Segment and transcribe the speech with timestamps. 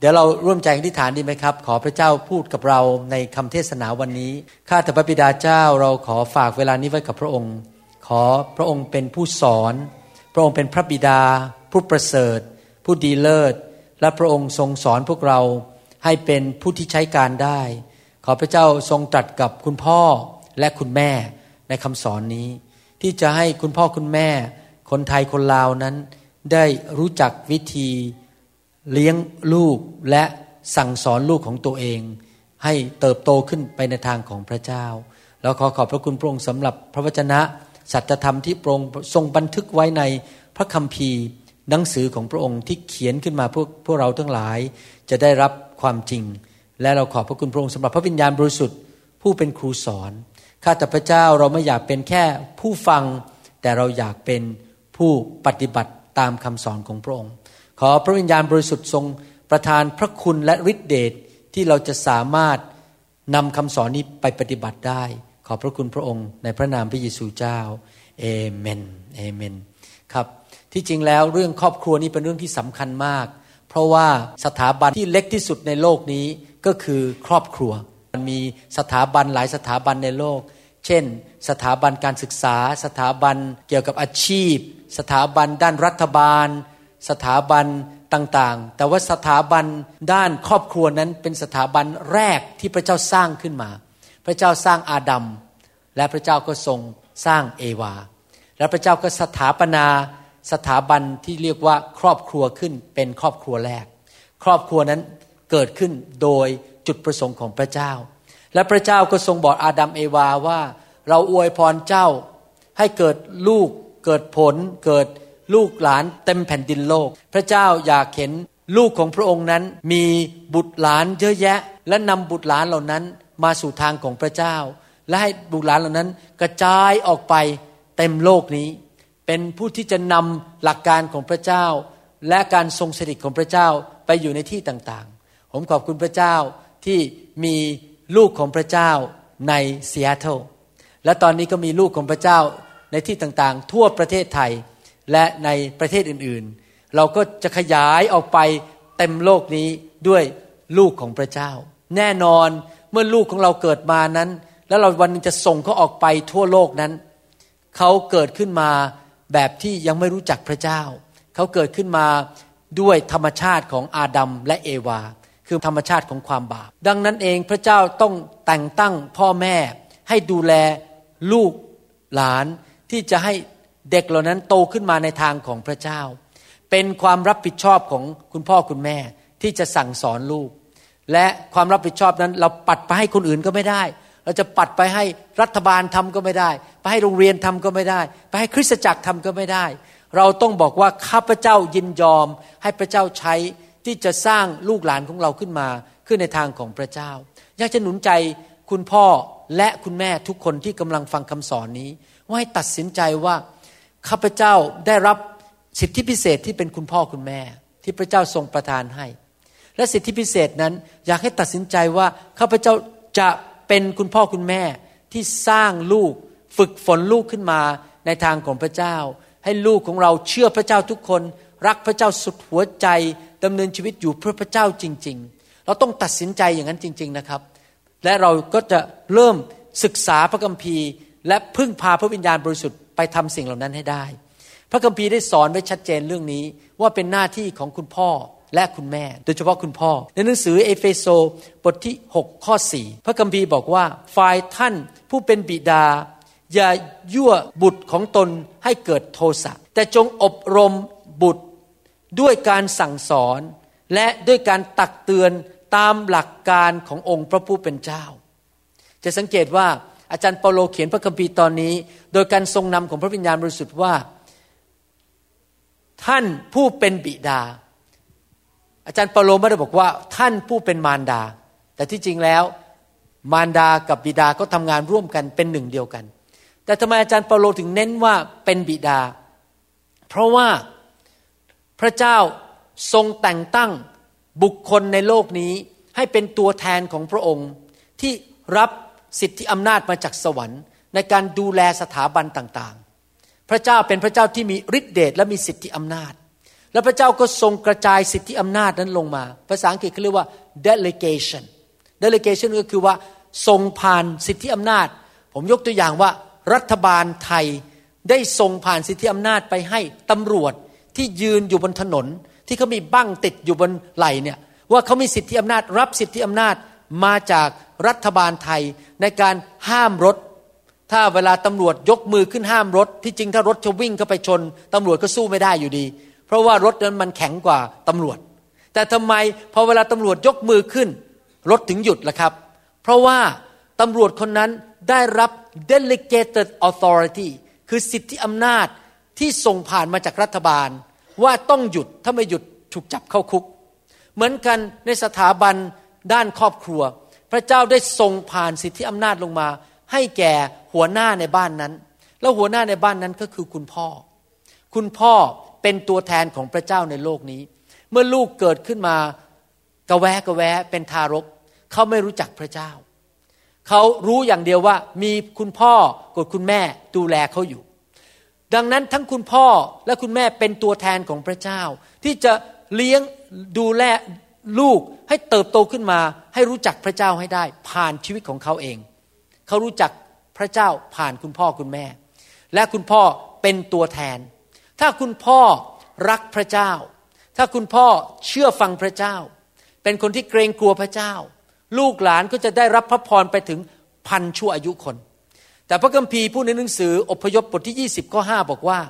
[0.00, 4.32] เดี๋ยวเราร่วมใจอธิษฐานดีไหมครับ ขอพระเจ้าพูดกับเราในคำเทศนาวันนี้
[4.68, 7.54] ข้าแต่พระบิดาเจ้าเราขอฝากเวลานี้ไว้กับพระองค์
[8.06, 8.22] ขอ
[8.56, 9.74] พระองค์เป็นผู้สอน
[10.34, 11.20] พระองค์เป็นพระบิดา
[11.72, 12.40] ผู้ประเสริฐ
[12.84, 13.54] ผู้ดีเลิศ
[14.00, 15.40] และพระองค์ทรงสอนพวกเรา
[16.04, 17.60] ให้เป็นผู้ที่ใช้การได้
[18.24, 20.00] ขอพระเจ้าทรงตรัสกับคุณพ่อ
[20.58, 21.10] และคุณแม่
[21.68, 22.48] ในคำสอนนี้
[23.02, 24.28] ที่จะให้คุณพ่อคุณแม่
[24.90, 25.94] คนไทยคนลาวนั้น
[26.52, 26.64] ได้
[26.98, 27.90] รู้จักวิธี
[28.92, 29.16] เลี้ยง
[29.54, 29.78] ลูก
[30.10, 30.24] และ
[30.76, 32.00] สั่งสอนลูกของตัวเอง
[32.64, 34.86] ให้เติบโตขึ้นไปในทางของพระเจ้า
[35.42, 37.40] แล้วขอขอบพระคุณพระองค์สำหรับพระวจนะ
[37.92, 40.02] สัจธรรมที่พระองค์ทรงบันทึกไว้ใน
[40.56, 41.22] พระคัมภีร์
[41.70, 44.58] หนังสือของพระองค์ที่เขียนขึ้นมาพวกพวกเราทั้งหลาย
[45.10, 46.22] จะได้รับความจริง
[46.82, 48.78] และเราขอบพระคุณพระองค์สำหรับพระวิญญาณบริสุทธิ์
[49.22, 50.12] ผู้เป็นครูสอน
[50.64, 52.24] ข้าแต่พระเจ้าเราไม่อยากเป็นแค่
[52.60, 53.04] ผู้ฟัง
[53.62, 54.42] แต่เราอยากเป็น
[54.96, 55.10] ผู้
[55.46, 57.32] ปฏิบัติตามคำสอนของพระองค์
[57.80, 59.04] ขอพระวิญญาณบริสุทธิ์ทรง
[59.50, 61.12] ประทานพระคุณและฤทธิเดช
[61.54, 62.58] ที่เราจะสามารถ
[63.34, 65.04] นำคำสอนนี้ไปปฏิบัติได้
[65.46, 67.58] ขอพระคุณพระองค์ในพระนามพระเยซูเจ้า
[68.20, 68.24] เอ
[68.58, 68.80] เมน
[69.16, 69.54] เอเมน
[70.12, 70.26] ครับ
[70.72, 73.26] ที่จริงแล้วเรื่องครอบครัวนี้เป็นเรื่องที่สำคัญมาก
[73.68, 74.08] เพราะว่า
[74.44, 76.26] สถาบันที่เล็กที่สุดในโลกนี้
[76.66, 77.72] ก็คือครอบครัว
[78.12, 78.38] มันมี
[78.78, 80.40] สถาบันหลายสถาบันในโลก
[80.86, 81.04] เช่น
[81.48, 83.36] สถาบันการศึกษา สถาบัน
[83.68, 84.56] เกี่ยวกับอาชีพ
[84.98, 86.48] สถาบันด้านรัฐบาล
[87.08, 87.66] สถาบัน
[88.14, 89.64] ต่างๆ แต่ว่าสถาบัน
[90.12, 93.70] ด้านครอบครัวนั้นเป็นสถาบันแรกที่พระเจ้าสร้างขึ้นมา
[94.26, 95.24] พระเจ้าสร้างอาดัม
[95.96, 96.80] และพระเจ้าก็ทรง
[97.26, 97.92] สร้างเอวา
[98.58, 99.86] และพระเจ้าก็สถาปนา
[100.52, 103.84] สถาบันที่เรียกว่าครอบครัวขึ้นเป็นครอบครัวแรก
[104.44, 105.00] ครอบครัวนั้น
[105.50, 105.92] เกิดขึ้น
[106.22, 106.48] โดย
[106.86, 107.92] จุดประสงค์ของพระเจ้า
[108.54, 110.60] และพระเจ้าก็ทรงบอกอาดัมเอวาว่า
[111.08, 112.06] เราอวยพรเจ้า
[112.78, 113.16] ให้เกิด
[113.48, 113.68] ลูก
[114.04, 114.54] เกิดผล
[114.84, 115.06] เกิด
[115.54, 118.32] ลูกหลานเต็มแผ่นดินโลก พระเจ้าอยากเห็น
[118.76, 119.62] ลูกของพระองค์นั้น
[119.92, 120.04] มี
[120.54, 123.04] บุตรหลานเยอะแยะ และนำบุตรหลานเหล่านั้น
[123.44, 124.56] มาสู่ทางของพระเจ้า
[125.08, 126.08] และให้บุตรหลานเหล่านั้น
[126.40, 127.34] กระจายออกไป
[127.96, 128.68] เต็มโลกนี้
[129.26, 131.64] เป็นผู้ที่จะนนำหลักการของพระเจ้า
[132.28, 133.68] และการทรงสถิตของพระเจ้า
[134.06, 136.34] ไปอยู่ในที่ต่างๆ ผมขอบคุณพระเจ้า
[136.86, 136.98] ที่
[137.44, 137.56] มี
[138.16, 138.90] ลูกของพระเจ้า
[139.48, 139.54] ใน
[139.90, 140.38] ซีแอตเทิล
[141.04, 142.38] และตอนนี้ก็มีลูกของพระเจ้า
[142.92, 144.52] ในที่ต่างๆ ทั่วประเทศไทย
[145.12, 145.48] และใน
[145.80, 148.38] ประเทศอื่นๆ เราก็จะขยายออกไป
[148.98, 149.68] เต็มโลกนี้
[150.08, 150.22] ด้วย
[150.78, 151.50] ลูกของพระเจ้า
[151.96, 152.48] แน่นอน
[152.90, 154.30] เมื่อลูกของเราเกิดมานั้น
[154.68, 156.92] แล้วเราวันนึงจะส่งเขาออกไปทั่วโลกนั้น
[157.76, 158.70] เขาเกิดขึ้นมา
[159.34, 160.80] แบบที่ยังไม่รู้จักพระเจ้า
[161.34, 162.06] เขาเกิดขึ้นมา
[162.80, 165.00] ด้วยธรรมชาติของอาดัมและเอวา
[165.48, 168.14] คือธรรมชาติของความบาป ดังนั้นเองพระเจ้าต้อง
[168.46, 169.56] แต่งตั้งพ่อแม่
[170.08, 170.52] ให้ดูแล
[171.32, 171.52] ลูก
[172.14, 172.46] หลาน
[172.90, 173.34] ที่จะให้
[173.90, 176.00] เด็กเหล่านั้นโตขึ้นมาในทางของพระเจ้า
[176.70, 178.98] เป็นความรับผิดชอบของคุณพ่อคุณแม่
[179.42, 180.50] ที่จะสั่งสอนลูก
[181.12, 183.82] และความรับผิดชอบนั้นเราปัดไปให้คนอื่นก็ไม่ได้
[184.24, 185.04] เราจะปัดไปให้
[185.42, 186.50] รัฐบาลทำก็ไม่ได้
[186.80, 188.00] ไปให้โรงเรียนทำก็ไม่ได้
[188.30, 189.66] ไปให้คริสตจักรทำก็ไม่ได้
[190.16, 192.26] เราต้องบอกว่าข้าพเจ้ายินยอม
[192.62, 193.34] ให้พระเจ้าใช้
[193.84, 195.68] ที่จะสร้างลูกหลานของเราขึ้นมา
[196.06, 197.10] ขึ้นในทางของพระเจ้า
[197.58, 198.10] อยากจะหนุนใจ
[198.70, 199.04] คุณพ่อ
[199.56, 201.90] และคุณแม่ทุกคนที่กำลังฟังคำสอนนี้
[202.26, 203.34] ว่าให้ตัดสินใจว่า
[204.08, 204.54] ข้าพเจ้า
[204.86, 205.16] ได้รับ
[205.80, 207.40] สิทธิพิเศษที่เป็นคุณพ่อคุณแม่
[207.82, 209.06] ที่พระเจ้าทรงประทานให้
[209.76, 210.72] และสิทธิพิเศษนั้น
[211.06, 212.06] อยากให้ตัดสินใจว่า
[212.38, 212.74] ข้าพเจ้า
[213.18, 213.28] จะ
[213.68, 214.62] เป็นคุณพ่อคุณแม่
[215.12, 216.12] ที่สร้างลูก
[216.58, 217.60] ฝึกฝนลูกขึ้นมา
[218.06, 218.96] ในทางของพระเจ้า
[219.44, 221.22] ให้ลูกของเราเชื่อพระเจ้าทุกคน
[221.66, 222.86] รักพระเจ้าสุดหัวใจ
[223.44, 227.40] ดำเนินชีวิตอยู่เพื่อพระเจ้าจริง ๆ เราต้องตัดสินใจอย่างนั้นจริง ๆนะครับ
[228.04, 228.80] และเราก็จะ
[229.14, 229.36] เริ่ม
[229.84, 230.88] ศึกษาพระคัมภีร์
[231.28, 234.04] และพึ่งพาพระวิญญาณบริสุทธิ์ ไปทำสิ่งเหล่านั้นให้ได้
[234.70, 236.44] พระคัมภีร์ได้สอนไว้ชัดเจนเรื่องนี้
[236.80, 238.10] ว่าเป็นหน้าที่ของคุณพ่อ
[238.54, 241.06] และคุณแม่ โดยเฉพาะคุณพ่อ ในหนังสือเอเฟโซ
[241.64, 243.84] บทที่ 6 ข้อ 4 พระคัมภีร์บอกว่า
[244.16, 244.74] ฝ่ายท่าน
[245.10, 245.84] ผู้เป็นบิดา
[246.54, 246.68] อย่า
[247.14, 247.32] ยั่ว
[247.62, 248.28] บุตรของตน
[248.64, 250.72] ให้เกิดโทสะแต่จงอบรม
[251.22, 251.44] บุตร
[252.20, 253.40] ด้วยการสั่งสอน
[253.94, 255.32] และด้วยการตักเตือน
[255.76, 258.04] ตามหลักการขององค์พระผู้เป็นเจ้า
[259.04, 259.66] จะสังเกตว่า
[260.12, 261.74] อาจารย์เปาโลเขียนพระคัมภีร์ตอนนี้
[262.12, 263.92] โดยการทรงนำของพระวิญญาณบริสุทธิ์ว่า
[266.06, 266.24] ท่าน
[266.54, 267.40] ผู้เป็นบิดา
[268.86, 271.22] อาจารย์เปาโลไม่ได้บอกว่า ท่านผู้เป็นมารดา
[271.74, 272.42] แต่ที่จริงแล้ว
[273.32, 276.04] มารดากับบิดาก็ทำงานร่วมกันเป็นหนึ่งเดียวกัน
[276.64, 278.14] แต่ทำไมอาจารย์เปาโลถึงเน้นว่า
[278.44, 278.98] เป็นบิดา
[280.08, 280.48] เพราะว่า
[281.80, 282.16] พระเจ้า
[282.92, 283.70] ทรงแต่งตั้ง
[284.42, 285.52] บุคคลในโลกนี้
[285.96, 287.48] ให้เป็นตัวแทนของพระองค์
[288.00, 288.12] ที่
[288.56, 288.70] รับ
[289.20, 290.60] สิทธิอำนาจมาจากสวรรค์
[290.94, 296.12] ในการดูแลสถาบันต่างๆ พระเจ้าเป็นพระเจ้าที่มีฤทธิเดชและมีสิทธิอำนาจ
[296.72, 300.26] และพระเจ้าก็ทรงกระจายสิทธิอำนาจนั้นลงมา ภาษาอังกฤษเขาเรียกว่า
[300.66, 301.44] delegation
[302.04, 302.94] delegation ก็คือว่า
[303.46, 304.88] ทรงผ่านสิทธิอำนาจ
[305.34, 306.10] ผมยกตัวอย่างว่า
[306.54, 307.46] รัฐบาลไทย
[308.10, 309.80] ได้ทรงผ่านสิทธิอำนาจไปให้
[310.10, 310.52] ตำรวจ
[310.96, 312.06] ที่ยืนอยู่บนถนน
[312.46, 314.38] ที่เขามีบั้งติดอยู่บนไหล่เนี่ย
[314.72, 316.54] ว่าเขามีสิทธิอำนาจรับสิทธิอำนาจ
[317.04, 317.48] มาจาก
[317.86, 318.62] รัฐบาลไทย
[319.00, 319.34] ในการ
[319.68, 320.16] ห้ามรถ
[320.92, 324.40] ถ้าเวลาตำรวจยกมือขึ้นห้ามรถ ที่จริงถ้ารถจะวิ่งเข้าไปชน
[324.74, 325.84] ตำรวจก็สู้ไม่ได้อยู่ดี
[326.26, 328.18] เพราะว่ารถนั้นมันแข็งกว่าตำรวจ
[328.74, 329.14] แต่ทำไม
[329.54, 330.88] พอเวลาตำรวจยกมือขึ้น
[331.50, 332.32] รถถึงหยุดล่ะครับ
[332.82, 333.18] เพราะว่า
[333.80, 334.50] ตำรวจคนนั้น
[334.90, 335.30] ได้รับ
[335.70, 337.28] delegated authority
[337.68, 338.66] คือสิทธิอำนาจ
[339.18, 340.68] ที่ส่งผ่านมาจากรัฐบาล
[341.22, 342.42] ว่าต้องหยุดถ้าไม่หยุด
[342.72, 343.44] ถูกจับเข้าคุก
[344.14, 345.54] เหมือนกันในสถาบัน
[346.12, 346.82] ด้านครอบครัว
[347.32, 349.48] พระเจ้าได้ทรงผ่านสิทธิอำนาจลงมา
[349.92, 350.32] ให้แก่
[350.74, 351.72] หัวหน้าในบ้านนั้น
[352.20, 353.86] แล้วหัวหน้าในบ้านนั้นก็คือคุณพ่อ
[354.74, 355.14] คุณพ่อ
[355.62, 357.40] เป็นตัวแทนของพระเจ้าในโลกนี้
[357.90, 358.96] เมื่อลูกเกิดขึ้นมา
[359.90, 361.24] กระแวะกระแวะเป็นทารก
[361.72, 362.70] เขาไม่รู้จักพระเจ้า
[363.68, 365.72] เขารู้อย่างเดียวว่ามีคุณพ่อ
[366.14, 366.60] กับคุณแม่
[366.96, 367.62] ดูแลเขาอยู่
[368.54, 369.46] ดังนั้นทั้งคุณพ่อ
[369.86, 371.62] และคุณแม่เป็นตัวแทนของพระเจ้า
[372.04, 372.32] ที่จะ
[372.74, 373.00] เลี้ยง
[373.58, 373.82] ดูแล
[374.58, 376.00] ลูกให้เติบโตขึ้นมา
[376.34, 378.78] ให้รู้จักพระเจ้าให้ได้ ผ่านชีวิตของเขาเอง
[379.48, 379.90] เขารู้จัก
[380.38, 381.86] พระเจ้าผ่านคุณพ่อคุณแม่
[382.54, 383.02] และคุณพ่อ
[383.42, 384.18] เป็นตัวแทน
[384.80, 385.40] ถ้าคุณพ่อ
[386.10, 386.72] รักพระเจ้า
[387.36, 387.86] ถ้าคุณพ่อ
[388.26, 389.16] เชื่อฟังพระเจ้า
[389.82, 391.12] เป็นคนที่เกรงกลัวพระเจ้า
[391.78, 393.58] ลูกหลานก็จะได้รับพระพรไปถึง
[394.08, 394.96] พันชั่วอายุคน
[395.66, 398.80] แต่พระคัมภีร์พูดในหนังสืออพยพบทที่ 20ข้อ5บอกว่า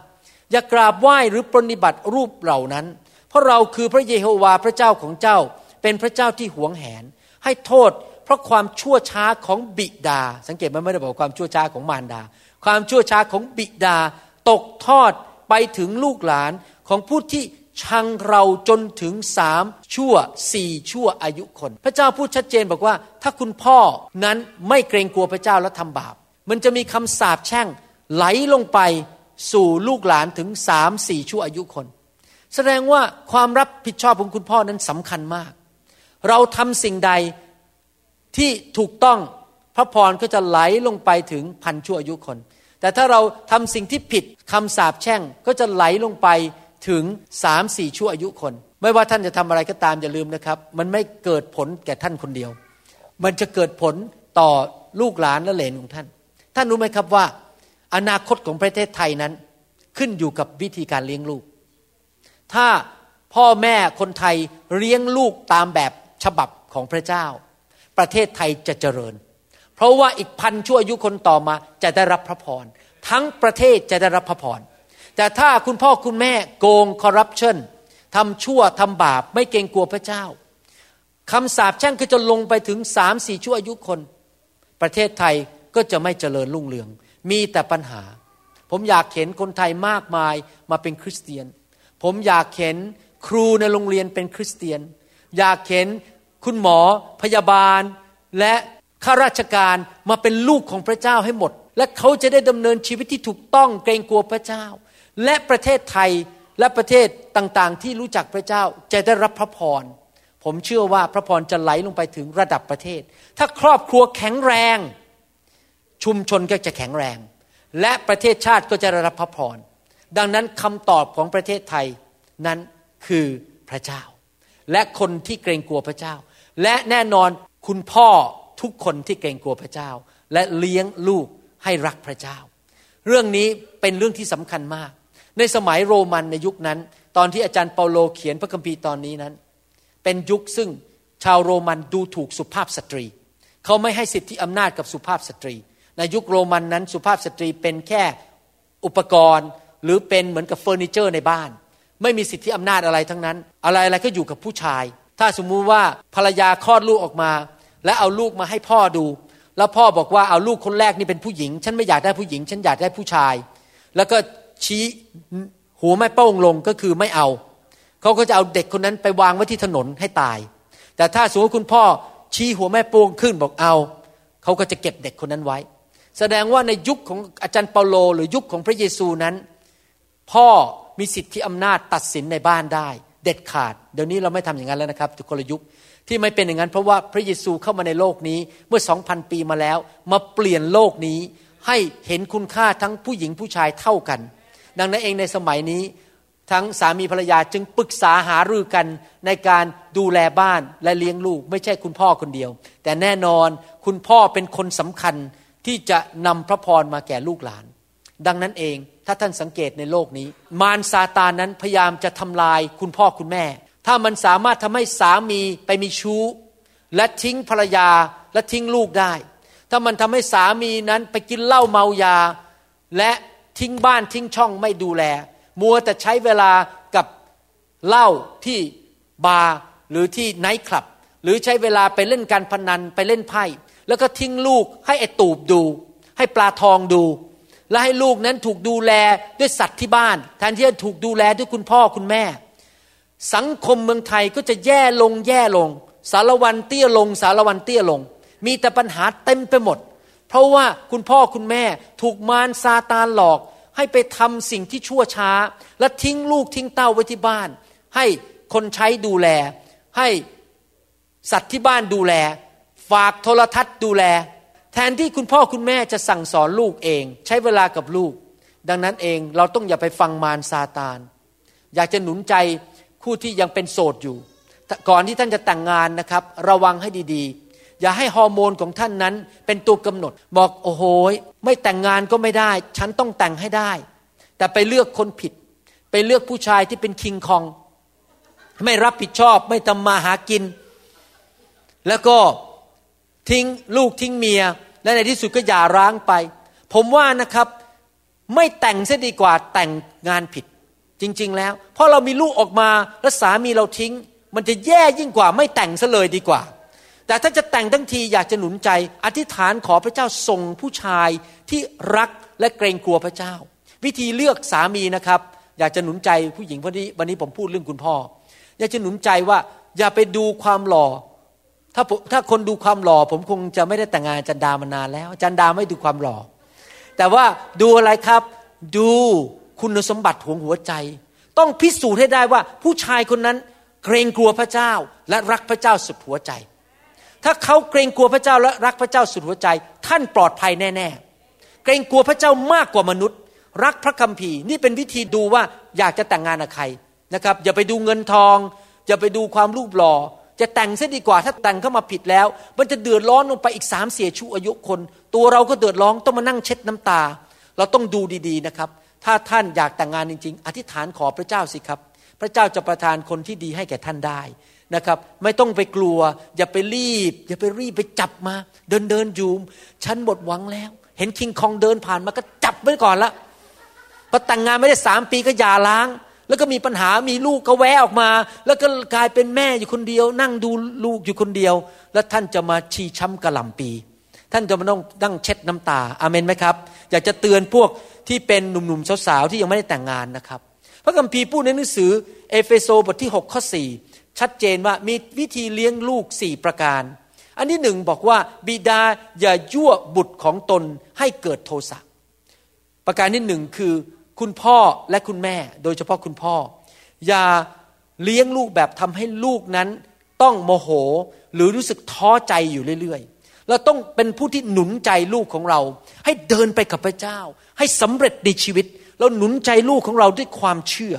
[0.50, 2.87] อย่ากราบไหว้หรือปรนิบัติรูปเหล่านั้น
[3.30, 5.38] เพราะเราคือพระเยโฮวาพระเจ้าของเจ้า
[5.82, 7.04] เป็นพระเจ้าที่หวงแหน
[7.44, 7.90] ให้โทษ
[8.24, 12.22] เพราะความชั่วช้าของบิดา สังเกตมันไม่ได้บอกความชั่วช้าของมารดา
[12.64, 13.96] ความชั่วช้าของบิดา
[14.50, 15.12] ตกทอด
[15.48, 16.52] ไปถึงลูกหลาน
[16.88, 17.44] ของผู้ที่
[17.82, 20.14] ชังเราจนถึงสามชั่ว
[20.52, 23.78] สี่ชั่วอายุคน พระเจ้าพูดชัดเจนบอกว่า ถ้าคุณพ่อ
[24.24, 24.36] นั้น
[24.68, 26.14] ไม่เกรงกลัวพระเจ้าและทำบาป
[26.50, 27.66] มันจะมีคำสาปแช่ง
[28.14, 28.78] ไหลลงไป
[29.52, 31.86] สู่ลูกหลานถึงสามสี่ชั่วอายุคน
[32.55, 33.02] แสดงว่า
[33.32, 35.52] ความรับผิดชอบของคุณพ่อนั้นสำคัญมาก
[36.29, 37.12] เราทำสิ่งใด
[38.37, 39.19] ที่ถูกต้อง
[39.76, 42.38] พระพรก็จะไหลลงไปถึงพันชั่วอายุคน
[42.81, 43.20] แต่ถ้าเรา
[43.50, 46.29] ทำสิ่งที่ผิดคำสาปแช่งก็จะไหลลงไป
[46.88, 47.05] ถึง
[47.44, 52.50] สามสี่ชั่วอายุคน ไม่ว่าท่านจะทำอะไรก็ตามอย่าลืมนะครับ มันไม่เกิดผลแก่ท่านคนเดียว
[53.25, 53.94] มันจะเกิดผล
[54.38, 54.50] ต่อ
[55.00, 56.06] ลูกหลานและเหลนของท่าน
[56.56, 57.25] ท่านรู้ไหมครับว่า
[57.94, 59.32] อนาคตของประเทศไทยนั้น
[59.99, 61.43] ขึ้นอยู่กับวิธีการเลี้ยงลูก
[62.55, 62.69] ถ้า
[63.35, 64.37] พ่อแม่คนไทย
[64.76, 65.93] เลี้ยงลูกตามแบบ
[66.25, 67.26] ฉบับของพระเจ้า
[67.99, 69.14] ประเทศไทยจะเจริญ
[69.75, 72.64] เพราะว่าอีกพันชั่วอายุคนต่อมาจะได้รับพระพร
[73.08, 74.61] ทั้งประเทศจะได้รับพระพร
[75.17, 77.57] แต่ถ้าคุณพ่อคุณแม่โกงคอร์รัปชัน
[78.16, 80.25] ทำชั่วทำบาปไม่เกรงกลัวพระเจ้า
[81.33, 84.00] คำสาปแช่งก็จะลงไปถึงสามสี่ชั่วอายุคน
[84.83, 85.35] ประเทศไทย
[85.75, 86.88] ก็จะไม่เจริญรุ่งเรือง
[87.30, 88.02] มีแต่ปัญหา
[88.71, 90.35] ผมอยากเห็นคนไทยมากมาย
[90.71, 91.47] มาเป็นคริสเตียน
[92.02, 92.76] ผมอยากเห็น
[93.26, 94.80] ครูในโรงเรียนเป็นคริสเตียน
[95.38, 95.87] อยากเห็น
[96.45, 96.78] คุณหมอ
[97.23, 97.80] พยาบาล
[98.38, 98.54] และ
[99.04, 99.76] ข้าราชการ
[100.11, 104.64] มาเป็นลูกของพระเจ้าให้หมด และเขาจะได้ดำเนินชีวิตที่ถูกต้องเกรงกลัวพระเจ้า
[105.25, 106.11] และประเทศไทย
[106.59, 109.83] และประเทศต่างๆ ที่รู้จักพระเจ้าจะได้รับพระพร
[110.45, 113.02] ผมเชื่อว่าพระพรจะไหลลงไปถึงระดับประเทศ
[113.38, 114.78] ถ้าครอบครัวแข็งแรง
[116.04, 117.19] ชุมชนก็จะแข็งแรง
[117.80, 119.57] และประเทศชาติก็จะได้รับพระพร
[120.19, 121.87] ดังนั้นคำตอบของประเทศไทย
[122.47, 122.59] นั้น
[123.07, 123.26] คือ
[123.71, 124.02] พระเจ้า
[124.73, 126.14] และคนที่เกรงกลัวพระเจ้า
[126.62, 127.31] และแน่นอน
[127.67, 128.09] คุณพ่อ
[128.61, 129.90] ทุกคนที่เกรงกลัวพระเจ้า
[130.33, 131.26] และเลี้ยงลูก
[131.64, 132.37] ให้รักพระเจ้า
[133.07, 133.49] เรื่องนี้
[133.81, 134.90] เป็นเรื่องที่สำคัญมาก
[135.38, 136.79] ในสมัยโรมันในยุคนั้น
[137.17, 139.35] ตอนที่อาจารย์เปาโลเขียนพระคัมภีร์ตอนนี้นั้น
[140.05, 140.69] เป็นยุคซึ่ง
[141.25, 143.05] ชาวโรมันดูถูกสุภาพสตรี
[143.64, 145.55] เขาไม่ให้สิทธิอำนาจกับสุภาพสตรี
[145.99, 148.05] ในยุคโรมันนั้นสุภาพสตรีเป็นแค่
[148.85, 149.49] อุปกรณ์
[149.84, 151.50] หรือเป็นเหมือนกับเฟอร์นิเจอร์ในบ้าน
[152.02, 154.84] ไม่มีสิทธิอำนาจอะไรทั้งนั้น อะไรอะไรก็อยู่กับผู้ชาย
[155.18, 155.82] ถ้าสมมุติว่า
[156.14, 157.32] ภรรยาคลอดลูกออกมา
[157.84, 159.06] และเอาลูกมาให้พ่อดู
[159.56, 163.34] แล้วพ่อบอกว่าเอาลูกคนแรกนี่เป็นผู้หญิง ฉันไม่อยากได้ผู้หญิง ฉันอยากได้ผู้ชาย
[163.96, 164.16] แล้วก็
[164.64, 164.84] ชี้
[165.80, 167.28] หัวแม่โป้งลงก็คือไม่เอา
[168.02, 170.38] เขาก็จะเอาเด็กคนนั้นไปวางไว้ที่ถนนให้ตาย
[170.96, 171.82] แต่ถ้าสมมติคุณพ่อ
[172.34, 173.75] ชี้หัวแม่โป้งขึ้นบอกเอา
[174.42, 175.58] เขาก็จะเก็บเด็กคนนั้นไว้
[176.18, 179.34] แสดงว่าในยุคของอาจารย์เปาโล หรือยุคของพระเยซูนั้น
[180.32, 180.49] พ่อ
[180.99, 182.88] มีสิทธิอำนาจตัดสินในบ้านได้
[183.25, 185.60] เด็ดขาด เดี๋ยวนี้เราไม่ทำอย่างนั้นแล้วนะครับทุกคนยุค
[186.08, 189.78] ที่ไม่เป็นอย่างนั้น เพราะว่าพระเยซูเข้ามาในโลกนี้เมื่อสองพันปีมาแล้ว
[190.12, 191.18] มาเปลี่ยนโลกนี้
[191.66, 191.76] ให้
[192.08, 194.20] เห็นคุณค่าทั้งผู้หญิงผู้ชายเท่ากัน
[194.78, 195.82] ดังนั้นเองในสมัยนี้
[196.50, 198.87] ทั้งสามีภรรยาจึงปรึกษาหารือกัน
[199.26, 199.64] ในการ
[199.99, 202.50] ดูแลบ้านและเลี้ยงลูก ไม่ใช่คุณพ่อคนเดียว
[202.82, 203.49] แต่แน่นอน
[203.87, 205.14] คุณพ่อเป็นคนสำคัญ
[205.66, 207.64] ที่จะนำพระพรมาแก่ลูกหลาน
[208.26, 208.76] ดังนั้นเอง
[209.12, 210.29] ถ้าท่านสังเกตในโลกนี้
[210.61, 213.45] มารซาตานนั้นพยายามจะทำลายคุณพ่อคุณแม่
[213.87, 216.23] ถ้ามันสามารถทำให้สามีไปมีชู้
[216.97, 217.88] และทิ้งภรรยา
[218.33, 219.12] และทิ้งลูกได้
[219.71, 222.17] ถ้ามันทำให้สามีนั้นไปกินเหล้าเมายา
[222.97, 223.11] และ
[223.61, 225.02] ทิ้งบ้านทิ้งช่องไม่ดูแล
[225.61, 226.52] มัวแต่ใช้เวลา
[226.95, 227.07] กับ
[227.87, 228.09] เหล้า
[228.45, 228.59] ที่
[229.26, 229.57] บาร์
[229.90, 230.85] หรือที่ไนท์คลับ
[231.23, 233.45] หรือใช้เวลาไปเล่นการพนันไปเล่นไพ่
[233.88, 235.62] แล้วก็ทิ้งลูกให้ไอตูบดู
[236.19, 237.02] ให้ปลาทองดู
[237.70, 238.92] และให้ลูกนั้นถูกดูแล
[239.38, 242.24] ด้วยสัตว์ที่บ้าน แทนที่จะถูกดูแลด้วยคุณพ่อคุณแม่
[243.34, 245.68] สังคมเมืองไทยก็จะแย่ลงแย่ลง
[246.10, 248.00] สารวันเตี้ยลง สารวันเตี้ยลง
[248.46, 249.78] มีแต่ปัญหาเต็มไปหมด
[250.28, 251.64] เพราะว่าคุณพ่อคุณแม่
[252.02, 253.38] ถูกมารซาตานหลอก
[253.76, 255.30] ให้ไปทำสิ่งที่ชั่วช้า
[255.80, 257.48] และทิ้งลูกทิ้งเต้าไว้ที่บ้าน
[257.96, 258.06] ให้
[258.52, 259.28] คนใช้ดูแล
[259.98, 260.08] ให้
[261.30, 262.14] สัตว์ที่บ้านดูแล
[262.90, 264.04] ฝากโทรทัศน์ดูแล
[264.72, 268.12] แทนที่คุณพ่อคุณแม่จะสั่งสอนลูกเอง ใช้เวลากับลูก
[268.68, 270.98] ดังนั้นเองเราต้องอย่าไปฟังมารซาตาน
[271.74, 272.34] อยากจะหนุนใจ
[273.02, 274.16] คู่ที่ยังเป็นโสดอยู่
[274.88, 279.14] ก่อนที่ท่านจะแต่งงานนะครับ ระวังให้ดีๆ อย่าให้ฮอร์โมนของท่านนั้น
[279.46, 280.82] เป็นตัวกำหนด บอกโอ้โห
[281.44, 283.70] ไม่แต่งงานก็ไม่ได้ ฉันต้องแต่งให้ได้
[284.38, 285.32] แต่ไปเลือกคนผิด
[285.90, 287.44] ไปเลือกผู้ชายที่เป็นคิงคอง
[288.64, 290.42] ไม่รับผิดชอบไม่ทำมาหากิน
[291.88, 292.16] แล้วก็
[293.30, 293.46] ทิ้ง
[293.76, 294.42] ลูกทิ้งเมีย
[294.82, 296.12] และในที่สุดก็หย่าร้างไป
[296.75, 297.49] ผมว่านะครับ
[298.34, 299.70] ไม่แต่งเสียดีกว่าแต่ง
[300.08, 300.44] งานผิด
[301.00, 302.70] จริง ๆ แล้วเพราะเรามีลูกออกมา
[303.02, 303.92] แล้วสามีเราทิ้ง
[304.34, 306.42] มันจะแย่ยิ่งกว่าไม่แต่งซะเลยดีกว่า
[307.06, 308.70] แต่ถ้าจะแต่งทั้งทีอยากจะหนุนใจ
[309.04, 311.08] อธิษฐานขอพระเจ้าส่งผู้ชาย
[311.50, 311.60] ที่
[311.96, 312.10] รัก
[312.40, 313.34] และเกรงกลัวพระเจ้า
[313.84, 315.20] วิธีเลือกสามีนะครับ
[315.58, 317.94] อยากจะหนุนใจผู้หญิงวันนี้วันนี้ผมพูดเรื่องคุณพ่อ
[318.58, 319.38] อยากจะหนุนใจว่า
[319.78, 320.87] อย่าไปดูความหล่อ
[321.74, 326.16] ถ้าถ้าคนดูความหล่อ ผมคงจะไม่ได้แต่งงานจันดามานานแล้ว จันดาไม่ดูความหล่อ
[326.96, 327.24] แต่ว่า
[327.60, 328.22] ดูอะไรครับ
[328.76, 328.92] ดู
[329.60, 330.72] คุณสมบัติของหัวใจ
[331.38, 333.36] ต้องพิสูจน์ให้ได้ว่าผู้ชายคนนั้น
[333.84, 334.72] เกรงกลัวพระเจ้า
[335.10, 336.32] และรักพระเจ้าสุดหัวใจ
[337.24, 339.48] ถ้าเขาเกรงกลัวพระเจ้าและรักพระเจ้าสุดหัวใจ
[339.86, 340.88] ท่านปลอดภัยแน่
[341.26, 343.18] ๆ เกรงกลัวพระเจ้ามากกว่ามนุษย์
[343.64, 345.42] รักพระคัมภีร์นี่เป็นวิธีดูว่า
[345.78, 346.64] อยากจะแต่งงานกับใคร
[347.14, 348.36] นะครับ อย่าไปดูเงินทอง
[348.86, 349.94] อย่าไปดูความรูปหล่อ
[350.40, 352.26] จะแต่งซะดีกว่า ถ้าแต่งเข้ามาผิดแล้ว
[352.59, 354.80] มันจะเดือดร้อนลงไปอีกสามเสียชูอายุคน
[355.14, 357.02] ตัวเราก็เดือดร้อนต้องมานั่งเช็ดน้ำตา
[357.56, 358.68] เราต้องดูดีๆนะครับ
[359.04, 361.78] ถ้าท่านอยากแต่งงานจริง ๆ อธิษฐานขอพระเจ้าสิครับ
[362.20, 364.20] พระเจ้าจะประทานคนที่ดีให้แก่ท่านได้
[364.75, 365.99] นะครับ ไม่ต้องไปกลัว
[366.37, 368.35] อย่าไปรีบ อย่าไปรีบไปจับมา
[368.68, 369.30] เดินเดินอยู่
[369.85, 373.11] ฉันหมดหวังแล้ว เห็นคิงคองเดินผ่านมาก็จับไว้ก่อนละ
[374.11, 375.87] พอแต่งงานไม่ได้สามปีก็หย่าล้าง
[376.30, 378.10] แล้วก็มีปัญหามีลูกก็แวะออกมา
[378.46, 380.50] แล้วก็กลายเป็นแม่อยู่คนเดียว นั่งดู
[380.84, 381.54] ลูกอยู่คนเดียว
[381.92, 383.70] แล้วท่านจะมาชีช้ำกระหล่ำปี
[384.32, 386.54] ท่านจะมาต้องนั่งเช็ดน้ำตาอาเมนไหมครับ
[386.90, 387.68] อยากจะเตือนพวก
[388.08, 390.40] ที่เป็นหนุ่มๆสาวๆที่ยังไม่ได้แต่งงานนะครับ
[390.84, 391.90] พระคัมภีร์พูดในหนังสือ
[392.30, 393.40] เอเฟโซบทที่6ข้อ
[393.80, 396.82] 4ชัดเจนว่ามีวิธีเลี้ยงลูกสี่ประการ
[397.38, 398.80] อันที่หนึ่งบอกว่าบิดา
[399.20, 400.62] อย่ายั่วบุตรของตน
[400.99, 401.78] ให้เกิดโทสะ
[402.87, 403.75] ประการที่หนึ่งคือ
[404.20, 404.58] คุณพ่อ
[404.90, 406.34] และคุณแม่ โดยเฉพาะคุณพ่อ
[407.06, 407.24] อย่า
[408.04, 409.68] เลี้ยงลูกแบบทำให้ลูกนั้น
[410.22, 410.68] ต้องโมโห
[411.34, 415.60] หรือรู้สึกท้อใจอยู่เรื่อยๆ เราต้องเป็นผู้ที่หนุนใจลูกของเรา
[416.04, 417.18] ให้เดินไปกับพระเจ้า
[417.58, 418.66] ให้สำเร็จในชีวิต
[418.98, 420.96] เราหนุนใจลูกของเราด้วยความเชื่อ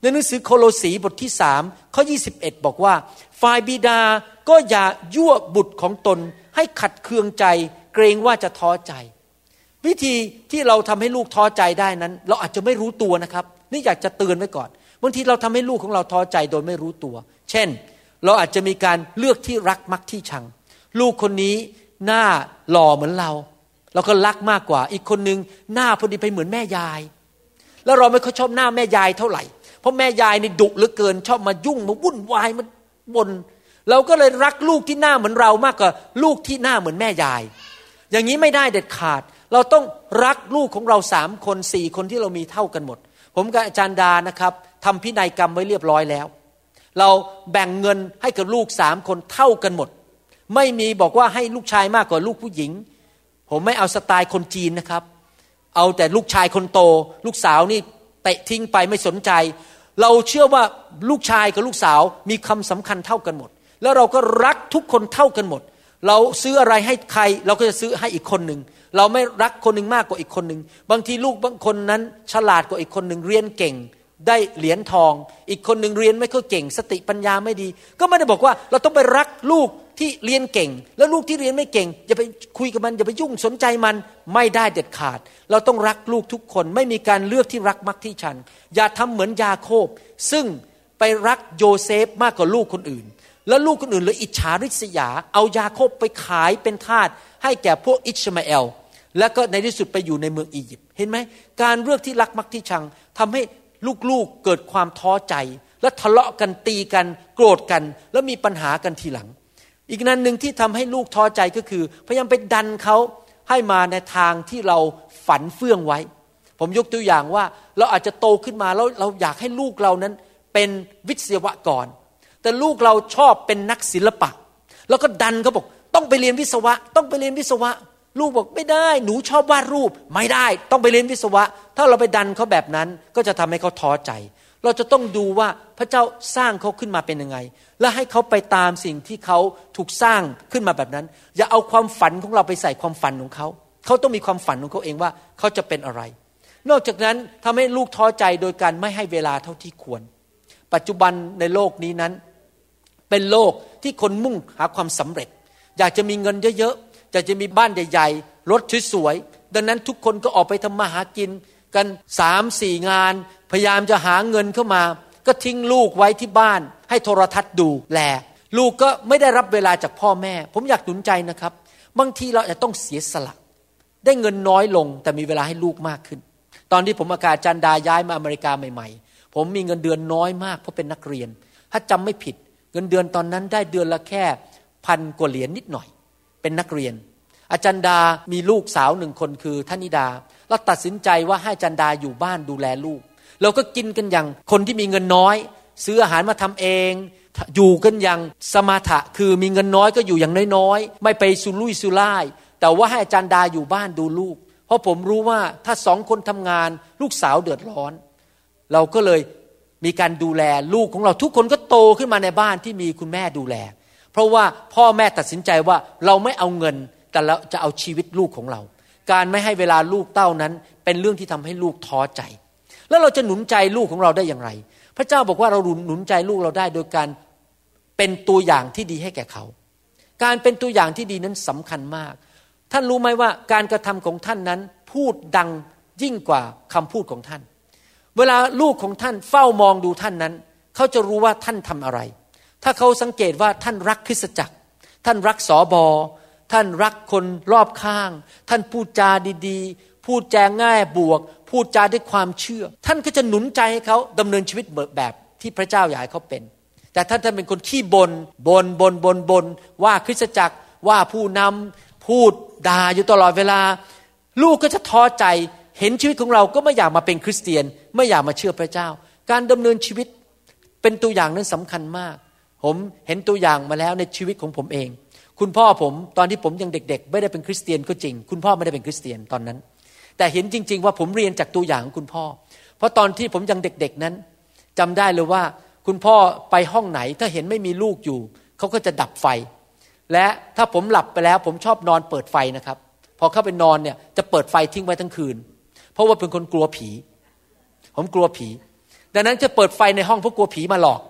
[0.00, 1.62] ในหนังสือโคโลสีบทที่สาม
[1.94, 2.02] ข้อ
[2.34, 2.94] 21 บอกว่า
[3.40, 4.00] ฝ่ายบิดา
[4.48, 6.18] ก็อย่ายั่วบุตรของตน
[6.56, 7.44] ให้ขัดเคืองใจ
[7.94, 8.92] เกรงว่าจะท้อใจ
[9.86, 10.14] วิธี
[10.50, 14.68] ที่เราทำให้ลูกท้อใจได้นั้น เราอาจจะไม่รู้ตัวนะครับ นี่อยากจะเตือนไว้ก่อน
[15.02, 17.16] บางทีเราทำให้ลูกของเราท้อใจโดยไม่รู้ตัว
[17.50, 17.68] เช่น
[18.24, 20.44] เราอาจจะมีการเลือกที่รักมักที่ชัง
[21.00, 21.56] ลูกคนนี้
[22.06, 22.22] หน้า
[22.70, 23.30] หล่อเหมือนเรา
[23.94, 25.38] เราก็รักมากกว่า อีกคนนึง
[25.74, 27.00] หน้าพอดีไปเหมือนแม่ยาย
[27.84, 29.42] แล้วเราไม่ค่อยชอบหน้าแม่ยายเท่าไหร่
[29.80, 32.66] เพราะแม่ยายนี่ดุเหลือเกิน ชอบมายุ่งมาวุ่นวายมัน
[33.14, 33.28] บน
[33.90, 35.90] เราก็เลยรักลูกที่หน้าเหมือนเรามากกว่า
[36.22, 37.42] ลูกที่หน้าเหมือนแม่ยาย
[38.10, 39.22] อย่างนี้ไม่ได้เด็ดขาด
[39.54, 39.84] เราต้อง
[40.24, 42.98] รักลูกของเราสามคนสี่คนที่เรามีเท่ากันหมด
[43.36, 44.52] ผมกับอาจารย์ดานะครับ
[44.84, 46.26] ทำพินัยกรรมไว้เรียบร้อยแล้ว
[46.98, 47.08] เรา
[47.52, 49.88] แบ่งเงินให้กับลูกสามคนเท่ากันหมด
[50.54, 52.70] ไม่มีบอกว่าให้ลูกชายมากกว่าลูกผู้หญิง
[53.50, 55.02] ผมไม่เอาสไตล์คนจีนนะครับ
[55.76, 56.80] เอาแต่ลูกชายคนโต
[57.26, 57.80] ลูกสาวนี่
[58.22, 59.30] เตะทิ้งไปไม่สนใจ
[60.00, 60.62] เราเชื่อว่า
[61.10, 63.50] ลูกชายกับลูกสาวมีคำสำคัญเท่ากันหมด
[63.82, 65.62] แล้วเราก็รักทุกคนเท่ากันหมด
[66.06, 68.60] เราซื้ออะไรให้ใครเราก็จะซื้อให้อีกคนหนึ่ง
[68.96, 70.60] เราไม่รักคนหนึ่งมากกว่าอีกคนหนึ่ง
[70.90, 73.74] บางทีลูกบางคนนั้น ฉลาดกว่าอีกคนหนึ่งเรียนเก่ง
[74.28, 75.12] ได้เหรียญทอง
[75.50, 77.68] อีกคนหนึ่งเรียนไม่ค่อยเก่ง สติปัญญาไม่ดี
[78.00, 82.22] ก็ไม่ได้บอกว่าเราต้องไปรักลูกที่เรียนเก่ง แล้วลูกที่เรียนไม่เก่งอย่าไป
[82.58, 83.94] คุยกับมันอย่าไปยุ่งสนใจมัน
[84.34, 85.18] ไม่ได้เด็ดขาด
[85.50, 88.36] เราต้องรักลูกทุกคน ไม่มีการเลือกที่รักมักที่ชัน
[88.74, 89.86] อย่าทำเหมือนยาโคบ
[90.30, 90.46] ซึ่ง
[90.98, 93.04] ไปรักโยเซฟมากกว่าลูกคนอื่น
[93.48, 97.08] แล้วลูกคนอื่นเลยอิจฉาริษยา เอายาโคบไปขายเป็นทาส
[97.42, 98.64] ให้แก่พวกอิชมาเอล
[99.18, 101.16] แล้วก็ในที่สุดไปอยู่ในเมืองอียิปต์เห็นไหม
[101.62, 102.84] การเลือกที่รักมักที่ชัง
[103.18, 103.42] ทำให้
[104.10, 105.34] ลูกๆเกิดความท้อใจ
[105.82, 107.06] และทะเลาะกันตีกัน
[107.36, 109.28] โกรธกัน แล้วมีปัญหากันทีหลัง
[109.90, 112.96] อีกนั้นหนึ่งที่ทำให้ลูกท้อใจก็คือ พยายามไปดันเขา
[113.48, 114.78] ให้มาในทางที่เรา
[115.26, 115.98] ฝันเฟื่องไว้
[116.60, 117.44] ผมยกตัวอย่างว่า
[117.78, 120.12] เราอาจจะโตขึ้นมาแล้วเราอยากให้ลูกเรานั้น
[120.54, 120.68] เป็น
[121.08, 121.86] วิศวกร
[122.42, 124.30] แต่ลูกเราชอบเป็นนักศิลปะ
[124.88, 127.70] แล้วก็ดันเขาบอกต้องไปเรียนวิศวะ ต้องไปเรียนวิศวะ
[128.18, 131.42] ลูกบอกไม่ได้ หนูชอบวาดรูปไม่ได้ ต้องไปเรียนวิศวะ
[131.76, 134.12] ถ้าเราไปดันเขาแบบนั้นก็จะทำให้เขาท้อใจ
[134.64, 136.02] เราจะต้องดูว่าพระเจ้า
[136.36, 137.38] สร้างเขาขึ้นมาเป็นยังไง
[137.80, 139.38] และให้เขาไปตามสิ่งที่เขา
[139.76, 141.06] ถูกสร้างขึ้นมาแบบนั้น
[141.36, 143.46] อย่าเอาความฝันของเราไปใส่ความฝันของเขา
[143.86, 146.02] เขาต้องมีความฝันของเขาเองว่าเขาจะเป็นอะไร
[146.70, 150.02] นอกจากนั้นทำให้ลูกท้อใจโดยการไม่ให้เวลาเท่าที่ควร
[150.74, 152.12] ปัจจุบันในโลกนี้นั้น
[153.10, 153.52] เป็นโลก
[153.82, 155.28] ที่คนมุ่งหาความสำเร็จ
[155.78, 156.74] อยากจะมีเงินเยอะ
[157.14, 158.60] จะจะมีบ้านใหญ่ๆรถ
[158.92, 161.30] สวยๆดังนั้นทุกคนก็ออกไปทำมาหากิน
[161.74, 161.86] กัน
[162.20, 163.14] สามสี่งาน
[163.50, 164.82] พยายามจะหาเงินเข้ามา
[165.26, 168.00] ก็ทิ้งลูกไว้ที่บ้าน ให้โทรทัศน์ดูแล
[168.58, 171.52] ลูกก็ไม่ได้รับเวลาจากพ่อแม่ ผมอยากหนุนใจนะครับ
[171.98, 173.34] บางทีเราจะต้องเสียสละ
[174.04, 176.20] ได้เงินน้อยลง แต่มีเวลาให้ลูกมากขึ้น
[176.72, 181.28] ตอนที่ผมอากาศจันดาย้ายมาอเมริกาใหม่ๆ ผมมีเงินเดือนน้อยมากเพราะเป็นนักเรียน
[181.72, 182.36] ถ้าจำไม่ผิด
[182.72, 184.24] เงินเดือนตอนนั้นได้เดือนละแค่
[184.86, 185.86] พันกว่าเหรียญนนิดหน่อย
[186.44, 186.94] เป็นนักเรียน
[187.52, 187.98] อาจารย์ดา
[188.32, 190.08] มีลูกสาวหนึ่งคนคือท่านิดา
[190.48, 193.00] เราตัดสินใจว่าให้อาจารย์ดาอยู่บ้านดูแลลูก
[193.42, 195.36] เราก็กินกันอย่างคนที่มีเงินน้อย
[195.84, 196.92] ซื้ออาหารมาทำเอง
[197.54, 198.20] อยู่กันอย่าง
[198.52, 202.24] สมาถะคือมีเงินน้อยก็อยู่อย่างน้อยๆ ไม่ไปสุรุ่ยสุร่าย
[202.60, 206.68] แต่ว่าให้อาจารย์ดาอยู่บ้านดูลูก เพราะผมรู้ว่าถ้าสองคนทำงาน
[207.00, 207.92] ลูกสาวเดือดร้อน
[208.72, 209.20] เราก็เลย
[209.84, 210.42] มีการดูแล
[210.74, 213.56] ลูกของเราทุกคนก็โตขึ้นมาในบ้านที่มีคุณแม่ดูแล
[214.14, 216.76] เพราะว่าพ่อแม่ตัดสินใจว่าเราไม่เอาเงิน
[217.12, 218.60] แต่เราจะเอาชีวิตลูกของเรา
[219.12, 220.52] การไม่ให้เวลาลูกเต้านั้น
[220.84, 222.22] เป็นเรื่องที่ทำให้ลูกท้อใจ
[222.88, 224.50] แล้วเราจะหนุนใจลูกของเราได้อย่างไร
[224.96, 227.08] พระเจ้าบอกว่าเราหนุนใจลูกเราได้โดยการ
[227.96, 229.44] เป็นตัวอย่างที่ดีให้แก่เขา
[230.24, 232.14] การเป็นตัวอย่างที่ดีนั้นสำคัญมาก
[232.72, 234.60] ท่านรู้ไหมว่าการกระทำของท่านนั้น
[234.92, 235.50] พูดดัง
[236.02, 236.42] ยิ่งกว่า
[236.74, 237.42] คำพูดของท่าน
[238.18, 240.34] เวลาลูกของท่านเฝ้ามองดูท่านนั้น
[240.76, 242.00] เขาจะรู้ว่าท่านทำอะไร
[242.64, 244.54] ถ้าเขาสังเกตว่าท่านรักคริสตจักร
[245.06, 245.86] ท่านรักสอบอ
[246.52, 248.10] ท่านรักคนรอบข้าง
[248.48, 249.10] ท่านพูดจา
[249.48, 256.42] ดีๆ พูดแจงง่ายบวก พูดจาด้วยความเชื่อ ท่านก็จะหนุนใจให้เขาดำเนินชีวิตแบบที่พระเจ้าอยากให้เขาเป็น
[256.92, 258.10] แต่ท่านท่านเป็นคนขี้บน
[258.48, 259.44] บนบนบนบน
[259.84, 260.54] ว่าคริสตจักร
[260.88, 262.32] ว่าผู้นำพูด
[262.68, 263.60] ด่าอยู่ตลอดเวลา
[264.42, 265.24] ลูกก็จะท้อใจ
[265.78, 267.64] เห็นชีวิตของเราก็ไม่อยากมาเป็นคริสเตียน
[267.96, 268.88] ไม่อยากมาเชื่อพระเจ้า
[269.30, 270.06] การดำเนินชีวิต
[270.82, 272.16] เป็นตัวอย่างนั้นสำคัญมาก
[272.64, 274.88] ผมเห็นตัวอย่างมาแล้วในชีวิตของผมเอง
[275.40, 279.58] คุณพ่อผมตอนที่ผมยังเด็ก ๆ ไม่ได้เป็นคริสเตียนก็จริง คุณพ่อไม่ได้เป็นคริสเตียนตอนนั้น
[280.16, 282.24] แต่เห็นจริง ๆ ว่าผมเรียนจากตัวอย่างของคุณพ่อ
[282.78, 284.14] เพราะตอนที่ผมยังเด็ก ๆนั้น
[284.78, 285.42] จำได้เลยว่า
[285.86, 286.14] คุณพ่อ
[286.50, 288.18] ไปห้องไหนถ้าเห็นไม่มีลูกอยู่
[288.58, 289.26] เขาก็จะดับไฟ
[290.12, 292.78] และถ้าผมหลับไปแล้ว ผมชอบนอนเปิดไฟนะครับ
[293.18, 295.36] พอเข้าไปนอนเนี่ยจะเปิดไฟทิ้งไว้ทั้งคืน
[295.92, 296.88] เพราะว่าเป็นคนกลัวผี
[297.96, 298.48] ผมกลัวผี
[299.14, 301.00] ดังนั้นจะเปิดไฟในห้องเพราะกลัวผีมาหลอก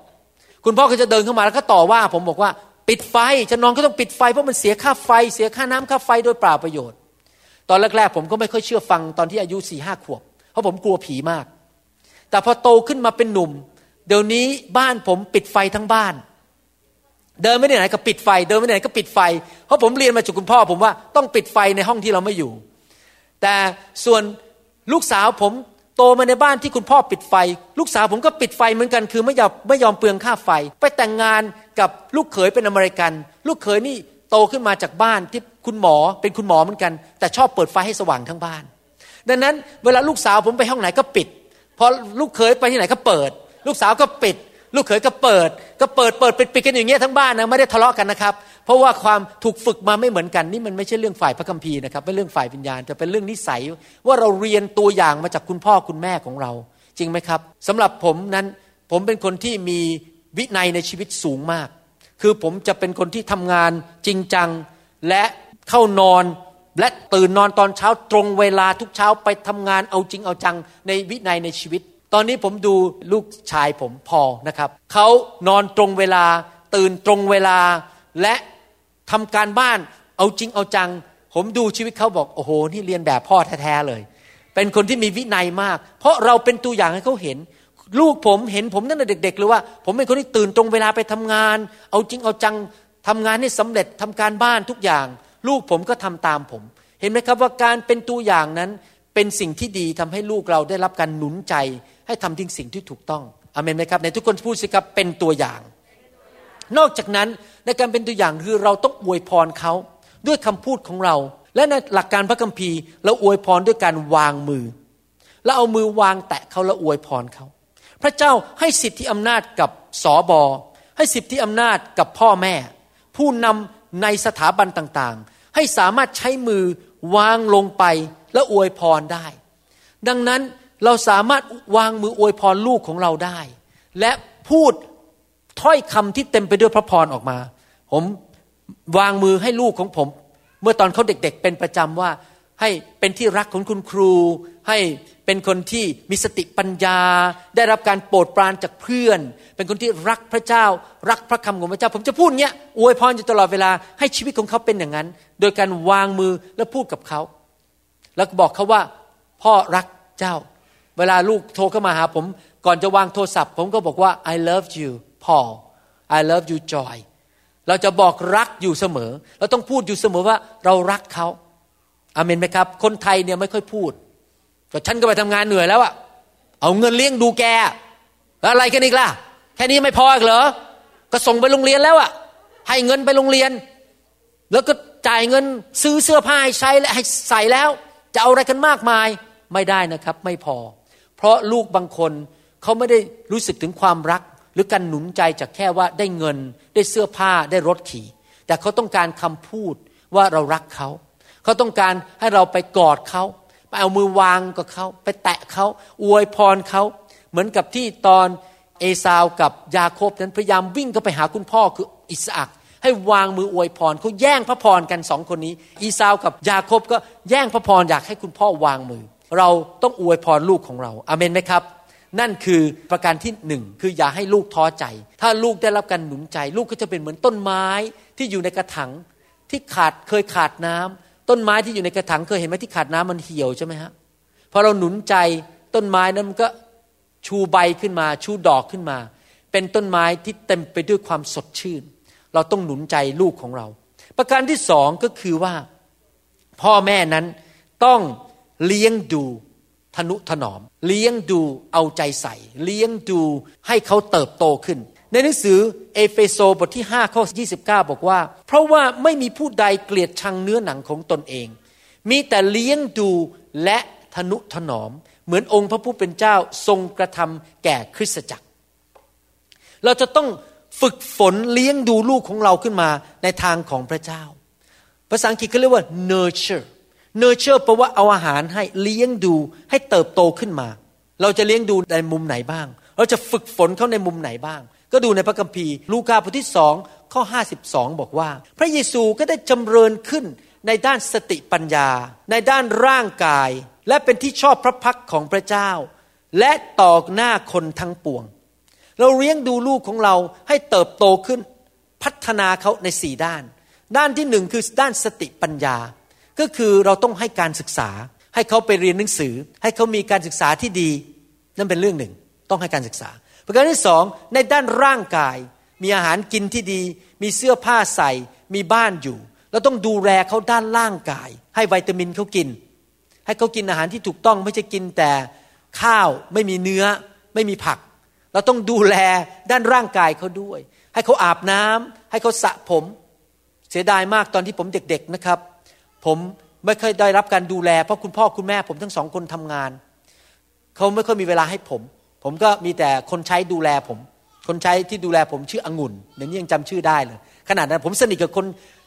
[0.64, 2.50] คุณพ่อก็จะเดินเข้ามาแล้วก็ต่อว่า ผมบอกว่า
[2.88, 3.16] ปิดไฟ
[3.50, 6.98] จะนอนก็ต้องปิดไฟเพราะมันเสียค่าไฟ เสียค่าน้ำค่าไฟโดยเปล่าประโยชน์
[7.68, 11.44] ตอนแรกๆผมก็ไม่ค่อยเชื่อฟังตอนที่อายุสี่ห้าขวบ เพราะผมกลัวผีมาก
[12.30, 13.50] แต่พอโตขึ้นมาเป็นหนุ่ม
[14.08, 14.46] เดี๋ยวนี้
[14.78, 16.14] บ้านผมปิดไฟทั้งบ้าน
[17.42, 19.18] เดินไม่ได้ไหนก็ปิดไฟ เดินไม่ได้ไหนก็ปิดไฟ
[19.66, 22.52] เพราะผมเรียนมาจากคุณพ่อ ผมว่าต้องปิดไฟในห้องที่เราไม่อยู่
[23.42, 23.54] แต่
[24.04, 24.22] ส่วน
[24.92, 25.52] ลูกสาวผม
[25.96, 27.34] โตมาในบ้านที่คุณพ่อปิดไฟ
[27.78, 31.42] ลูกสาวผมก็ปิดไฟเหมือนกัน คือไม่ยอมไม่ยอมเปลืองค่าไฟ ไปแต่งงาน
[31.80, 33.12] กับลูกเขยเป็นอเมริกัน
[33.46, 33.96] ลูกเขยนี่
[34.30, 38.62] โตขึ้นมาจากบ้านที่คุณหมอเป็นคุณหมอเหมือนกัน แต่ชอบเปิดไฟให้สว่างทั้งบ้าน
[39.28, 39.54] ดังนั้น
[39.84, 41.28] เวลาลูกสาวผมไปห้องไหนก็ปิด
[41.78, 41.86] พอ
[42.20, 43.30] ลูกเขยไปที่ไหนก็เปิด
[43.66, 44.36] ลูกสาวก็ปิด
[44.74, 45.48] ลูกเขยก็เปิด
[45.80, 48.34] ก็เปิดเปิดปิดปิดกันอย่างเงี้ยทั้งบ้านนะไม่ได้ทะเลาะกันนะครับ
[48.64, 53.60] เพราะว่าความถูกฝึกมาไม่เหมือนกันนี่มันไม่ใช่เรื่องฝ่ายพระคัมภีร์นะครับเป็นเรื่องฝ่ายวิญญาณแต่เป็นเรื่องนิสัย
[54.06, 56.52] ว่าเราเรียนตัวอย่างมาจากคุณพ่อคุณแม่ของเรา
[56.98, 58.46] จริงไหมครับสำหรับผมนั้น
[58.90, 59.80] ผมเป็นคนที่มี
[60.38, 61.68] วินัยในชีวิตสูงมาก
[62.22, 63.70] คือผมจะเป็นคนที่ทำงาน
[64.06, 64.48] จริงจัง
[65.08, 65.22] และ
[65.70, 66.24] เข้านอน
[66.78, 70.56] และตื่นนอนตอนเช้าตรงเวลาทุกเช้าไปทำงานเอาจริงเอาจัง
[70.86, 71.82] ในวินัยในชีวิต
[72.14, 72.74] ตอนนี้ผมดู
[73.12, 75.06] ลูกชายผมพอนะครับ เขา
[75.48, 76.24] นอนตรงเวลา
[76.74, 77.58] ตื่นตรงเวลา
[78.22, 78.34] และ
[79.10, 79.78] ทำการบ้าน
[80.16, 80.90] เอาจริงเอาจัง
[81.34, 84.00] ผมดูชีวิตเขาบอก โอ้โห นี่เรียนแบบพ่อแท้ๆเลย
[84.54, 87.38] เป็นคนที่มีวินัยมาก เพราะเราเป็นตัวอย่างให้เขาเห็น
[88.00, 91.58] ลูกผมเห็นผมตั้งแต่เด็ก ๆ เลยว่า ผมเป็นคนที่ตื่นตรงเวลาไปทำงาน
[91.90, 92.56] เอาจริงเอาจัง
[93.08, 95.06] ทำงานให้สำเร็จทำการบ้านทุกอย่าง
[95.48, 96.62] ลูกผมก็ทำตามผม
[97.00, 98.70] เห็นไหมครับว่าการเป็นตัวอย่างนั้น
[99.14, 101.54] เป็นสิ่งที่ดีทำให้ลูกเราได้รับการหนุนใจ
[102.06, 103.22] ให้ทำทิ้งสิ่งที่ถูกต้อง
[103.54, 105.60] อเมนไหมครับในทุกคนพูดสิครับเป็นตัวอย่าง
[106.78, 107.28] นอกจากนั้น
[107.66, 109.72] ในการเป็นตัวอย่างคือเราต้องอวยพรเขา
[110.26, 111.16] ด้วยคำพูดของเรา
[111.56, 114.64] และในหลักการพระคัมภีร์ เราอวยพรด้วยการวางมือ
[115.44, 117.46] แล้วเอามือวางแตะเขาแล้วอวยพรเขา
[118.02, 119.70] พระเจ้าให้สิทธิอำนาจกับ
[120.02, 120.42] สอบอ
[120.96, 122.54] ให้สิทธิอำนาจกับพ่อแม่
[123.16, 126.64] ผู้นำในสถาบันต่างๆ ให้สามารถใช้มือ
[127.16, 127.84] วางลงไป
[128.34, 129.26] และอวยพรได้
[130.08, 130.40] ดังนั้น
[130.84, 131.42] เราสามารถ
[131.76, 133.38] วางมืออวยพรลูกของเราได้
[134.00, 134.12] และ
[134.50, 134.72] พูด
[135.60, 137.38] ถ้อยคำที่เต็มไปด้วยพระพรออกมา
[137.92, 138.04] ผม
[138.98, 140.08] วางมือให้ลูกของผม
[140.62, 142.10] เมื่อตอนเขาเด็ก ๆ เป็นประจำว่า
[142.60, 142.70] ให้
[143.00, 144.12] เป็นที่รักของคุณครู
[144.68, 144.78] ให้
[145.26, 146.98] เป็นคนที่มีสติปัญญา
[147.56, 149.20] ได้รับการโปรดปรานจากเพื่อน
[149.56, 150.64] เป็นคนที่รักพระเจ้า
[151.10, 155.06] รักพระคำของพระเจ้า ผมจะพูดเงี้ยอวยพรอยู่ตลอดเวลาให้ชีวิตของเขาเป็นอย่างนั้น
[155.40, 157.20] โดยการวางมือแล้วพูดกับเขา
[158.16, 158.82] แล้วบอกเขาว่า
[159.42, 159.86] พ่อรัก
[160.18, 160.34] เจ้า
[160.98, 162.24] เวลาลูกโทรเข้ามาหาผม
[162.66, 164.90] ก่อนจะวางโทรศัพท์ ผมก็บอกว่า I love you
[165.24, 165.50] Paul
[166.18, 166.96] I love you Joy
[167.68, 171.26] เราจะบอกรักอยู่เสมอ เราต้องพูดอยู่เสมอว่าเรารักเขา
[172.16, 173.92] อาเมนไหมครับ คนไทยเนี่ยไม่ค่อยพูด
[174.72, 175.92] ก็ฉันก็ไปทำงานเหนื่อยแล้วอะ
[176.60, 177.44] เอาเงินเลี้ยงดูแก
[178.40, 179.08] แล้วอะไรกันอีกล่ะ
[179.56, 180.42] แค่นี้ไม่พออีกเหรอ
[181.12, 182.10] ก็ส่งไปโรงเรียนแล้วอะ
[182.68, 183.50] ให้เงินไปโรงเรียน
[184.52, 184.72] แล้วก็
[185.08, 185.44] จ่ายเงิน
[185.82, 187.68] ซื้อเสื้อผ้าให้ใช้และให้ใส่แล้ว
[188.14, 189.08] จะเอาอะไรกันมากมาย
[189.54, 190.56] ไม่ได้นะครับ ไม่พอ
[191.24, 192.12] ราะลูกบางคน
[192.62, 192.98] เขาไม่ได้
[193.32, 194.22] รู้สึกถึงความรัก
[194.54, 196.38] หรือการหนุนใจจากแค่ว่าได้เงิน
[196.74, 198.06] ได้เสื้อผ้าได้รถขี่
[198.46, 199.74] แต่เขาต้องการคำพูด
[200.14, 200.88] ว่าเรารักเขา
[201.44, 203.24] เขาต้องการให้เราไปกอดเขา
[203.68, 205.66] ไปเอามือวางกับเขาไปแตะเขา
[206.04, 206.82] อวยพรเขา
[207.30, 208.26] เหมือนกับที่ตอน
[208.80, 212.50] เอซาวกับยาโคบนั้นพยายามวิ่งเข้าไปหาคุณพ่อคืออิสอัก
[212.82, 216.96] ให้วางมืออวยพรเขาแย่งพระพรกันสองคนนี้ อีซาวกับยาโคบก็
[217.30, 219.04] แย่งพระพรอยากให้คุณพ่อวางมือ
[219.38, 219.48] เรา
[219.82, 221.62] ต้องอวยพรลูกของเราอาเมนไหมครับ
[222.20, 224.84] นั่นคือประการที่หนึ่งคืออย่าให้ลูกท้อใจ
[225.20, 227.66] ถ้าลูกได้รับการหนุนใจ ลูกก็จะเป็นเหมือนต้นไม้
[228.18, 228.90] ที่อยู่ในกระถาง
[229.50, 233.90] ที่ขาดเคยขาดน้ำต้นไม้ที่อยู่ในกระถางเคยเห็นไหมที่ขาดน้ำมันเหี่ยวใช่ไหมฮะ
[234.52, 235.14] พอเราหนุนใจ
[235.74, 236.48] ต้นไม้นั้นมันก็
[237.26, 238.98] ชูใบขึ้นมา ชูดอกขึ้นมา
[239.52, 241.82] เป็นต้นไม้ที่เต็มไปด้วยความสดชื่น
[242.34, 243.66] เราต้องหนุนใจลูกของเรา
[244.18, 245.54] ประการที่สองก็คือว่า
[246.62, 247.24] พ่อแม่นั้น
[247.84, 248.00] ต้อง
[248.66, 249.24] เลี้ยงดู
[249.96, 251.40] ทนุถนอม เลี้ยงดู
[251.72, 253.22] เอาใจใส่ เลี้ยงดู
[253.66, 254.78] ให้เขาเติบโตขึ้น
[255.12, 255.58] ในหนังสือ
[255.94, 257.22] เอเฟโซบทที่ 5 ข้อ
[257.56, 261.48] 29 บอกว่า เพราะว่าไม่มีผู้ใดเกลียดชังเนื้อหนังของตนเอง
[262.10, 263.10] มีแต่เลี้ยงดู
[263.64, 263.78] และ
[264.14, 264.90] ทนุถนอม
[265.26, 266.34] เหมือนองค์พระผู้เป็นเจ้า
[266.66, 268.46] ทรงกระทำแก่คริสตจักร
[269.84, 270.28] เราจะต้อง
[270.80, 272.90] ฝึกฝนเลี้ยงดูลูกของเราขึ้นมา
[273.22, 274.22] ในทางของพระเจ้า
[275.10, 276.64] ภาษาอังกฤษเขาเรียกว่า nurture
[277.20, 279.34] nurture แปลว่าเอาอาหารให้เลี้ยงดู
[279.70, 280.68] ให้เติบโตขึ้นมา
[281.22, 284.60] เราจะเลี้ยงดูในมุมไหนบ้าง เราจะฝึกฝนเขาในมุมไหนบ้าง
[284.92, 286.74] ก็ดูในพระคัมภีร์ ลูกาบทที่สอง
[287.12, 287.22] ข้อ
[287.60, 290.24] 52 บอกว่า พระเยซูก็ได้จำเริญขึ้น
[290.66, 291.88] ในด้านสติปัญญา
[292.30, 293.50] ในด้านร่างกาย
[293.88, 295.70] และเป็นที่ชอบพระพักของพระเจ้า
[296.38, 298.24] และต่อหน้าคนทั้งปวง
[299.00, 300.16] เราเลี้ยงดูลูกของเรา
[300.48, 301.40] ให้เติบโตขึ้น
[302.02, 303.42] พัฒนาเขาในสี่ด้าน
[303.96, 305.76] ด้านที่หนึ่งคือด้านสติปัญญา
[306.40, 307.90] ก็คือเราต้องให้การศึกษา
[308.34, 310.90] ให้เขาไปเรียนหนังสือ ให้เขามีการศึกษาที่ดี
[311.58, 312.12] นั่นเป็นเรื่องหนึ่ง
[312.50, 313.10] ต้องให้การศึกษา
[313.46, 314.02] ประการที่สอง
[314.34, 315.36] ในด้านร่างกาย
[315.82, 316.82] มีอาหารกินที่ดี
[317.22, 318.10] มีเสื้อผ้าใส่
[318.54, 319.18] มีบ้านอยู่
[319.50, 322.48] เราต้องดูแลเขาด้านร่างกาย ให้วิตามินเขากิน
[323.26, 325.12] ให้เขากินอาหารที่ถูกต้องไม่ใช่กินแต่
[325.80, 326.84] ข้าวไม่มีเนื้อ
[327.34, 327.78] ไม่มีผัก
[328.32, 328.96] เราต้องดูแล
[329.50, 330.60] ด้านร่างกายเขาด้วย
[330.94, 332.84] ให้เขาอาบน้ำให้เขาสระผม
[333.70, 335.38] เสียดายมากตอนที่ผมเด็ก ๆนะครับ
[336.04, 336.18] ผม
[336.64, 339.70] ไม่เคยได้รับการดูแล เพราะคุณพ่อคุณแม่ ผมทั้งสองคนทำงาน
[340.76, 341.80] เขาไม่ค่อยมีเวลาให้ผม
[342.24, 343.98] ผมก็มีแต่คนใช้ดูแลผม
[344.48, 348.46] คนใช้ที่ดูแลผมชื่อองุ่นเดี๋ยวนี้ยังจำชื่อได้เลย ขนาดนั้นผมสนิทกับคน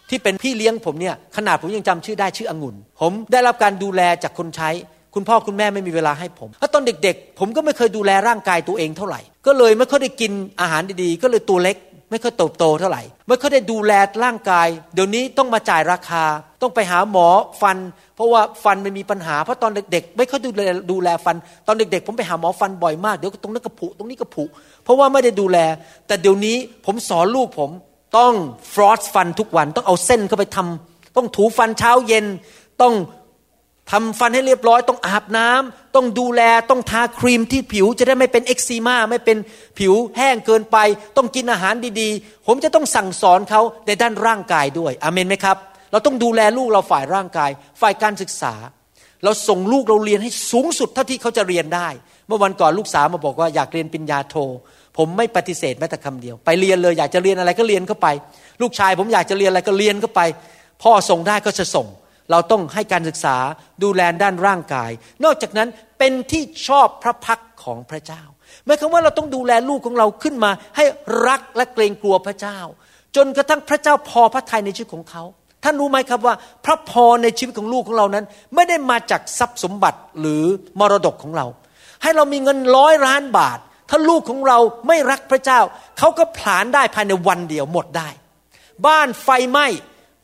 [0.09, 4.69] ที่เป็นพี่เลี้ยงผมเนี่ยขนาดผมยังจำชื่อได้ชื่อองุ่น ผมได้รับการดูแลจากคนใช้
[5.15, 11.75] คุณพ่อคุณแม่ไม่มีเวลาให้ผมแล้วตอนเด็กๆ ผมก็ไม่เคยดูแลร่างกายตัวเองเท่าไหร่ ก็เลยไม่ค่อยได้กินอาหารดีๆ ก็เลยตัวเล็ก
[12.09, 13.91] ไม่ค่อยโตโตเท่าไหร่ ไม่ค่อยได้ดูแล
[14.23, 16.23] ร่างกาย เดี๋ยวนี้ต้องมาจ่ายราคา
[16.61, 17.27] ต้องไปหาหมอ
[17.61, 17.77] ฟัน
[18.15, 21.35] เพราะว่าฟันมันมีปัญหา เพราะตอนเด็กๆ ไม่ค่อยดูแลดูแลฟัน
[21.67, 24.43] ตอนเด็กๆ ผมไปหาหมอฟันบ่อยมาก เดี๋ยวตรงนั้นกระผุตรงนี้กระผุ
[24.83, 25.57] เพราะว่าไม่ได้ดูแล
[26.07, 27.71] แต่เดี๋ยวนี้ผมสอนลูกผม
[28.17, 28.33] ต้อง
[28.73, 32.25] ฟรอสฟันทุกวัน ต้องเอาเส้นเข้าไปทำต้องถูฟันเช้าเย็น
[32.81, 32.93] ต้อง
[33.91, 39.37] ทำฟันให้เรียบร้อยต้องอาบน้ำต้องดูแลต้องทาครีมที่ผิวจะได้ไม่เป็นเอ็กซีมาไม่เป็น
[39.79, 40.77] ผิวแห้งเกินไป
[41.17, 45.57] ต้องกินอาหารดีๆ ผมจะต้องสั่งสอนเขาในด้านร่างกายด้วยอเมนไหมครับ
[45.91, 47.49] เราต้องดูแลลูกเราฝ่ายร่างกาย
[47.81, 48.53] ฝ่ายการศึกษา
[49.23, 51.87] เราส่งลูกเราเรียนให้สูงสุดเท่าที่เขาจะเรียนได้
[52.27, 54.35] เมื่อวันก่อนลูกสาวมาบอกว่าอยากเรียนปริญญาโท
[54.97, 58.07] ผมไม่ปฏิเสธแม้แต่คำเดียว ไปเรียนเลยอยากจะเรียนอะไรก็เรียนเข้าไป
[58.61, 60.21] ลูกชายผมอยากจะเรียนอะไรก็เรียนเข้าไป
[60.83, 61.87] พ่อส่งได้ก็จะส่ง
[62.31, 63.37] เราต้องให้การศึกษา
[63.83, 64.91] ดูแลด้านร่างกาย
[65.23, 68.23] นอกจากนั้นเป็นที่ชอบพระพักของพระเจ้า
[68.65, 70.85] หมายความว่าเราต้องดูแลลูกของเราขึ้นมา ให้
[71.27, 72.59] รักและเกรงกลัวพระเจ้า
[73.15, 75.23] จนกระทั่งพระเจ้าพอพระทัยในชีวิตของเขา
[75.63, 76.35] ท่านรู้ไหมครับว่า
[76.65, 80.43] พระพรในชีวิตของลูกของเรานั้น ไม่ได้มาจากทรัพย์สมบัติหรือ
[80.79, 81.45] มรดกของเรา
[82.01, 83.59] ให้เรามีเงินร้อยล้านบาท
[83.89, 85.59] ถ้าลูกของเราไม่รักพระเจ้า
[85.97, 88.09] เขาก็ผลาญได้ภายในวันเดียวหมดได้
[88.87, 89.67] บ้านไฟไหม้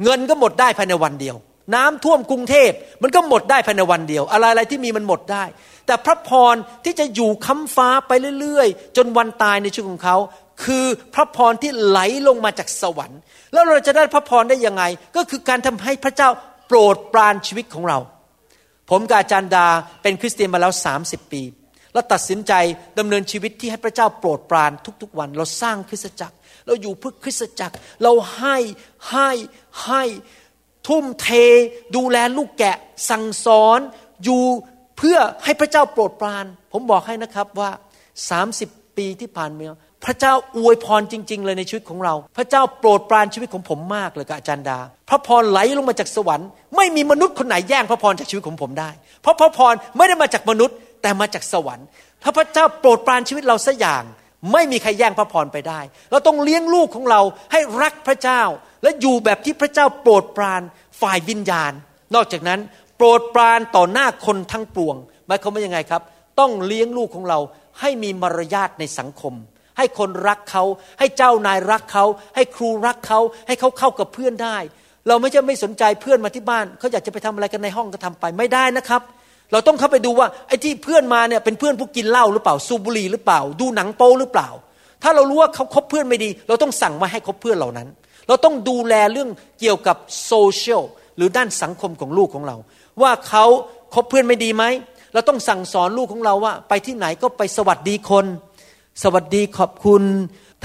[0.04, 1.36] เงินก็หมดได้ภายในวันเดียว
[1.76, 2.72] น้ำท่วมกรุงเทพ
[3.04, 5.44] มันก็หมดได้ภายในวันเดียว อะไรอะไรที่มีมันหมดได้
[5.88, 10.18] แต่พระพรที่จะอยู่ค้ำฟ้าไปเรื่อยๆ จนวันตายในชีวิตของเขา
[10.64, 13.20] คือพระพรที่ไหลลงมาจากสวรรค์
[13.54, 14.84] แล้วเราจะได้พระพรได้ยังไง
[15.16, 16.30] ก็คือการทำให้พระเจ้า
[16.68, 18.00] โปรดปรานชีวิตของเรา
[18.90, 19.68] ผมกับอาจารย์ดา
[20.02, 21.42] เป็นคริสเตียนมาแล้ว 30 ปี
[21.94, 22.54] เราตัดสินใจ
[23.00, 24.72] ดำเนินชีวิตที่ให้พระเจ้าโปรดปราน
[25.02, 28.58] ทุกๆวัน เราสร้างคริสตจักร เราอยู่เพื่อคริสตจักร เราให้
[29.12, 29.30] ให้
[29.86, 30.04] ให้
[30.88, 31.28] ทุ่มเท
[31.96, 32.78] ดูแลลูกแกะ
[33.10, 33.80] สั่งสอน
[34.24, 34.44] อยู่
[34.98, 37.70] เพื่อให้พระเจ้าโปรดปราน ผมบอกให้นะครับว่า
[38.34, 48.90] 30 ปีที่ผ่านมาพระเจ้าอวยพรจริง ๆ เลยในชีวิตของเรา พระเจ้าโปรดปรานชีวิตของผมมากเลยกับอาจารย์ดา พระพรไหลลงมาจากสวรรค์ ไม่มีมนุษย์คนไหนแย่งพระพรจากชีวิตของผมได้
[49.22, 51.86] เพราะพระพรไม่ได้มาจากมนุษย์แต่มาจากสวรรค์
[52.24, 54.04] ถ้าพระเจ้าโปรดปรานชีวิตเราสักอย่าง
[54.52, 55.80] ไม่มีใครแย่งพระพรไปได้
[56.12, 58.42] เราต้องเลี้ยงลูกของเราให้รักพระเจ้า
[58.84, 60.62] และอยู่แบบที่พระเจ้าโปรดปราน
[61.02, 61.72] ฝ่ายวิญญาณ
[62.16, 62.60] นอกจากนั้น
[62.98, 64.96] โปรดปรานต่อหน้าคนทั้งปวง
[65.28, 66.02] หมายความว่ายังไงครับ
[66.40, 67.40] ต้องเลี้ยงลูกของเรา
[67.80, 69.34] ให้มีมารยาทในสังคม
[69.78, 70.64] ให้คนรักเขา
[71.00, 74.58] ให้เจ้านายรักเขา ให้ครูรักเขา ให้เขาเข้ากับเพื่อนได้
[75.08, 79.02] เราไม่ใช่ไม่สนใจเพื่อนมาที่บ้านเขาอยากจะไปทำอะไรกันในห้องก็ทำไปไม่ได้นะครับ
[79.52, 84.50] เราต้องเข้าไปดูว่าไอ้ที่เพื่อนมาเนี่ยเป็นเพื่อนผู้กินเหล้าหรือเปล่าสูบบุหรี่หรือเปล่า ดูหนังโป๊หรือเปล่า
[85.04, 87.88] ถ้าเรารู้ว่าเขาคบเพื่อนไม่ดี เราต้องสั่งมาให้คบเพื่อนเหล่านั้น
[88.28, 90.82] เราต้องดูแลเรื่องเกี่ยวกับโซเชียล
[91.18, 92.58] หรือด้านสังคมของลูกของเรา
[93.02, 93.46] ว่าเขา
[93.94, 94.64] คบเพื่อนไม่ดีไหม
[95.14, 98.26] เราต้องสั่งสอนลูกของเราว่า ไปที่ไหนก็ไปสวัสดีคน
[99.04, 100.04] สวัสดีขอบคุณ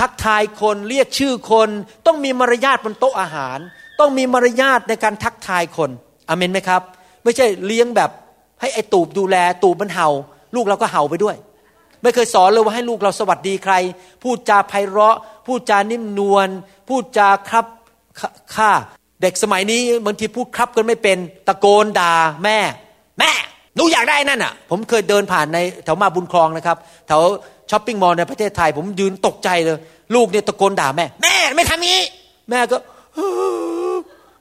[0.00, 1.68] ทักทายคนเรียกชื่อคน
[2.06, 3.58] ต้องมีมารยาทบนโต๊ะอาหาร
[4.00, 5.90] ต้องมีมารยาทในการทักทายคน
[6.28, 6.82] อเมนไหมครับ
[7.24, 8.10] ไม่ใช่เลี้ยงแบบ
[8.60, 10.08] ให้ไอ้ตูบดูแลตูบมันเห่า
[10.54, 11.36] ลูกเราก็เห่าไปด้วย
[12.02, 13.74] ไม่เคยสอนเลยว่าให้ลูกเราสวัสดีใคร
[14.22, 16.48] พูดจาไพเราะ พูดจานิ่มนวล
[16.88, 17.66] พูดจาครับ
[18.54, 18.70] ค่า
[19.22, 22.58] เด็กสมัยนี้บางทีพูดครับกันไม่เป็น ตะโกนด่าแม่
[23.18, 23.30] แม่
[23.74, 27.20] หนูอยากได้นั่นอะ ผมเคยเดินผ่านในแถวมาบุญคลองนะครับแถว
[27.70, 29.78] ช้อปปิ้งมอลล์ในประเทศไทย ผมยืนตกใจเลย
[30.14, 31.98] ลูกเนี่ยตะโกนด่าแม่ แม่ไม่ทำนี้
[32.50, 32.76] แม่ก็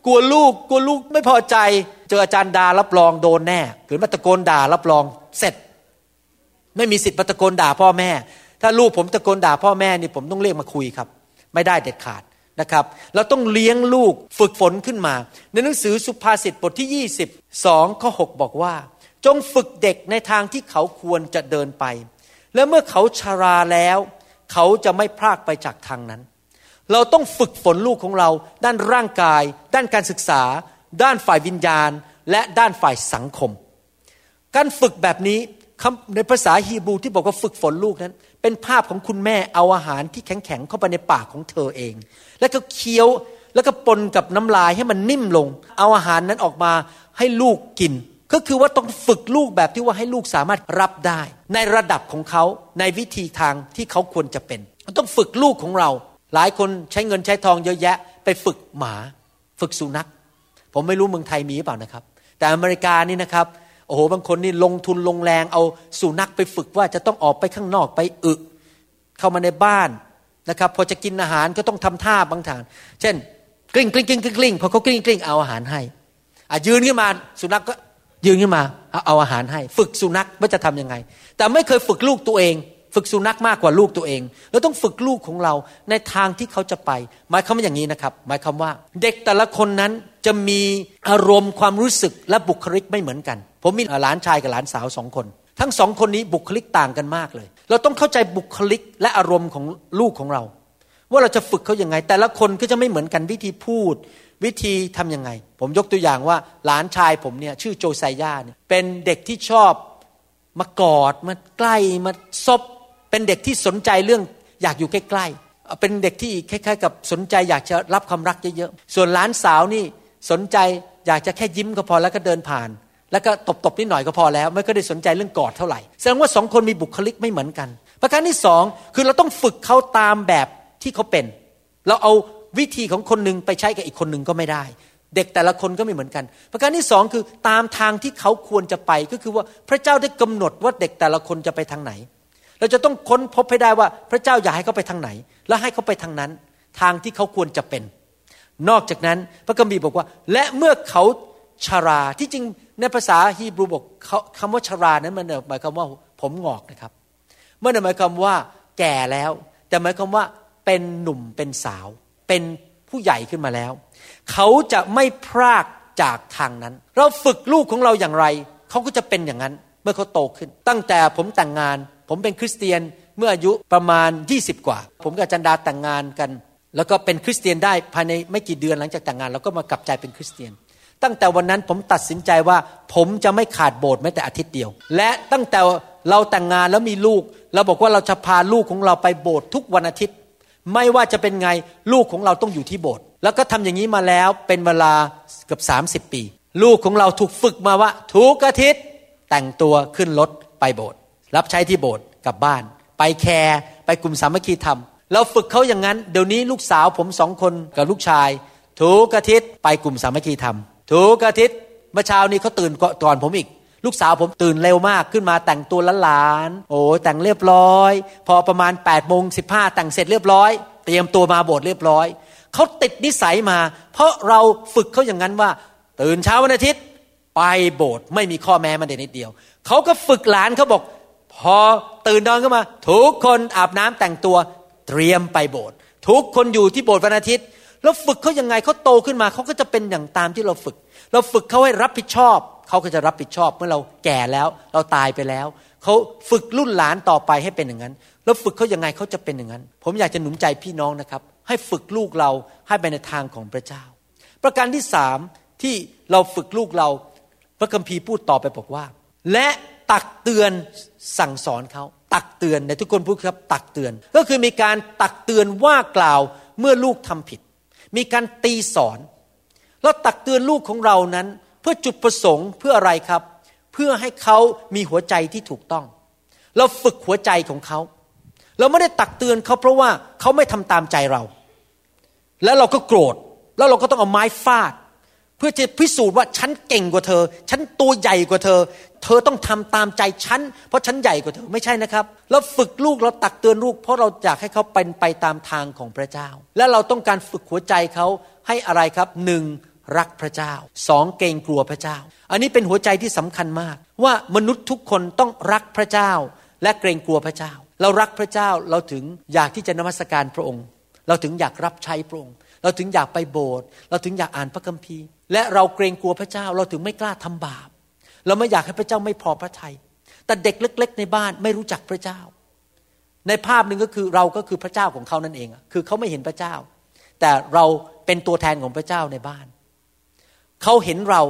[0.06, 1.58] กลัวลูกกลัวลูกไม่พอใจ
[2.10, 5.04] เจออาจารย์ดารับรองโดนแน่หรือมาตะโกนด่ารับรอง
[5.40, 5.54] เสร็จ
[6.78, 8.12] ไม่มีสิทธิ์ตะโกนด่าพ่อแม่
[8.62, 11.08] ถ้าลูกผมตะโกนด่าพ่อแม่นี่ผมต้องเรียกมาคุยครับ
[11.54, 12.24] ไม่ได้เด็ดขาด
[12.62, 12.86] นะครับ
[13.16, 15.16] เราต้องเลี้ยงลูกฝึกฝนขึ้นมา
[15.52, 17.08] ในหนังสือสุภาษิตบทที่
[17.44, 18.74] 22ข้อ6บอกว่า
[19.26, 21.86] จงฝึกเด็กในทางที่เขาควรจะเดินไป
[22.56, 23.98] และเมื่อเขาชาราแล้ว
[24.52, 26.22] เขาจะไม่พลากไปจากทางนั้น
[26.92, 28.30] เราต้องฝึกฝนลูกของเรา
[28.66, 29.44] ด้านร่างกาย
[29.76, 30.42] ด้านการศึกษา
[31.04, 31.92] ด้านฝ่ายวิญญาณ
[32.32, 33.52] และด้านฝ่ายสังคม
[34.56, 35.40] การฝึกแบบนี้
[36.16, 41.94] ในภาษาฮีบรูที่บอกว่าฝึกฝนลูกนั้น เป็นภาพของคุณแม่เอาอาหารที่แข็งๆเข้าไปในปากของเธอเอง
[42.40, 43.08] แล้วก็เคี้ยว
[43.56, 46.72] แล้วก็ปนกับน้ำลายให้มันนิ่มลง เอาอาหารนั้นออกมา
[47.18, 47.94] ให้ลูกกิน
[48.34, 51.22] ก็คือว่าต้องฝึกลูกแบบที่ว่าให้ลูกสามารถรับได้
[51.54, 52.44] ในระดับของเขา
[52.80, 54.60] ในวิธีทางที่เขาควรจะเป็น
[54.98, 55.90] ต้องฝึกลูกของเรา
[56.34, 58.94] หลายคนใช้เงินใช้ทองเยอะแยะ ไปฝึกหมา
[59.62, 60.08] ฝึกสุนัข
[60.74, 62.04] ผมไม่รู้เมืองไทยมีหรือเปล่านะครับ
[62.38, 63.46] แต่อเมริกานี่นะครับ
[63.88, 65.62] โอ้โหบางคนนี่ลงทุนลงแรงเอา
[66.00, 68.34] สุนัขไปฝึกว่าจะต้องออกไปข้างนอกไปอึ
[69.20, 69.90] เข้ามาในบ้าน
[70.50, 72.62] นะครับ พอจะกินอาหารก็ต้องทำท่าบางท่า
[73.02, 73.16] เช่น
[73.74, 75.82] กลิ้งกลิ้งกลิ้งกลิ้งพอเขากลิ้งกลิ้งเอาอาหารให้
[76.52, 77.08] อ่ะยืนขึ้นมา
[77.42, 77.74] สุนัขก็
[78.26, 78.64] ยืนขึ้นมา
[79.08, 80.96] เอาอาหารให้ ฝึกสุนัขว่าจะทำยังไง
[81.38, 82.56] แต่ไม่เคยฝึกลูกตัวเอง
[82.98, 85.54] ฝึกสุนัขมากกว่าลูกตัวเอง เราต้องฝึกลูกของเรา
[85.90, 86.92] ในทางที่เขาจะไป
[87.30, 89.92] หมายความว่าอย่างนี้นะครับ หมายความว่า เด็กแต่ละคนนั้น
[90.26, 90.62] จะมี
[91.10, 95.26] อารมณ์ความรู้สึกและบุคลิกไม่เหมือนกัน ผมมีหลานชายกับหลานสาวสองคน
[95.60, 99.64] ทั้งสองคนนี้บุคลิกต่างกันมากเลย เราต้องเข้าใจบุคลิกและอารมณ์ของ
[100.00, 100.44] ลูกของเรา
[101.12, 103.96] ว่าเราจะฝึกเขาอย่างไง แต่ละคนก็จะไม่เหมือนกันวิธีพูด
[104.46, 105.30] วิธีทํำยังไง
[105.60, 109.74] ผมยกตัวอย่างว่าหลานชายผมเนี่ยชื่อโจไซยาเนี่ยเป็นเด็กที่ชอบ
[110.60, 112.12] มากอดมาใกล้มา
[112.46, 112.62] ซบ
[113.12, 114.22] เป็นเด็กที่สนใจเรื่อง
[114.64, 119.84] อยากอยู่ใกล้ๆ เป็นเด็กที่คล้ายๆ กับสนใจอยากจะรับความรักเยอะๆ ส่วนหลานสาวนี่
[120.32, 120.58] สนใจ
[121.08, 122.70] อยากจะแค่ยิ้มก็พอแล้วก็เดินผ่าน
[123.12, 123.32] แล้วก็
[123.66, 127.70] ตบๆนิดหน่อยก็พอแล้ว ไม่ก็ได้สนใจเรื่องกอดเท่าไหร่แสดงว่าสองคนมีบุคลิกไม่เหมือนกัน
[128.02, 128.64] ประการที่สอง
[128.96, 130.48] คือเราต้องฝึกเขาตามแบบ
[130.84, 131.26] ที่เขาเป็น
[131.88, 132.14] เราเอา
[132.60, 134.64] วิธีของคนหนึ่งไปใช้กับอีกคนหนึ่งก็ไม่ได้
[135.16, 141.92] เด็กแต่ละคนก็ไม่เหมือนกัน ประการที่สองคือตามทางที่เขาควรจะไปก็คือว่าพระเจ้าได้กำหนดว่าเด็กแต่ละคนจะไปทางไหน
[142.60, 145.10] เราจะต้องค้นพบให้ได้ว่าพระเจ้าอยากให้เขาไปทางไหน
[145.48, 146.32] แล้วให้เขาไปทางนั้น
[146.80, 147.84] ทางที่เขาควรจะเป็น
[148.70, 149.18] นอกจากนั้น
[149.48, 151.04] พระคัมภีร์บอกว่า และเมื่อเขา
[151.66, 152.46] ชาราที่จริง
[152.80, 153.84] ในภาษาฮีบรูบอก
[154.40, 155.86] คำว่าชารานั้นมันหมายความว่า
[156.22, 156.92] ผมงอกนะครับ
[157.60, 158.36] เมื่อหมายความว่า
[158.80, 159.32] แก่แล้ว
[159.70, 160.24] แต่หมายความว่า
[160.66, 161.88] เป็นหนุ่มเป็นสาว
[162.28, 162.42] เป็น
[162.90, 163.72] ผู้ใหญ่ขึ้นมาแล้ว
[164.32, 165.66] เขาจะไม่พราก
[166.02, 168.26] จากทางนั้น เราฝึกลูกของเราอย่างไร
[168.70, 171.78] เขาก็จะเป็นอย่างนั้นเมื่อเขาโตขึ้น ตั้งแต่ผมแต่งงาน
[172.10, 172.82] ผมเป็นคริสเตียน
[173.18, 176.30] เมื่ออายุประมาณ 20 กว่า ผมกับจันดาแต่งงานกัน
[176.76, 180.52] แล้วก็เป็นคริสเตียนได้ภายในไม่กี่เดือนหลังจากแต่งงานเราก็มากลับใจเป็นคริสเตียน
[181.04, 182.58] ตั้งแต่วันนั้นผมตัดสินใจว่า
[182.94, 185.60] ผมจะไม่ขาดโบสถ์แม้แต่อาทิตย์เดียว และตั้งแต่
[186.10, 187.22] เราแต่งงานแล้วมีลูก
[187.54, 190.16] เราบอกว่าเราจะพาลูกของเราไปโบสถ์ทุกวันอาทิตย์
[190.74, 191.50] ไม่ว่าจะเป็นไง
[191.94, 194.94] ลูกของเราต้องอยู่ที่โบสถ์แล้วก็ทำอย่างนี้มาแล้วเป็นเวลา
[195.46, 195.62] เกือบ
[196.08, 196.22] 30 ปี
[196.64, 198.84] ลูกของเราถูกฝึกมาว่าทุกอาทิตย์
[199.30, 201.00] แต่งตัวขึ้นรถไปโบสถ์
[201.36, 202.64] รับใช้ที่โบสถ์กลับบ้าน
[203.00, 204.80] ไปแคร์ไปกลุ่มสามัคคีธรรม
[205.14, 208.30] เราฝึกเขาอย่างนั้น เดี๋ยวนี้ลูกสาวผมสองคนกับลูกชาย
[208.82, 210.58] ถูกอาทิตย์ไปกลุ่มสามัคคีธรรม
[210.92, 211.58] ถูกอาทิตย์
[211.94, 212.72] เมื่อเช้านี้เขาตื่น
[213.04, 213.48] ก่อนผมอีก
[213.86, 217.94] ลูกสาวผมตื่นเร็วมากขึ้นมาแต่งตัวละลาน โอ้แต่งเรียบร้อย
[218.28, 220.52] พอประมาณ8ปดโมงสิบห้าแต่งเสร็จเรียบร้อย
[220.86, 222.08] เตรียมตัวมาโบสถ์เรียบร้อย
[222.54, 223.58] เขาติดนิสัยมา
[223.94, 224.40] เพราะเรา
[224.76, 225.50] ฝึกเขาอย่างนั้นว่า
[226.02, 226.82] ตื่นเช้าวันอาทิตย์
[227.36, 227.42] ไป
[227.76, 229.30] โบสถ์ไม่มีข้อแม้มันเด็นิดเดียว
[229.68, 230.82] เขาก็ฝึกหลานเขาบอก
[231.40, 231.58] พอ
[232.08, 234.38] ตื่นนอนขึ้นมา ทุกคนอาบน้ำแต่งตัว
[234.88, 235.76] เตรียมไปโบสถ์
[236.10, 237.46] ทุกคนอยู่ที่โบสถ์วันอาทิตย์
[237.84, 240.76] แล้วฝึกเขายังไงเขาโตขึ้นมาเขาก็จะเป็นอย่างตามที่เราฝึก
[241.12, 242.38] เราฝึกเขาให้รับผิดชอบ
[242.70, 245.48] เขาก็จะรับผิดชอบเมื่อเราแก่แล้ว เราตายไปแล้ว
[245.84, 245.94] เขา
[246.30, 247.94] ฝึกรุ่นหลานต่อไปให้เป็นอย่างนั้น
[248.26, 252.32] แล้วฝึกเขายังไงเขาจะเป็นอย่างนั้น ผมอยากจะหนุนใจพี่น้องนะครับ ให้ฝึกลูกเรา
[252.68, 253.84] ให้ไปในทางของพระเจ้า
[254.44, 255.18] ประการที่สาม
[255.62, 255.76] ที่
[256.12, 256.88] เราฝึกลูกเรา
[257.60, 258.84] พระคัมภีร์พูดต่อไปบอกว่า
[259.34, 259.48] และ
[259.92, 260.52] ตักเตือน
[261.20, 266.22] สั่งสอนเขา ตักเตือนในทุกคนพูดครับ ตักเตือน ก็คือมีการตักเตือนว่ากล่าว
[266.60, 267.40] เมื่อลูกทำผิด
[267.98, 269.00] มีการตีสอน
[269.84, 271.28] แล้วตักเตือนลูกของเรานั้น
[271.62, 273.22] เพื่อจุดประสงค์เพื่ออะไรครับ
[273.74, 274.38] เพื่อให้เขา
[274.76, 275.86] มีหัวใจที่ถูกต้อง
[276.58, 277.80] เราฝึกหัวใจของเขา
[278.60, 281.22] เราไม่ได้ตักเตือนเขาเพราะว่าเขาไม่ทำตามใจเรา
[282.44, 283.16] แล้วเราก็โกรธ
[283.58, 284.74] แล้วเราก็ต้องเอาไม้ฟาด
[285.38, 288.60] เพื่อจะพิสูจน์ว่าฉันเก่งกว่าเธอ ฉันตัวใหญ่กว่าเธอ
[289.04, 298.08] เธอต้องทำตามใจฉัน เพราะฉันใหญ่กว่าเธอไม่ใช่นะครับ เราฝึกลูกเราตักเตือนลูก เพราะเราอยากให้เขาเป็นไปตามทางของพระเจ้า และเราต้องการฝึกหัวใจเขา
[298.48, 299.44] ให้อะไรครับหนึ่ง
[299.98, 300.54] รักพระเจ้า
[300.88, 301.98] สองเกรงกลัวพระเจ้า
[302.32, 306.12] อันนี้เป็นหัวใจที่สำคัญมาก ว่ามนุษย์ทุกคนต้องรักพระเจ้า
[306.64, 310.64] และเกรงกลัวพระเจ้า เรารักพระเจ้าเราถึงอยากที่จะนมัสการพระองค์
[311.08, 317.70] เราถึงอยากรับใช้พระองค์ เราถึงอยากไปโบสถ์เราถึงอยากอ่านพระคัมภีร์ และเราเกรงกลัวพระเจ้าเราถึงไม่กล้าทำบาป
[318.28, 319.74] เราไม่อยากให้พระเจ้าไม่พอพระทยัย
[320.26, 322.20] แต่เด็กเล็ก ๆ ในบ้านไม่รู้จักพระเจ้า
[323.28, 326.54] ในภาพหนึ่งก็คือเราก็คือพระเจ้าของเขานั่นเอง คือเขาไม่เห็นพระเจ้า
[327.20, 327.66] แต่เรา
[328.06, 329.46] เป็นตัวแทนของพระเจ้าในบ้าน
[330.64, 331.22] เขาเห็นเรา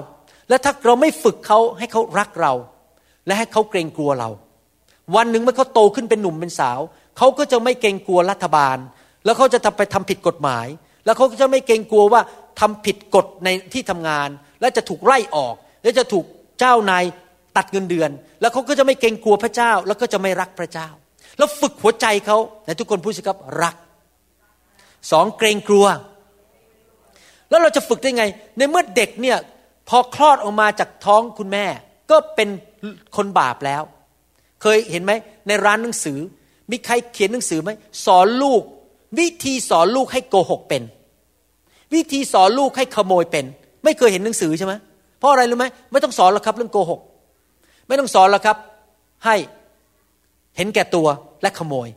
[0.49, 2.53] และถ้าเราไม่ฝึกเขาให้เขารักเรา
[3.25, 4.29] และให้เขาเกรงกลัวเรา
[5.15, 6.79] วันหนึ่งเมื่อเขาโตขึ้นเป็นหนุ่มเป็นสาว
[7.17, 8.77] เขาก็จะไม่เกรงกลัวรัฐบาล
[9.25, 10.67] แล้วเขาจะทำไปทำผิดกฎหมาย
[11.05, 12.21] แล้วเขาก็จะไม่เกรงกลัวว่า
[12.59, 14.29] ทำผิดกฎในที่ทำงาน
[14.61, 16.25] และจะถูกไล่ออก และจะถูก
[16.59, 17.03] เจ้านาย
[17.57, 18.09] ตัดเงินเดือน
[18.41, 20.87] แล้วเขาก็จะไม่เกรงกลัวพระเจ้า แล้วก็จะไม่รักพระเจ้า
[21.37, 23.75] แล้วฝึกหัวใจเขาในทุกคนพูดสิครับรัก
[25.11, 25.85] สองเกรงกลัว
[27.49, 28.23] แล้วเราจะฝึกได้ไง
[28.57, 29.37] ในเมื่อเด็กเนี่ย
[29.89, 31.65] พอคลอดออกมาจากท้องคุณแม่
[32.11, 32.49] ก็เป็น
[33.15, 33.81] คนบาปแล้ว
[34.61, 35.11] เคยเห็นไหม
[35.47, 36.19] ในร้านหนังสือ
[36.71, 37.71] มีใครเขียนหนังสือไหม
[38.05, 38.61] สอนลูก
[39.19, 40.83] วิธีสอนลูกให้โกหกเป็น
[41.93, 43.45] วิธีสอนลูกให้ขโมยเป็น
[43.83, 44.73] ไม่เคยเห็นหนังสือใช่ไหม
[45.19, 46.99] เพราะอะไรรู้ไหมไม่ต้องสอนหรอกครับเรื่องโกหก
[47.87, 48.57] ไม่ต้องสอนหรอกครับ
[49.25, 49.35] ให้
[50.57, 51.07] เห็นแก่ตัว
[51.41, 51.87] และขโมย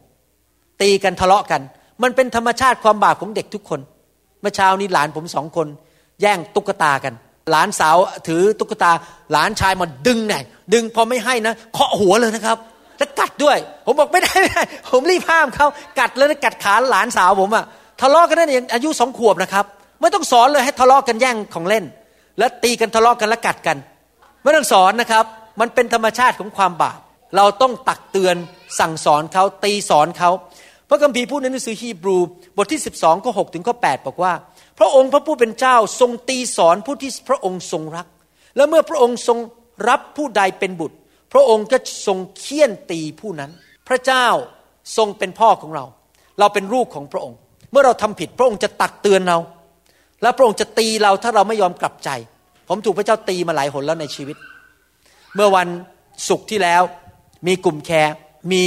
[0.81, 1.61] ตีกันทะเลาะกัน
[2.03, 3.81] มันเป็นธรรมชาติความบาปของเด็กทุกคน
[4.41, 5.67] เมื่อเช้านี้หลานผมสองคน
[6.21, 7.15] แย่งตุ๊กตากัน
[7.51, 7.97] หลานสาว
[8.29, 8.91] ถือตุ๊กตา
[9.33, 10.35] หลานชายมาดึงไง
[10.75, 12.59] ดึงพอไม่ให้นะเคาะหัวเลยนะครับ
[12.99, 15.67] แล้วกัดด้วย ผมบอกไม่ได้ไม่ได้ผมรีบห้ามเขา
[15.99, 17.65] กัดเลยนะกัดขาหลานสาวผมอะ
[18.01, 19.65] ทะเลาะกันนั่นเองอายุสองขวบนะครับ
[20.01, 21.85] ไม่ต้องสอนเลยให้ทะเลาะกันแย่งของเล่น
[22.39, 23.77] แล้วตีกันทะเลาะกันแล้วกัดกัน
[24.43, 25.25] ไม่ต้องสอนนะครับ
[25.61, 26.99] มันเป็นธรรมชาติของความบาป
[27.37, 28.37] เราต้องตักเตือน
[28.79, 30.31] สั่งสอนเขาตีสอนเขา
[30.89, 32.17] พระคัมภีร์พูดในหนังสือฮีบรู
[32.57, 34.33] บทที่ 12ข้อ6ถึงข้อ8บอกว่า
[34.79, 38.07] พระองค์พระผู้เป็นเจ้าทรงตีสอนผู้ที่พระองค์ทรงรัก
[38.57, 39.39] และเมื่อพระองค์ทรง
[39.89, 40.97] รับผู้ใดเป็นบุตร
[41.33, 43.51] พระองค์ก็ทรงเคี่ยนตีผู้นั้น
[43.89, 44.27] พระเจ้า
[44.97, 45.85] ทรงเป็นพ่อของเรา
[46.39, 47.39] เราเป็นลูกของพระองค์
[47.71, 49.39] เมื่อเราทำผิดพระองค์จะตักเตือนเรา
[50.23, 52.11] แล้วพระองค์จะตีเราถ้าเราไม่ยอมกลับใจ
[52.69, 54.37] ผมถูกพระเจ้าตีมาหลายหนแล้วในชีวิต
[55.35, 55.69] เมื่อวัน
[56.29, 56.83] ศุกร์ที่แล้ว
[57.47, 58.15] มีกลุ่มแคร์
[58.53, 58.63] มี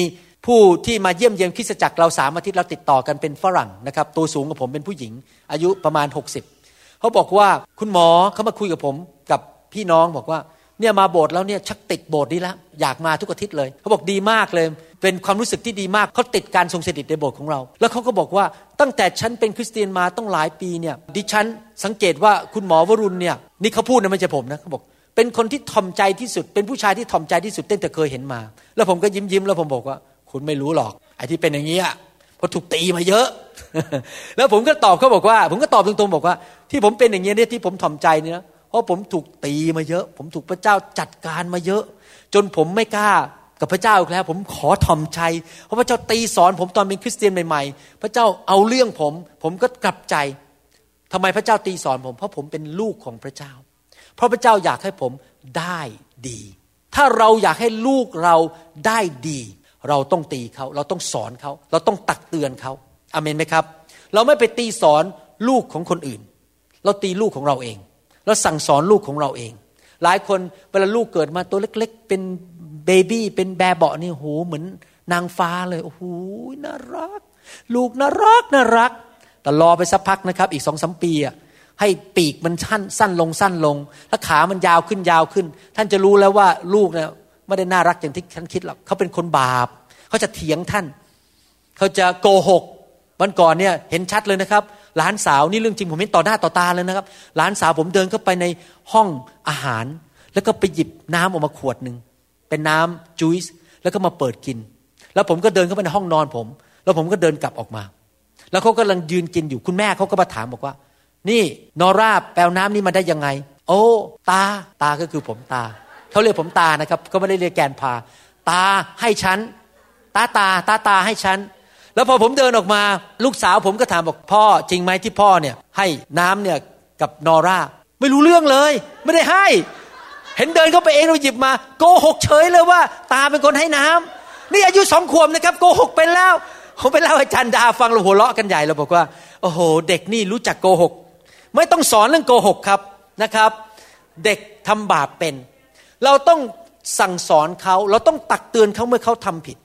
[0.46, 5.14] ผู้ที่มาเยี่ยมเยียนคริสตจักรเราสามอาทิตย์เราติดต่อกันเป็นฝรั่งนะครับตัวสูงกับผมเป็นผู้หญิง
[5.52, 6.08] อายุประมาณ
[6.54, 7.48] 60 เขาบอกว่า
[7.80, 8.96] คุณหมอเขามาคุยกับผม
[9.32, 9.42] กับ
[9.74, 10.40] พี่น้องบอกว่า
[10.80, 14.68] เนี่ยมาโบสถ์แล้วเนี่ยชักติดโบสถ์นี้แล้วอยากมาทุกอาทิตย์เลยเขาบอกดีมากเลย
[15.02, 18.46] เป็นความรู้สึกที่ดีมากเขาติดการทรงสถิตในโบสถ์ของเรา แล้วเขาก็บอกว่า
[18.80, 21.46] ตั้งแต่ฉันเป็นคริสเตียนมาต้องหลายปีเนี่ยดิฉัน
[21.84, 24.82] สังเกตว่าคุณหมอวรุณเนี่ยนี่เขาพูดนะไม่ใช่ผมนะเขาบอก
[25.16, 28.40] เป็นคนที่ทอมใจที่สุด เป็นผู้ชายที่ทอมใจที่สุดตั้งแต่เคยเห็นมา
[28.76, 29.98] แล้วผมก็ยิ้มยิ้มแล้วผมบอกว่า
[30.32, 31.94] คุณไม่รู้หรอกไอ้ที่เป็นอย่างนี้อะ
[32.38, 33.26] เพราะถูกตีมาเยอะ
[34.38, 36.36] แล้วผมก็ตอบเขาบอกว่า ผมก็ตอบตรงๆบอกว่า
[36.72, 38.42] ที่ผมเป็นอย่างนี้เนี่ยที่ผมทอมใจเนี่ย
[38.74, 41.84] ราะผมถูกตีมาเยอะ ผมถูกพระเจ้าจัดการมาเยอะ
[42.34, 43.12] จนผมไม่กล้า
[43.60, 45.22] กับพระเจ้าอีกแล้ว ผมขอทอมใจ
[45.66, 49.14] เพราะพระเจ้าตีสอนผมตอนเป็นคริสเตียนใหม่ๆ พระเจ้าเอาเรื่องผม
[49.44, 50.16] ผมก็กลับใจ
[51.14, 53.52] ทำไมพระเจ้าตีสอนผม เพราะผมเป็นลูกของพระเจ้า
[54.16, 55.12] เพราะพระเจ้าอยากให้ผม
[55.60, 55.80] ได้
[56.28, 56.40] ดี
[56.96, 58.36] ถ้าเราอยากให้ลูกเรา
[58.88, 59.00] ได้
[59.30, 59.40] ดี
[59.90, 62.72] เราต้องตีเขา เราต้องสอนเขา เราต้องตักเตือนเขา
[63.14, 63.64] อเมนไหมครับ
[64.14, 65.04] เราไม่ไปตีสอน
[65.48, 66.22] ลูกของคนอื่น
[66.84, 67.78] เราตีลูกของเราเอง
[68.26, 69.54] เราสั่งสอนลูกของเราเอง
[70.04, 72.22] หลายคนเวลาลูกเกิดมาตัวเล็ก ๆ เป็น
[72.86, 74.64] เบบี้เป็นแบเบาะนี่โหเหมือน
[75.12, 76.02] นางฟ้าเลยโอ้โห
[76.64, 77.22] น่ารัก
[77.76, 78.92] ลูกน่ารักน่ารัก
[79.42, 81.34] แต่รอไปสักพักนะครับ อีกสองสมปีอะ
[81.80, 83.78] ให้ปีกมันสั้นสั้นลงสั้นลง
[84.10, 85.46] แล้วขามันยาวขึ้นยาวขึ้น
[85.76, 87.10] ท่านจะรู้แล้วว่าลูกเนี่ย
[87.48, 89.68] ไม่ได้น่ารักอย่างที่ท่านคิดหรอกเขาเป็นคนบาป
[90.10, 90.86] เขาจะเถียงท่าน
[91.78, 92.64] เขาจะโกหก
[93.22, 94.64] วันก่อนเนี่ยเห็นชัดเลยนะครับ
[94.98, 97.06] หลานสาวนี่เรื่องจริงผมเห็นต่อหน้าต่อตาเลยนะครับ
[97.38, 98.46] หลานสาวผมเดินเข้าไปใน
[98.92, 99.08] ห้อง
[99.50, 99.86] อาหาร
[100.34, 101.96] แล้วก็ไปหยิบน้ำออกมาขวดหนึ่ง
[102.50, 103.46] เป็นน้ำจูส
[103.84, 104.58] แล้วก็มาเปิดกิน
[105.14, 106.48] แล้วผมก็เดินเข้าไปในห้องนอนผม
[106.84, 107.84] แล้วผมก็เดินกลับออกมา
[108.52, 110.74] แล้วเขากำลังยืนกินอยู่คุณแม่เขาก็มาถามบอกว่า
[111.30, 111.44] นี่
[111.82, 113.28] นอร่าแปลน้ำนี่มาได้ยังไง
[113.68, 113.82] โอ้
[114.30, 114.44] ตา
[114.82, 115.64] ตาก็คือผมตา
[116.12, 117.94] เขาเรียกผมตานะครับเขาไม่ได้เรียกแกนพา
[118.50, 118.64] ตา
[119.02, 119.40] ให้ฉัน
[120.16, 121.38] ตาตาตาตาให้ฉัน
[121.96, 122.82] แล้วพอผมเดินออกมา
[123.24, 125.88] ลูกสาวผมก็ถามบอกพ่อจริงไหมที่พ่อเนี่ยให้
[126.20, 126.58] น้ำเนี่ย
[127.02, 127.60] กับนอร่า
[128.00, 128.72] ไม่รู้เรื่องเลย
[129.04, 129.46] ไม่ได้ให้
[130.38, 132.80] เห็นเดินเข้าไปเองเราหยิบมาโกหกเฉยเลยว่า
[133.14, 136.34] ตาเป็นคนให้น้ำนี่อายุสองขวบนะครับโกหกเป็นแล้ว
[136.80, 139.04] ผมไปเล่าให้จันดาฟังเราหัวเราะกันใหญ่เราบอกว่า
[139.42, 140.92] โอ้โห เด็กนี่รู้จักโกหก
[141.56, 142.80] ไม่ต้องสอนเรื่องโกหกครับ
[143.24, 143.52] นะครับ
[144.26, 145.34] เด็กทำบาปเป็น
[146.04, 146.40] เราต้อง
[147.00, 149.58] สั่งสอนเขาเราต้องตักเตือนเขาเมื่อเขาทำผิด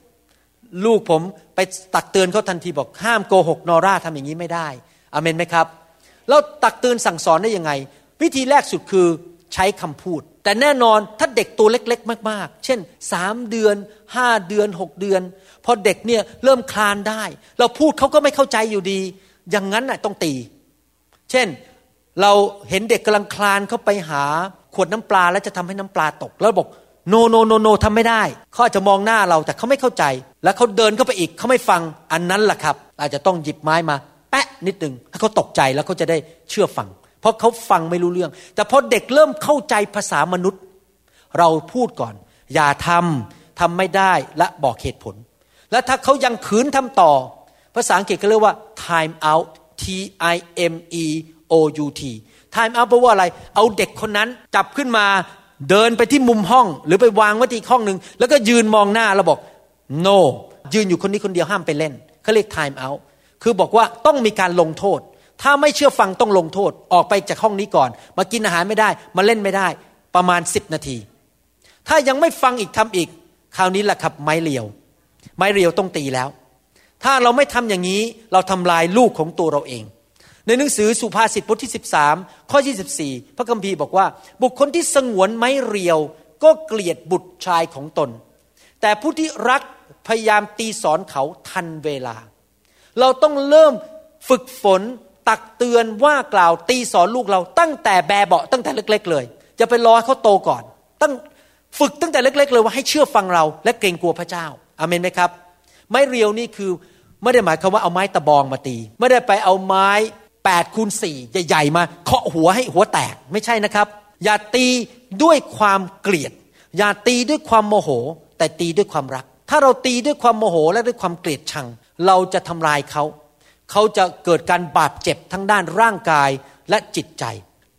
[0.85, 1.21] ลูกผม
[1.55, 1.59] ไป
[1.95, 4.67] ตักเตือนเขาทันทีบอกห้ามโกหกนอร่าทำอย่างนี้ไม่ได้
[5.13, 5.67] อเมนไหมครับ
[6.27, 7.71] แล้วตักเตือนสั่งสอนได้ยังไง
[8.21, 9.07] วิธีแรกสุดคือ
[9.53, 12.79] ใช้คำพูด แต่แน่นอนถ้าเด็กตัวเล็ก ๆ มาก ๆ เช่น
[13.11, 13.75] สามเดือน
[14.15, 15.21] ห้าเดือนหกเดือน
[15.65, 17.23] พอเด็กเนี่ยเริ่มคลานได้
[17.59, 18.99] เราพูดเขาก็ไม่เข้าใจอยู่ดี
[19.51, 20.33] อย่างนั้นน่ะต้องตี
[21.31, 21.47] เช่น
[22.21, 22.31] เรา
[22.69, 24.23] เห็นเด็กกำลังคลานเข้าไปหา
[24.75, 26.67] ขวดน้ำปลาแล้วจะทำให้น้ำปลาตก แล้วบอก
[27.09, 30.03] โนโนโนโนทำไม่ได้เขาอาจจะมองหน้าเราแต่เขาไม่เข้าใจ
[30.43, 31.81] แล้วเขาเดินเข้าไปอีกเขาไม่ฟัง
[32.11, 33.95] อันนั้นแหละครับ อาจจะต้องหยิบไม้มา
[34.31, 36.17] แปะนิดหนึ่งให้เขาตกใจแล้วเขาจะได้
[36.49, 36.87] เชื่อฟัง
[37.21, 40.61] เพราะเขาฟังไม่รู้เรื่อง แต่พอเด็กเริ่มเข้าใจภาษามนุษย์
[41.37, 42.13] เราพูดก่อน
[42.53, 45.15] อย่าทำทำไม่ได้และบอกเหตุผล
[45.71, 47.11] แล้วถ้าเขายังขืนทำต่อ
[47.75, 48.53] ภาษาอังกฤษก็เรียกว่า
[48.85, 49.47] time out
[49.81, 49.83] T
[50.33, 50.35] I
[50.73, 51.05] M E
[51.51, 51.53] O
[51.83, 52.01] U T
[52.55, 55.05] time out แปลว่าอะไร เอาเด็กคนนั้นจับขึ้นมา
[55.69, 59.39] เดินไปที่มุมห้อง หรือไปวางไว้ที่ห้องหนึ่งแล้วก็ยืนมองหน้าแล้วบอก
[60.05, 60.17] no
[60.73, 61.93] ยืนอยู่คนนี้คนเดียวห้ามไปเล่น
[62.23, 62.99] เขาเรียก time out
[63.43, 64.99] คือบอกว่าต้องมีการลงโทษ
[65.41, 69.67] ถ้าไม่เชื่อฟังต้องลงโทษ ออกไปจากห้องนี้ก่อน มากินอาหารไม่ได้ มาเล่นไม่ได้
[70.15, 70.97] ประมาณสิบนาที
[71.87, 73.09] ถ้ายังไม่ฟังอีกทำอีก
[73.57, 74.65] คราวนี้แหละครับไม้เรียว
[75.37, 76.27] ไม้เรียวต้องตีแล้ว
[77.03, 78.01] ถ้าเราไม่ทำอย่างนี้
[78.31, 79.83] เราทำลายลูกของตัวเราเอง
[80.49, 81.71] ในหนังสือสุภาษิตบทที่
[82.09, 82.59] 13 ข้อ
[82.97, 84.05] 24 พระคัมภีร์บอกว่า
[84.41, 85.99] บุคคลที่สงวนไม้เรียว
[86.43, 88.09] ก็เกลียดบุตรชายของตน
[88.81, 89.61] แต่ผู้ที่รัก
[90.07, 92.15] พยายามตีสอนเขาทันเวลา
[92.99, 93.73] เราต้องเริ่ม
[94.29, 94.81] ฝึกฝน
[95.29, 99.25] ตักเตือนว่ากล่าวตีสอนลูกเราตั้งแต่แบเบาตั้งแต่เล็ก ๆ เลย
[99.59, 100.63] จะไปรอให้เขาโตก่อน
[101.01, 101.13] ตั้ง
[101.79, 104.45] ฝึกตั้งแต่เล็ก ๆ เลยว่าให้เชื่อฟังเรา และเกรงกลัวพระเจ้า
[104.79, 105.29] อาเมนไหมครับ
[105.89, 106.71] ไม้เรียวนี่คือ
[107.23, 109.89] ไม่ได้หมายความว่าเอาไม้ตะบองมาตี ไม่ได้ไปเอาไม้
[110.49, 111.15] แปดคูณสี่
[111.47, 113.87] ใหญ่ๆมาเคาะหัวให้หัวแตกไม่ใช่นะครับ
[114.23, 114.65] อย่าตี
[115.23, 116.31] ด้วยความเกลียด
[116.77, 117.89] อย่าตีด้วยความโมโห
[118.37, 121.67] แต่ตีด้วยความรัก ถ้าเราตีด้วยความโมโหและด้วยความเกลียดชัง
[122.05, 123.03] เราจะทำลายเขา
[123.71, 126.29] เขาจะเกิดการบาดเจ็บทั้งด้านร่างกาย
[126.69, 127.23] และจิตใจ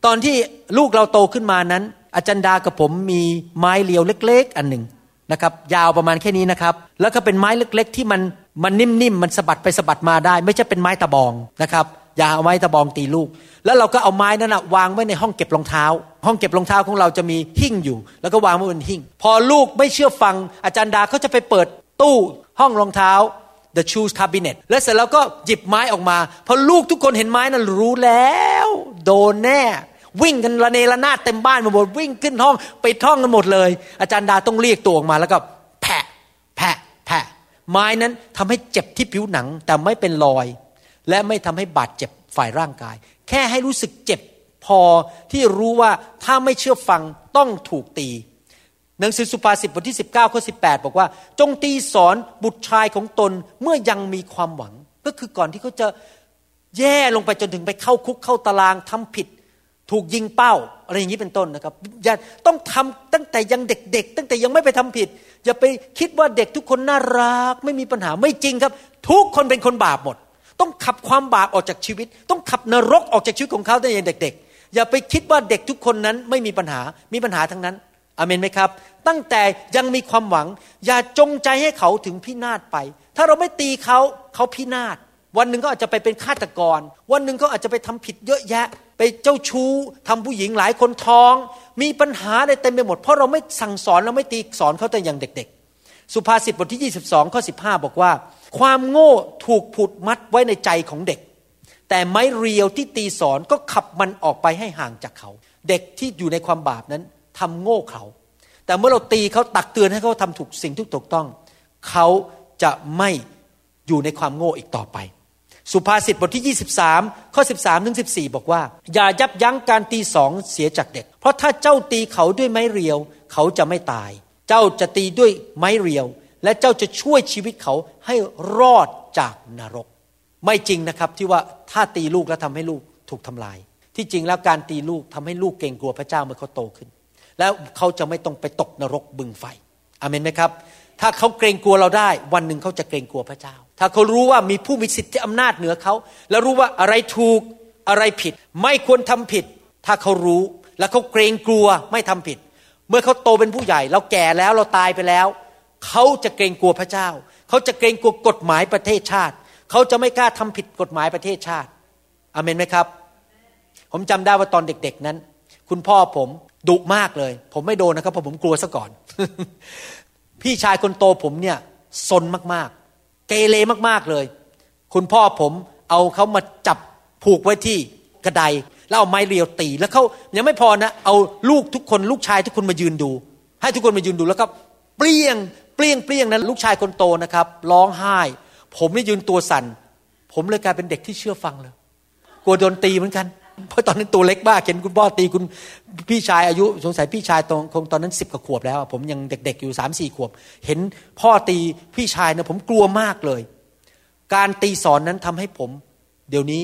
[0.04, 0.36] ตอนที่
[0.78, 1.82] ลูกเราโตขึ้นมานั้น
[2.14, 3.22] อาจารย์ดากับผมมี
[3.58, 4.84] ไม้เลียวเล็ก ๆ อันหนึ่ง
[5.32, 8.20] นะครับยาวประมาณแค่นี้นะครับ แล้วก็เป็นไม้เล็ก ๆ ที่มัน
[8.64, 11.86] มันนิ่มๆมันสะบัดไปสะบัดมาได้ ไม่ใช่เป็นไม้ตะบองนะครับ
[12.20, 13.28] อย่าเอาไม้ตะบองตีลูก
[13.64, 15.84] แล้วเราก็เอาไม้นั้นนะวางไว้ในห้องเก็บรองเท้า
[16.26, 21.66] ห้องเก็บรองเท้าของเราจะมีหิ้งอยู่ แล้วก็วางไว้บนหิ้ง พอลูกไม่เชื่อฟังอาจารย์ดาเขาจะไปเปิด
[22.00, 22.16] ตู้
[22.60, 23.12] ห้องรองเท้า
[23.76, 28.68] the shoes cabinet แล้วเสร็จแล้วก็หยิบไม้ออกมาพอลูกทุกคนเห็นไม้นั้นรู้แล้ว
[29.04, 29.62] โดนแน่
[30.22, 35.38] วิ่งกันระเนระนาดเต็มบ้านมาหมดวิ่งขึ้นห้องไปท่องกันหมดเลย อาจารย์ดาต้องเรียกตัวออกมาแล้วก็
[35.82, 36.04] แผะ
[36.56, 37.24] แผะแผะ
[37.70, 40.46] ไม้นั้นทำให้เจ็บที่ผิวหนังแต่ไม่เป็นรอย
[41.10, 42.96] และไม่ทำให้บาดเจ็บฝ่ายร่างกาย
[43.28, 44.20] แค่ให้รู้สึกเจ็บ
[44.64, 44.80] พอ
[45.32, 45.90] ที่รู้ว่า
[46.24, 47.02] ถ้าไม่เชื่อฟัง
[47.36, 48.08] ต้องถูกตี
[49.00, 51.06] หนังสือสุภาษิตบทที่ 19ข้อ18บอกว่า
[51.40, 53.32] จงตีสอนบุตรชายของตน
[53.62, 54.74] เมื่อยังมีความหวัง
[55.06, 55.86] ก็คือก่อนที่เขาจะ
[56.78, 59.26] แย่ลงไปจนถึงไปเข้าคุกเข้าตารางทำผิด
[59.90, 60.54] ถูกยิงเป้า
[60.86, 62.14] อะไรอย่างนี้เป็นต้นนะครับอย่า
[62.46, 65.08] ต้องทำตั้งแต่ยังเด็กๆ ตั้งแต่ยังไม่ไปทำผิด
[65.44, 65.64] อย่าไป
[65.98, 68.72] คิดว่าเด็กทุกคนน่ารัก ไม่มีปัญหาไม่จริงครับ
[69.10, 70.16] ทุกคนเป็นคนบาปหมด
[70.60, 76.80] ต้องขับความบาปออกจากชีวิต ต้องขับนรกออกจากชีวิตของเขาตั้งแต่เด็ก ๆ อย่าไปคิดว่าเด็กทุกคนนั้นไม่มีปัญหา
[77.14, 77.74] มีปัญหาทั้งนั้น
[78.18, 78.68] อเมนไหมครับ
[79.08, 79.42] ตั้งแต่
[79.76, 80.46] ยังมีความหวัง
[80.86, 82.76] อย่าจงใจให้เขาถึงพินาศไป
[83.16, 83.98] ถ้าเราไม่ตีเขา
[84.34, 84.96] เขาพินาศ
[85.38, 86.80] วันหนึ่งก็อาจจะไปเป็นฆาตกร
[87.12, 88.66] วันหนึ่งก็อาจจะไปทำผิดเยอะแยะ
[88.98, 89.72] ไปเจ้าชู้
[90.08, 91.34] ทำผู้หญิงหลายคนท้อง
[91.82, 95.48] มีปัญหาอะไรเต็มไปหมด เพราะเราไม่สั่งสอนเราไม่ตีสอนเขาแต่อย่างเด็ก
[95.80, 98.10] ๆ สุภาษิตบทที่ 22ข้อ15 บอกว่า
[98.58, 99.10] ความโง่
[99.46, 101.20] ถูกผูดมัดไว้ในใจของเด็ก
[101.88, 105.30] แต่ไม้เรียวที่ตีสอนก็ขับมันออกไปให้ห่างจากเขา
[105.68, 107.02] เด็กที่อยู่ในความบาปนั้น
[107.38, 108.04] ทำโง่เขา
[108.66, 111.26] แต่เมื่อเราตีเขาตักเตือนให้เขาทำถูกสิ่งที่ถูกต้อง
[111.90, 112.06] เขา
[112.62, 113.10] จะไม่
[113.86, 114.98] อยู่ในความโง่อีกต่อไป
[115.72, 116.56] สุภาษิตบทที่
[116.90, 118.62] 23 ข้อ 13ถึง14 บอกว่า
[118.94, 122.98] อย่ายับยั้งการตีสองเสียจากเด็ก เพราะถ้าเจ้าตีเขาด้วยไม้เรียว
[123.32, 124.10] เขาจะไม่ตาย
[124.48, 126.06] เจ้าจะตีด้วยไม้เรียว
[126.44, 127.74] และเจ้าจะช่วยชีวิตเขา
[128.06, 128.16] ให้
[128.58, 128.88] รอด
[129.18, 129.86] จากนรก
[130.44, 132.80] ไม่จริงนะครับที่ว่าถ้าตีลูกแล้วทำให้ลูก
[133.10, 133.58] ถูกทำลาย
[133.96, 136.88] ที่จริงแล้วการตีลูกทำให้ลูกเกรงกลัวพระเจ้าเมื่อเขาโตขึ้น
[137.38, 139.44] แล้วเขาจะไม่ต้องไปตกนรกบึงไฟ
[140.02, 140.50] อเมนไหมครับ
[141.00, 145.94] ถ้าเขาเกรงกลัวเราได้ วันหนึ่งเขาจะเกรงกลัวพระเจ้า ถ้าเขารู้ว่ามีผู้มีสิทธิอำนาจเหนือเขา
[146.30, 147.40] แล้วรู้ว่าอะไรถูก
[147.88, 148.32] อะไรผิด
[148.62, 149.44] ไม่ควรทำผิด
[149.86, 150.42] ถ้าเขารู้
[150.78, 152.38] แล้วเขาเกรงกลัวไม่ทำผิด
[152.88, 155.26] เมื่อเขาโตเป็นผู้ใหญ่ เราแก่แล้วเราตายไปแล้ว
[155.86, 157.08] เขาจะเกรงกลัวพระเจ้า
[157.48, 159.34] เขาจะเกรงกลัวกฎหมายประเทศชาติ
[159.70, 161.70] เขาจะไม่กล้าทำผิดกฎหมายประเทศชาติ
[162.34, 162.86] อเมนไหมครับ
[163.92, 165.16] ผมจำได้ว่าตอนเด็ก ๆนั้น
[165.70, 166.28] คุณพ่อผม
[166.68, 168.90] ดุมากเลย ผมไม่โดนนะครับเพราะผมกลัวซะก่อน
[170.42, 171.58] พี่ชายคนโตผมเนี่ย
[172.08, 173.56] ซนมากๆ เกเร
[173.88, 174.24] มากๆเลย
[174.94, 175.52] คุณพ่อผม
[175.90, 176.78] เอาเขามาจับ
[177.24, 177.78] ผูกไว้ที่
[178.24, 178.42] กระได
[178.88, 180.02] แล้วเอาไม้เรียวตี แล้วเขา
[180.36, 181.14] ยังไม่พอนะ เอา
[181.50, 183.10] ลูกทุกคนลูกชายทุกคนมายืนดู
[183.62, 184.46] ให้ทุกคนมายืนดูแล้วก็
[184.98, 185.36] เปลี่ยง
[185.80, 188.18] ปลี่ยงเปลี่ยงนั้นลูกชายคนโตนะครับ ร้องไห้
[188.78, 189.64] ผมนี่ยืนตัวสั่น
[190.34, 191.72] ผมเลยกลายเป็นเด็กที่เชื่อฟังเลย
[192.44, 193.26] กลัวโดนตีเหมือนกัน
[193.68, 195.42] เพราะตอนนั้นตัวเล็กมากเห็นคุณพ่อตีคุณ
[196.10, 200.30] พี่ชายอายุสงสัยพี่ชายตรงคงตอนนั้นสิบกว่าขวบแล้ว ผมยังเด็ก ๆ อยู่สามสี่ขวบ
[200.66, 200.78] เห็น
[201.20, 201.58] พ่อตี
[201.94, 203.40] พี่ชายนะผมกลัวมากเลย
[204.34, 205.70] การตีสอนนั้นทำให้ผม
[206.30, 206.62] เดี๋ยวนี้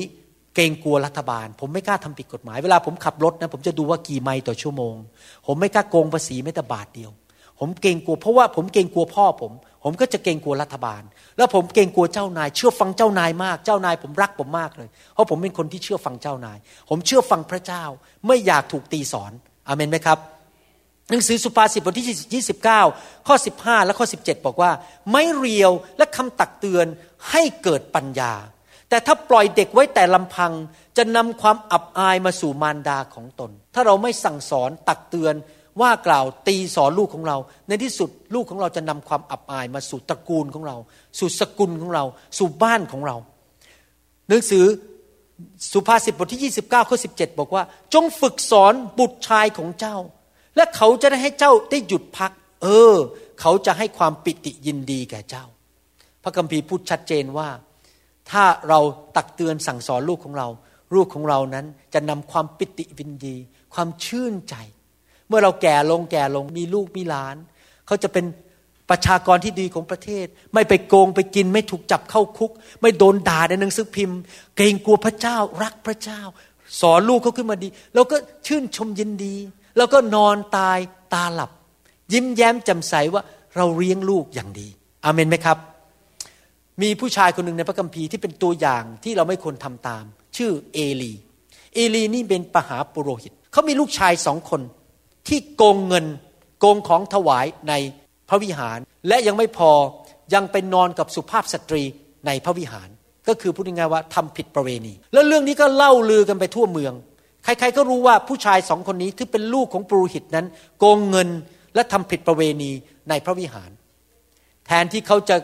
[0.55, 4.95] เกรงกลัวรัฐบาล ผมไม่กล้าทำผิดกฎหมาย เวลาผมขับรถนะผมจะดูว่ากี่ไมล์ต่อชั่วโมง
[5.47, 7.11] ผมไม่กล้าโกงภาษีแม้แต่บาทเดียว
[7.59, 9.51] ผมเกรงกลัวเพราะว่าผมเกรงกลัวพ่อผม
[9.83, 11.01] ผมก็จะเกรงกลัวรัฐบาล
[11.37, 16.57] แล้วผมเกรงกลัวเจ้านาย เชื่อฟังเจ้านายมากเจ้านายผมรักผมมากเลย เพราะผมเป็นคนที่เชื่อฟังเจ้านาย
[16.89, 17.83] ผมเชื่อฟังพระเจ้า
[18.27, 19.31] ไม่อยากถูกตีสอน
[19.67, 20.19] อเมนไหมครับ
[21.09, 24.71] หนังสือสุภาษิตบทที่ 29 ข้อ 15 และข้อ 17 บอกว่า
[25.11, 26.85] ไม่เรียวและคำตักเตือน
[27.31, 28.33] ให้เกิดปัญญา
[28.89, 30.51] แต่ถ้าปล่อยเด็กไว้แต่ลำพัง
[30.97, 35.33] จะนำความอับอายมาสู่มารดาของตน ถ้าเราไม่สั่งสอนตักเตือน
[35.81, 40.77] ว่ากล่าวตีสอนลูกของเรา ในที่สุดลูกของเราจะนำความอับอายมาสู่ตระกูลของเรา
[41.19, 42.03] สู่สกุลของเรา
[42.37, 43.17] สู่บ้านของเรา
[44.29, 44.65] หนังสือ
[45.73, 47.63] สุภาษิตบทที่ 29ข้อ17 บอกว่า
[47.93, 49.97] จงฝึกสอนบุตรชายของเจ้า
[50.55, 52.31] และเขาจะได้ให้เจ้าได้หยุดพัก
[52.63, 52.95] เออ
[53.41, 55.45] เขาจะให้ความปิติยินดีแก่เจ้า
[56.23, 57.49] พระคัมภีร์พูดชัดเจนว่า
[58.31, 58.79] ถ้าเรา
[59.15, 60.47] ตักเตือนสั่งสอนลูกของเรา
[60.95, 63.35] ลูกของเรานั้นจะนำความปิติยินดี
[63.73, 64.55] ความชื่นใจ
[65.27, 67.35] เมื่อเราแก่ลงแก่ลงมีลูกมีหลาน
[67.87, 68.25] เขาจะเป็น
[68.89, 72.51] ประชากรที่ดีของประเทศ ไม่ไปโกงไปกินไม่ถูกจับเข้าคุก
[72.81, 74.19] ไม่โดนด่าในหนังสือพิมพ์
[74.55, 76.21] เกรงกลัวพระเจ้ารักพระเจ้า
[76.81, 78.17] สอนลูกเขาขึ้นมาดีเราก็
[78.47, 79.35] ชื่นชมยินดี
[79.77, 80.79] แล้วก็นอนตาย
[81.13, 81.51] ตาหลับ
[82.13, 83.21] ยิ้มแย้มแจ่มใสว่า
[83.55, 84.67] เราเลี้ยงลูกอย่างดี
[85.03, 85.57] อเมนไหมครับ
[86.81, 90.03] มีผู้ชายคนหนึ่งในพระคัมภีร์ที่เป็นตัวอย่างที่เราไม่ควรทำตาม
[90.37, 91.13] ชื่อเอลี
[91.75, 94.61] เอลีนี่เป็นปหาปุโรหิตเขามีลูกชายสองคน
[95.27, 96.05] ที่โกงเงิน
[96.59, 97.73] โกงของถวายใน
[98.29, 99.71] พระวิหาร และยังไม่พอ
[100.33, 101.83] ยังไปนอนกับสุภาพสตรี
[102.25, 102.89] ในพระวิหาร
[103.27, 106.93] ก็คือพูดง่ายๆว่าทำผิดประเวณี แล้วเรื่องนี้ก็เล่าลือกันไปทั่วเมือง
[107.43, 110.45] ใครๆก็รู้ว่าผู้ชายสองคนนี้ที่เป็นลูกของปุโรหิตนั้น
[110.79, 111.29] โกงเงิน
[111.75, 112.71] และทำผิดประเวณี
[113.09, 113.69] ในพระวิหาร
[114.65, 115.37] แทนที่เขาจะ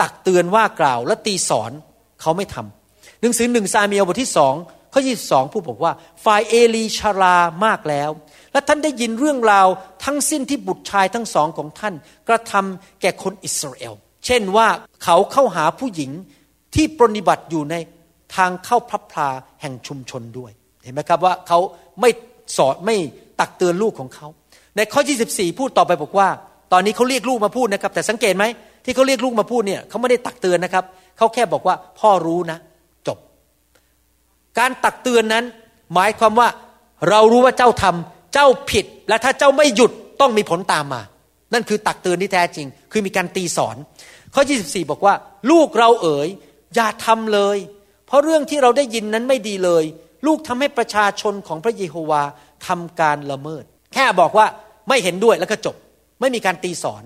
[0.00, 1.72] ตักเตือนว่ากล่าวและตีสอน
[2.20, 4.54] เขาไม่ทำหนังสือหนึ่งซาเมียลบทที่สอง
[4.94, 5.92] ข้อยี่สองผู้บอกว่า
[6.24, 8.10] ฝ่ายเอลีชารามากแล้ว
[8.52, 9.68] และท่านได้ยินเรื่องราว
[10.04, 11.94] ทั้งสิ้นที่บุตรชายทั้งสองของท่าน
[12.28, 13.94] กระทำแก่คนอิสราเอล
[14.26, 14.68] เช่นว่า
[15.04, 16.10] เขาเข้าหาผู้หญิง
[16.74, 17.74] ที่ปรนิบัติอยู่ใน
[18.36, 19.28] ทางเข้าพระพลา
[19.60, 21.58] แห่งชุมชนด้วย เห็นไหมครับว่าเขา
[22.00, 22.10] ไม่
[22.56, 22.96] สอนไม่
[23.40, 24.26] ตักเตือนลูกของเขา
[24.76, 26.28] ในข้อ 24 พูดต่อไปบอกว่า
[26.72, 28.44] ตอนนี้เขาเรียกลูกมาพูดนะครับ แต่สังเกตไหม
[28.84, 30.84] ที่เขาเรียกลูกมาพูดเนี่ยเขาไม่ได้ตักเตือนนะครับ
[31.18, 32.58] เขาแค่บอกว่าพ่อรู้นะ
[34.58, 35.44] การตักเตือนนั้น
[35.94, 36.48] หมายความว่า
[37.10, 41.02] เรารู้ว่าเจ้าทำเจ้าผิด และถ้าเจ้าไม่หยุดต้องมีผลตามมา
[41.52, 43.76] นั่นคือตักเตือนที่แท้จริง คือมีการตีสอน
[44.34, 45.14] ข้อ 24 บอกว่า
[45.50, 46.28] ลูกเราเอ๋ย
[46.74, 47.58] อย่าทำเลย
[48.06, 49.84] เพราะเรื่องที่เราได้ยินนั้นไม่ดีเลย
[50.26, 52.22] ลูกทำให้ประชาชนของพระเยโฮวา
[52.66, 54.46] ทำการละเมิด แค่บอกว่า
[54.88, 55.76] ไม่เห็นด้วยแล้วก็จบ
[56.20, 57.02] ไม่มีการตีสอน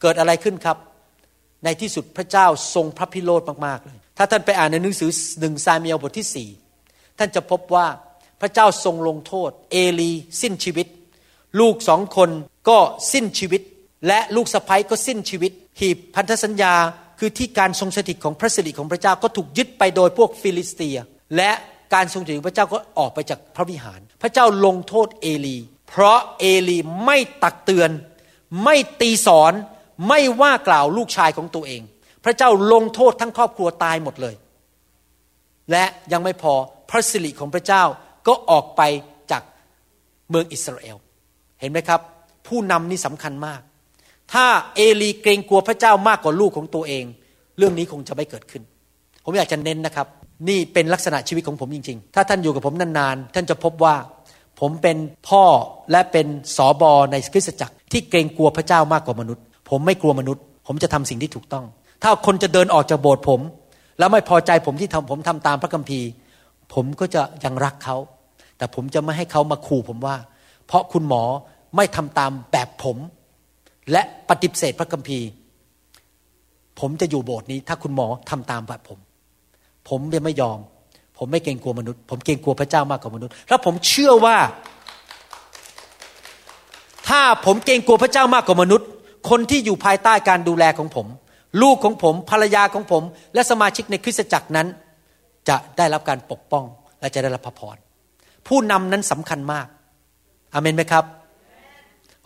[0.00, 0.76] เกิดอะไรขึ้นครับ
[1.64, 5.10] ในที่สุดพระเจ้าทรงพระพิโรธมากๆเลย ถ้าท่านไปอ่านในหนังสือ
[5.40, 6.48] หนึ่งซามียลบทที่สี่
[7.18, 7.86] ท่านจะพบว่า
[8.40, 10.12] พระเจ้าทรงลงโทษ เอลี
[10.42, 10.86] สิ้นชีวิต
[11.60, 12.30] ลูกสองคน
[12.68, 12.78] ก็
[13.12, 13.62] สิ้นชีวิต
[14.06, 16.74] และลูกสะพ้ก็สิ้นชีวิต หีบพันธสัญญา
[17.18, 20.96] คือที่การทรงสถิตของพระสิริของพระเจ้าก็ถูกยึดไปโดยพวกฟิลิสเตีย
[21.36, 21.50] และ
[21.94, 25.58] การทรงสถิตของพระเจ้าก็ออกไปจากพระวิหาร พระเจ้าลงโทษเอลี
[25.88, 27.90] เพราะเอลีไม่ตักเตือน
[28.64, 29.52] ไม่ตีสอน
[30.08, 31.82] ไม่ว่ากล่าวลูกชายของตัวเอง
[32.24, 34.34] พระเจ้าลงโทษทั้งครอบครัวตายหมดเลย
[35.70, 36.52] และยังไม่พอ
[36.90, 37.82] พระสิริของพระเจ้า
[38.26, 38.82] ก็ออกไป
[39.30, 39.42] จาก
[40.28, 40.96] เมืองอิสราเอล
[41.60, 42.00] เห็นไหมครับ
[42.46, 43.60] ผู้นำนี่สำคัญมาก
[44.32, 44.46] ถ้า
[44.76, 47.04] เอลีเกรงกลัวพระเจ้ามากกว่าลูกของตัวเอง
[47.58, 48.62] เรื่องนี้คงจะไม่เกิดขึ้น
[49.24, 50.06] ผมอยากจะเน้นนะครับ
[50.48, 53.96] นี่เป็นลักษณะชีวิตของผมจริง ๆ ถ้าท่านอยู่กับผมนานๆ ท่านจะพบว่า
[54.60, 54.96] ผมเป็น
[55.28, 55.44] พ่อ
[55.90, 61.64] และเป็นสอบอในคริสตจักร ที่เกรงกลัวพระเจ้ามากกว่ามนุษย์ ผมไม่กลัวมนุษย์ ผมจะทำสิ่งที่ถูกต้อง
[62.04, 63.40] ถ้าคนจะเดินออกจากโบสถ์ผม
[63.98, 66.08] แล้วไม่พอใจผมที่ทำผมทำตามพระคัมภีร์
[66.74, 67.96] ผมก็จะยังรักเขา
[68.56, 70.16] แต่ผมจะไม่ให้เขามาขู่ผมว่า
[70.66, 71.22] เพราะคุณหมอ
[71.76, 72.96] ไม่ทำตามแบบผม
[73.92, 75.26] และปฏิเสธพระคัมภีร์
[76.80, 78.98] ผมจะอยู่โบสถ์นี้ ถ้าคุณหมอทำตามแบบผม
[79.88, 80.58] ผมจะไม่ยอม
[81.18, 84.36] ผมไม่เกรงกลัวมนุษย์ ผมเกรงกลัวพระเจ้ามากกว่ามนุษย์ แล้วผมเชื่อว่า
[87.08, 88.88] ถ้าผมเกรงกลัวพระเจ้ามากกว่ามนุษย์
[89.30, 91.06] คนที่อยู่ภายใต้การดูแลของผม
[91.62, 93.02] ลูกของผมภรรยาของผม
[93.34, 94.66] และสมาชิกในคริสตจักรนั้น
[95.48, 96.64] จะได้รับการปกป้อง
[97.00, 97.76] และจะได้รับพระพร
[98.46, 99.66] ผู้นำนั้นสำคัญมาก
[100.54, 101.04] อเมนไหมครับ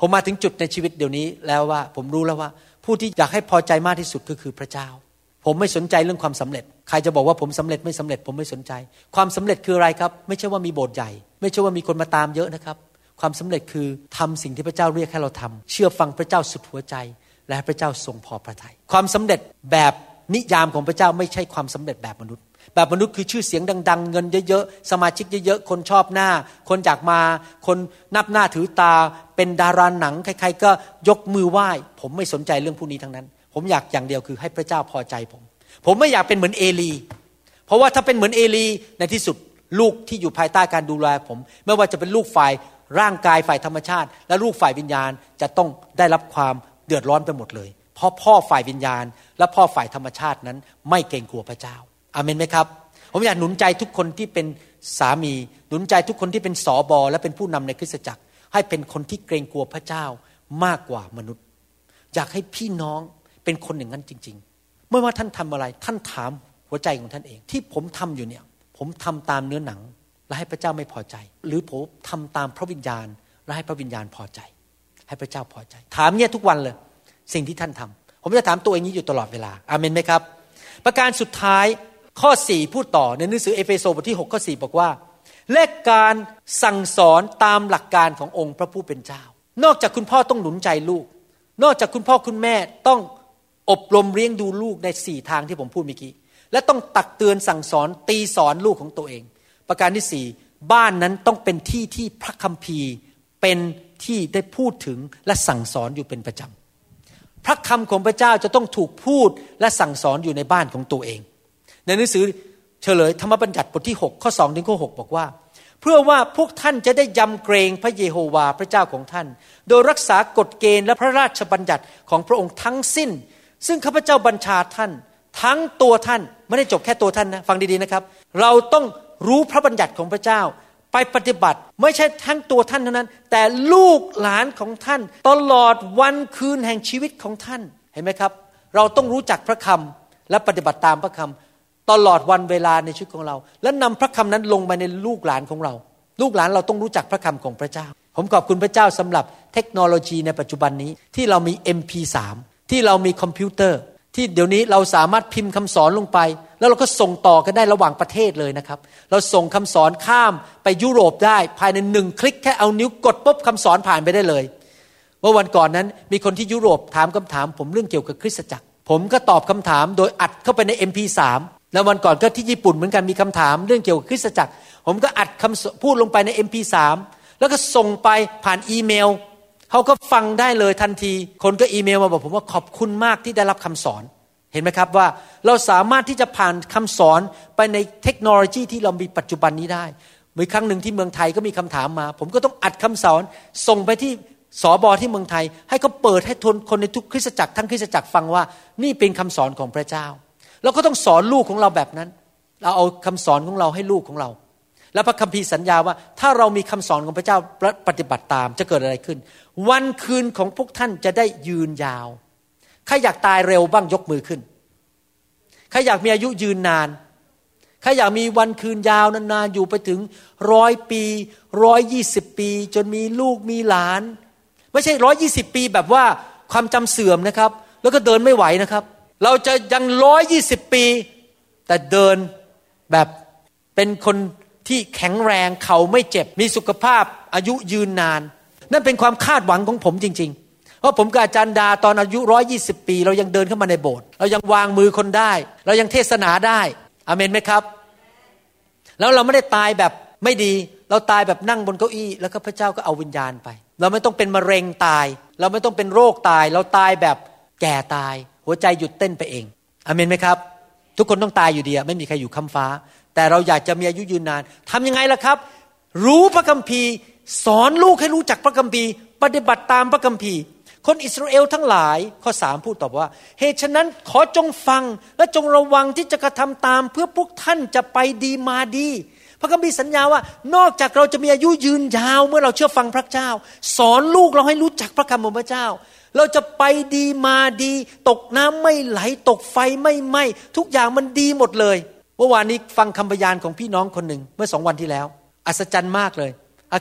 [0.01, 2.51] ผมมาถึงจุดในชีวิตเดี๋ยวนี้แล้วว่าผมรู้แล้วว่า
[2.85, 4.89] ผู้ที่อยากให้พอใจมากที่สุดก็คือพระเจ้า
[5.45, 8.73] ผมไม่สนใจเรื่องความสำเร็จ ใครจะบอกว่าผมสำเร็จไม่สำเร็จผมไม่สนใจ
[9.17, 11.11] ความสำเร็จคืออะไรครับ ไม่ใช่ว่ามีโบสถ์ใหญ่
[11.41, 12.77] ไม่ใช่ว่ามีคนมาตามเยอะนะครับ
[13.21, 13.87] ความสำเร็จคือ
[14.19, 16.95] ทำสิ่งที่พระเจ้าเรียกให้เราทำเชื่อฟังพระเจ้าสุดหัวใจ
[17.49, 19.41] และพระเจ้าทรงพอพระทยัยความสำเร็จ
[19.73, 19.93] แบบ
[20.35, 22.45] นิยามของพระเจ้าไม่ใช่ความสำเร็จแบบมนุษย์
[22.75, 26.29] แบบมนุษย์คือชื่อเสียงดัง ๆ เงินเยอะๆสมาชิกเยอะๆคนชอบหน้า
[26.69, 27.21] คนอยากมา
[27.67, 27.79] คน
[28.15, 28.95] นับหน้าถือตา
[29.37, 30.71] เป็นดาราหนังใครๆก็
[31.09, 31.69] ยกมือไหว้
[32.01, 35.43] ผมไม่สนใจเรื่องพวกนี้ทั้งนั้น ผมอยากอย่างเดียวคือให้พระเจ้าพอใจผม
[35.87, 36.93] ผมไม่อยากเป็นเหมือนเอลี
[37.67, 38.67] เพราะว่าถ้าเป็นเหมือนเอลี
[38.99, 39.37] ในที่สุด
[39.81, 42.53] ลูกที่อยู่ภายใต้การดูแลผม ไม่ว่าจะเป็นลูกฝ่าย
[43.01, 45.69] ร่างกายฝ่ายธรรมชาติ และลูกฝ่ายวิญญาณจะต้อง
[45.99, 46.55] ได้รับความ
[46.89, 49.05] เดือดร้อนไปหมดเลย เพราะพ่อฝ่ายวิญญาณ
[49.39, 50.59] และพ่อฝ่ายธรรมชาตินั้น
[50.91, 51.77] ไม่เกรงกลัวพระเจ้า
[52.15, 52.67] อาเมนไหมครับ
[53.13, 54.47] ผมอยากหนุนใจทุกคนที่เป็น
[54.99, 55.33] สามี
[55.69, 58.23] หนุนใจทุกคนที่เป็นสอบอและเป็นผู้นำในคริสตจักร
[58.53, 60.05] ให้เป็นคนที่เกรงกลัวพระเจ้า
[60.65, 61.45] มากกว่ามนุษย์
[62.15, 63.01] อยากให้พี่น้อง
[63.45, 66.31] เป็นคนอย่างนั้นจริงๆเมื่อว่าท่านทำอะไร ท่านถาม
[66.69, 68.45] หัวใจของท่านเอง ที่ผมทำอยู่เนี่ย
[68.79, 69.81] ผมทำตามเนื้อหนัง
[70.27, 71.17] และให้พระเจ้าไม่พอใจ
[71.47, 73.07] หรือผมทำตามพระวิญญาณ
[73.47, 74.41] และให้พระวิญญาณพอใจ
[75.09, 76.75] ให้พระเจ้าพอใจ ถามเนี่ยทุกวันเลย
[77.35, 80.23] สิ่งที่ท่านทำผมจะถามตัวเองนี้อยู่ตลอดเวลาอาเมนไหมครับ
[80.85, 81.67] ประการสุดท้าย
[82.21, 84.89] ข้อ 4 พูดต่อในหนังสือเอเฟโซบทที่6ข้อ4บอกว่า
[85.53, 86.15] และการ
[86.63, 89.23] สั่งสอนตามหลักการขององค์พระผู้เป็นเจ้า
[89.65, 91.05] นอกจากคุณพ่อต้องหนุนใจลูก
[91.63, 92.57] นอกจากคุณพ่อคุณแม่
[92.89, 93.01] ต้อง
[93.71, 96.13] อบรมเลี้ยงดูลูกในสี่ทางที่ผมพูดเมื่อกี้
[96.53, 99.23] และต้องตักเตือนสั่งสอนตีสอนลูกของตัวเอง
[99.69, 100.25] ประการที่สี่
[100.73, 102.93] บ้านนั้นต้องเป็นที่ที่พระคัมภีร์
[103.41, 103.59] เป็น
[104.05, 109.31] ที่ได้พูดถึงและสั่งสอนอยู่เป็นประจำ พระคำของพระเจ้าจะต้องถูกพูด
[109.61, 111.21] และสั่งสอนอยู่ในบ้านของตัวเอง
[111.87, 112.25] ในหนังสือ
[112.83, 115.27] เฉลยธรรมบัญญัติบทที่ 6 ข้อ2ถึงข้อ6บอกว่า
[115.81, 119.27] เพื่อว่าพวกท่านจะได้ยำเกรงพระเยโฮวาพระเจ้าของท่าน
[119.69, 123.11] โดยรักษากฎเกณฑ์และพระราชบัญญัติของพระองค์ทั้งสิ้น
[123.67, 124.91] ซึ่งข้าพเจ้าบัญชาท่าน
[125.43, 128.03] ทั้งตัวท่านไม่ได้จบแค่ตัวท่านนะฟังดีๆนะครับ
[128.41, 128.85] เราต้อง
[129.29, 130.41] รู้พระบัญญัติของพระเจ้า
[130.93, 137.61] ไปปฏิบัติ ไม่ใช่ทั้งตัวท่านเท่านั้น แต่ลูกหลานของท่าน ตลอดวันคืนแห่งชีวิตของท่าน
[137.95, 138.33] เห็นไหมครับ
[138.77, 145.73] เราต้องรู้จักพระคำและปฏิบัติตามพระคำตลอดวันเวลาในชีวิตของเรา และนำพระคำนั้นลงมาในลูกหลานของเรา
[146.21, 147.87] ลูกหลานเราต้องรู้จักพระคำของพระเจ้า
[148.17, 149.25] ผมขอบคุณพระเจ้าสำหรับ
[149.55, 152.17] เทคโนโลยีในปัจจุบันนี้ที่เรามี MP3
[152.71, 153.81] ที่เรามีคอมพิวเตอร์
[154.19, 156.19] ที่เดี๋ยวนี้เราสามารถพิมพ์คำสอนลงไป
[156.59, 158.79] แล้วเราก็ส่งต่อกันได้ระหว่างประเทศเลยนะครับ
[159.11, 160.33] เราส่งคำสอนข้าม
[160.65, 164.45] ไปยุโรปได้ภายในหนึ่งคลิกแค่เอานิ้วกดปุ๊บคำสอนผ่านไปได้เลย
[165.21, 171.21] เมื่อวันก่อนนั้นมีคนที่ยุโรปถามคำถาม ผมเรื่องเกี่ยวกับคริสตจักร ผมก็ตอบคำถามโดยอัดเข้าไปใน MP3
[171.73, 174.53] แล้ววันก่อนก็ที่ญี่ปุ่นเหมือนกันมีคำถามเรื่องเกี่ยวกับคริสตจักร
[174.87, 176.75] ผมก็อัดคำพูดลงไปใน MP3
[177.41, 178.09] แล้วก็ส่งไป
[178.45, 179.09] ผ่านอีเมล
[179.71, 181.13] เขาก็ฟังได้เลยทันที
[181.45, 184.03] คนก็อีเมลมาบอกผมว่าขอบคุณมากที่ได้รับคำสอน
[184.53, 185.07] เห็นไหมครับว่า
[185.47, 187.21] เราสามารถที่จะผ่านคำสอน
[187.57, 189.85] ไปในเทคโนโลยีที่เรามีปัจจุบันนี้ได้
[190.39, 193.23] มีครั้งหนึ่งที่เมืองไทยก็มีคำถามมา ผมก็ต้องอัดคำสอน
[193.69, 194.13] ส่งไปที่
[194.63, 198.43] สอบอที่เมืองไทย ให้เขาเปิดให้ทนคนในทุกคริสตจักรทั้งคริสตจักรฟังว่า
[198.83, 200.07] นี่เป็นคำสอนของพระเจ้า
[200.63, 202.09] เราก็ต้องสอนลูกของเราแบบนั้น
[202.63, 204.29] เราเอาคำสอนของเราให้ลูกของเรา
[204.95, 207.39] แล้วพระคัมภีร์สัญญาว่าถ้าเรามีคำสอนของพระเจ้า
[207.89, 209.19] ปฏิบัติตามจะเกิดอะไรขึ้น
[209.69, 212.09] วันคืนของพวกท่านจะได้ยืนยาว
[212.87, 214.41] ใครอยากตายเร็วบ้างยกมือขึ้น
[215.71, 216.89] ใครอยากมีอายุยืนนาน
[217.83, 220.01] ใครอยากมีวันคืนยาวนานๆอยู่ไปถึง
[220.53, 221.03] ร้อยปี
[221.65, 224.03] ร้อยยี่สิบปี จนมีลูกมีหลาน
[224.73, 226.05] ไม่ใช่ร้อยยี่สิบปีแบบว่า
[226.53, 227.51] ความจำเสื่อมนะครับ
[227.83, 228.85] แล้วก็เดินไม่ไหวนะครับ
[229.23, 230.85] เราจะยังร้อยยี่สิบปี
[231.67, 232.17] แต่เดิน
[232.93, 233.09] แบบ
[233.75, 234.17] เป็นคน
[234.69, 237.05] ที่แข็งแรงเขาไม่เจ็บ มีสุขภาพ
[237.35, 238.21] อายุยืนนาน
[238.73, 245.33] นั่นเป็นความคาดหวังของผมจริง ๆ เพราะผมกับอาจารย์ดาตอนอายุร้อยี่สิบปี เรายังเดินเข้ามาในโบสถ์เรายังวางมือคนได้
[245.67, 246.61] เรายังเทศนาได้
[247.09, 247.63] อเมนไหมครับ
[248.99, 249.93] แล้วเราไม่ได้ตายแบบ
[250.25, 250.53] ไม่ดี
[250.91, 253.49] เราตายแบบนั่งบนเก้าอี้ แล้วก็พระเจ้าก็เอาวิญญาณไป
[253.81, 255.07] เราไม่ต้องเป็นมะเร็งตาย
[255.41, 257.17] เราไม่ต้องเป็นโรคตาย เราตายแบบ
[257.61, 258.15] แก่ตาย
[258.47, 259.45] หัวใจหยุดเต้นไปเอง
[259.87, 260.37] อเมนไหมครับ
[260.99, 262.67] ทุกคนต้องตายอยู่ดีไม่มีใครอยู่ค้ำฟ้า
[263.19, 265.37] แต่เราอยากจะมีอายุยืนนานทำยังไงล่ะครับ
[266.05, 266.91] รู้พระคัมภีร์
[267.45, 268.91] สอนลูกให้รู้จักพระคัมภีร์
[269.23, 270.41] ปฏิบัติตามพระคัมภีร์
[270.87, 273.09] คนอิสราเอลทั้งหลายข้อสามพูดตอบว่า
[273.41, 274.83] เหตุฉะนั้นขอจงฟัง
[275.19, 278.89] และจงระวังที่จะกระทำตาม เพื่อพวกท่านจะไปดีมาดี
[279.41, 280.21] พระคัมภีร์สัญญาว่า
[280.55, 283.29] นอกจากเราจะมีอายุยืนยาวเมื่อเราเชื่อฟังพระเจ้า
[283.77, 285.67] สอนลูกเราให้รู้จักพระคำของพระเจ้า
[286.17, 286.63] เราจะไป
[286.97, 287.73] ดีมาดี
[288.09, 290.25] ตกน้ำไม่ไหล ตกไฟไม่ไหม้
[290.57, 291.79] ทุกอย่างมันดีหมดเลย
[292.19, 295.07] เมื่อวานนี้ฟังคำพยานของพี่น้องคนหนึ่งเมื่อสองวันที่แล้ว
[295.47, 296.31] อัศจรรย์มากเลย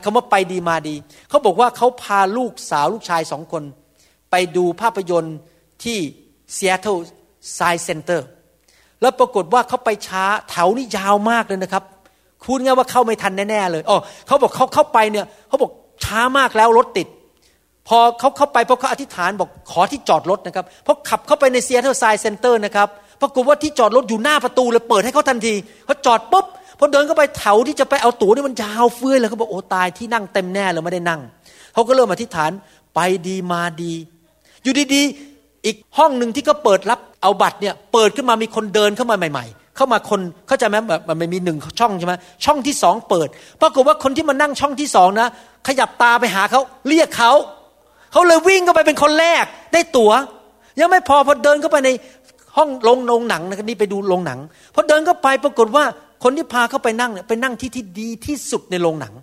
[0.04, 0.94] คำว่าไปดีมาดี
[1.28, 3.62] เขาบอกว่าเขาพาลูกสาวลูกชายสองคน
[4.30, 5.36] ไปดูภาพยนตร์
[5.84, 5.98] ที่
[6.56, 6.96] ซีแอตเทิล
[7.54, 8.26] Science Center
[9.00, 11.84] แล้วปรากฏว่าเขาไปช้าแถวนี่ยาวมากเลยนะครับ
[12.44, 15.70] พูดง่ายว่าเข้าไม่ทันแน่ๆเลยอ๋อเขาบอกเขาเข้าไปเนี่ยเขาบอก
[16.04, 17.08] ช้ามากแล้วรถติด
[17.88, 22.88] พอเขาเข้าไปพอเขาอธิษฐานบอกขอที่จอดรถนะครับพอขับเข้าไปในซีแอตเทิล Science Center นะครับ
[23.20, 25.54] ปรากฏว่าที่จอดรถอยู่หน้าประตูเลยเปิดให้เขาทันที
[25.86, 26.46] เขาจอดปุ๊บ
[26.78, 31.20] พอเดินเข้าไปแถวที่จะไปเอาตั๋วนี่มันยาวเฟื้อยเลยเขาบอกโอ้ตายที่นั่งเต็มแน่เลยไม่ได้นั่ง
[31.72, 32.50] เขาก็เริ่มอธิษฐาน
[32.94, 33.92] ไปดีมาดี
[34.62, 40.76] อยู่ดีๆ อีกห้องหนึ่งที่เขาเปิดรับเอาบัตรเนี่ยเปิดขึ้นมามีคนเดินเข้ามาใหม่ ๆ เข้ามาคนเข้าใจไหม
[41.08, 42.14] มันไม่มีหนึ่งช่องใช่ไหม
[42.44, 43.28] ช่องที่สองเปิด
[43.60, 45.28] ปรากฏว่าคนที่มานั่งช่องที่สองนะ
[45.66, 47.32] ขยับตาไปหาเขาเรียกเขา
[48.12, 50.12] เขาเลยวิ่งเข้าไปเป็นคนแรกได้ตัว๋ว
[50.80, 51.90] ยังไม่พอพอเดินเข้าไปใน
[52.58, 54.38] ห้องลงโรงหนังนะครับนี่ไปดูโรงหนัง
[54.74, 55.84] พอเดินเข้าไปปรากฏว่า
[56.22, 59.14] คนที่พาเข้าไปนั่งเนี่ยไปนั่งที่ที่ดีที่สุดในโรงหนัง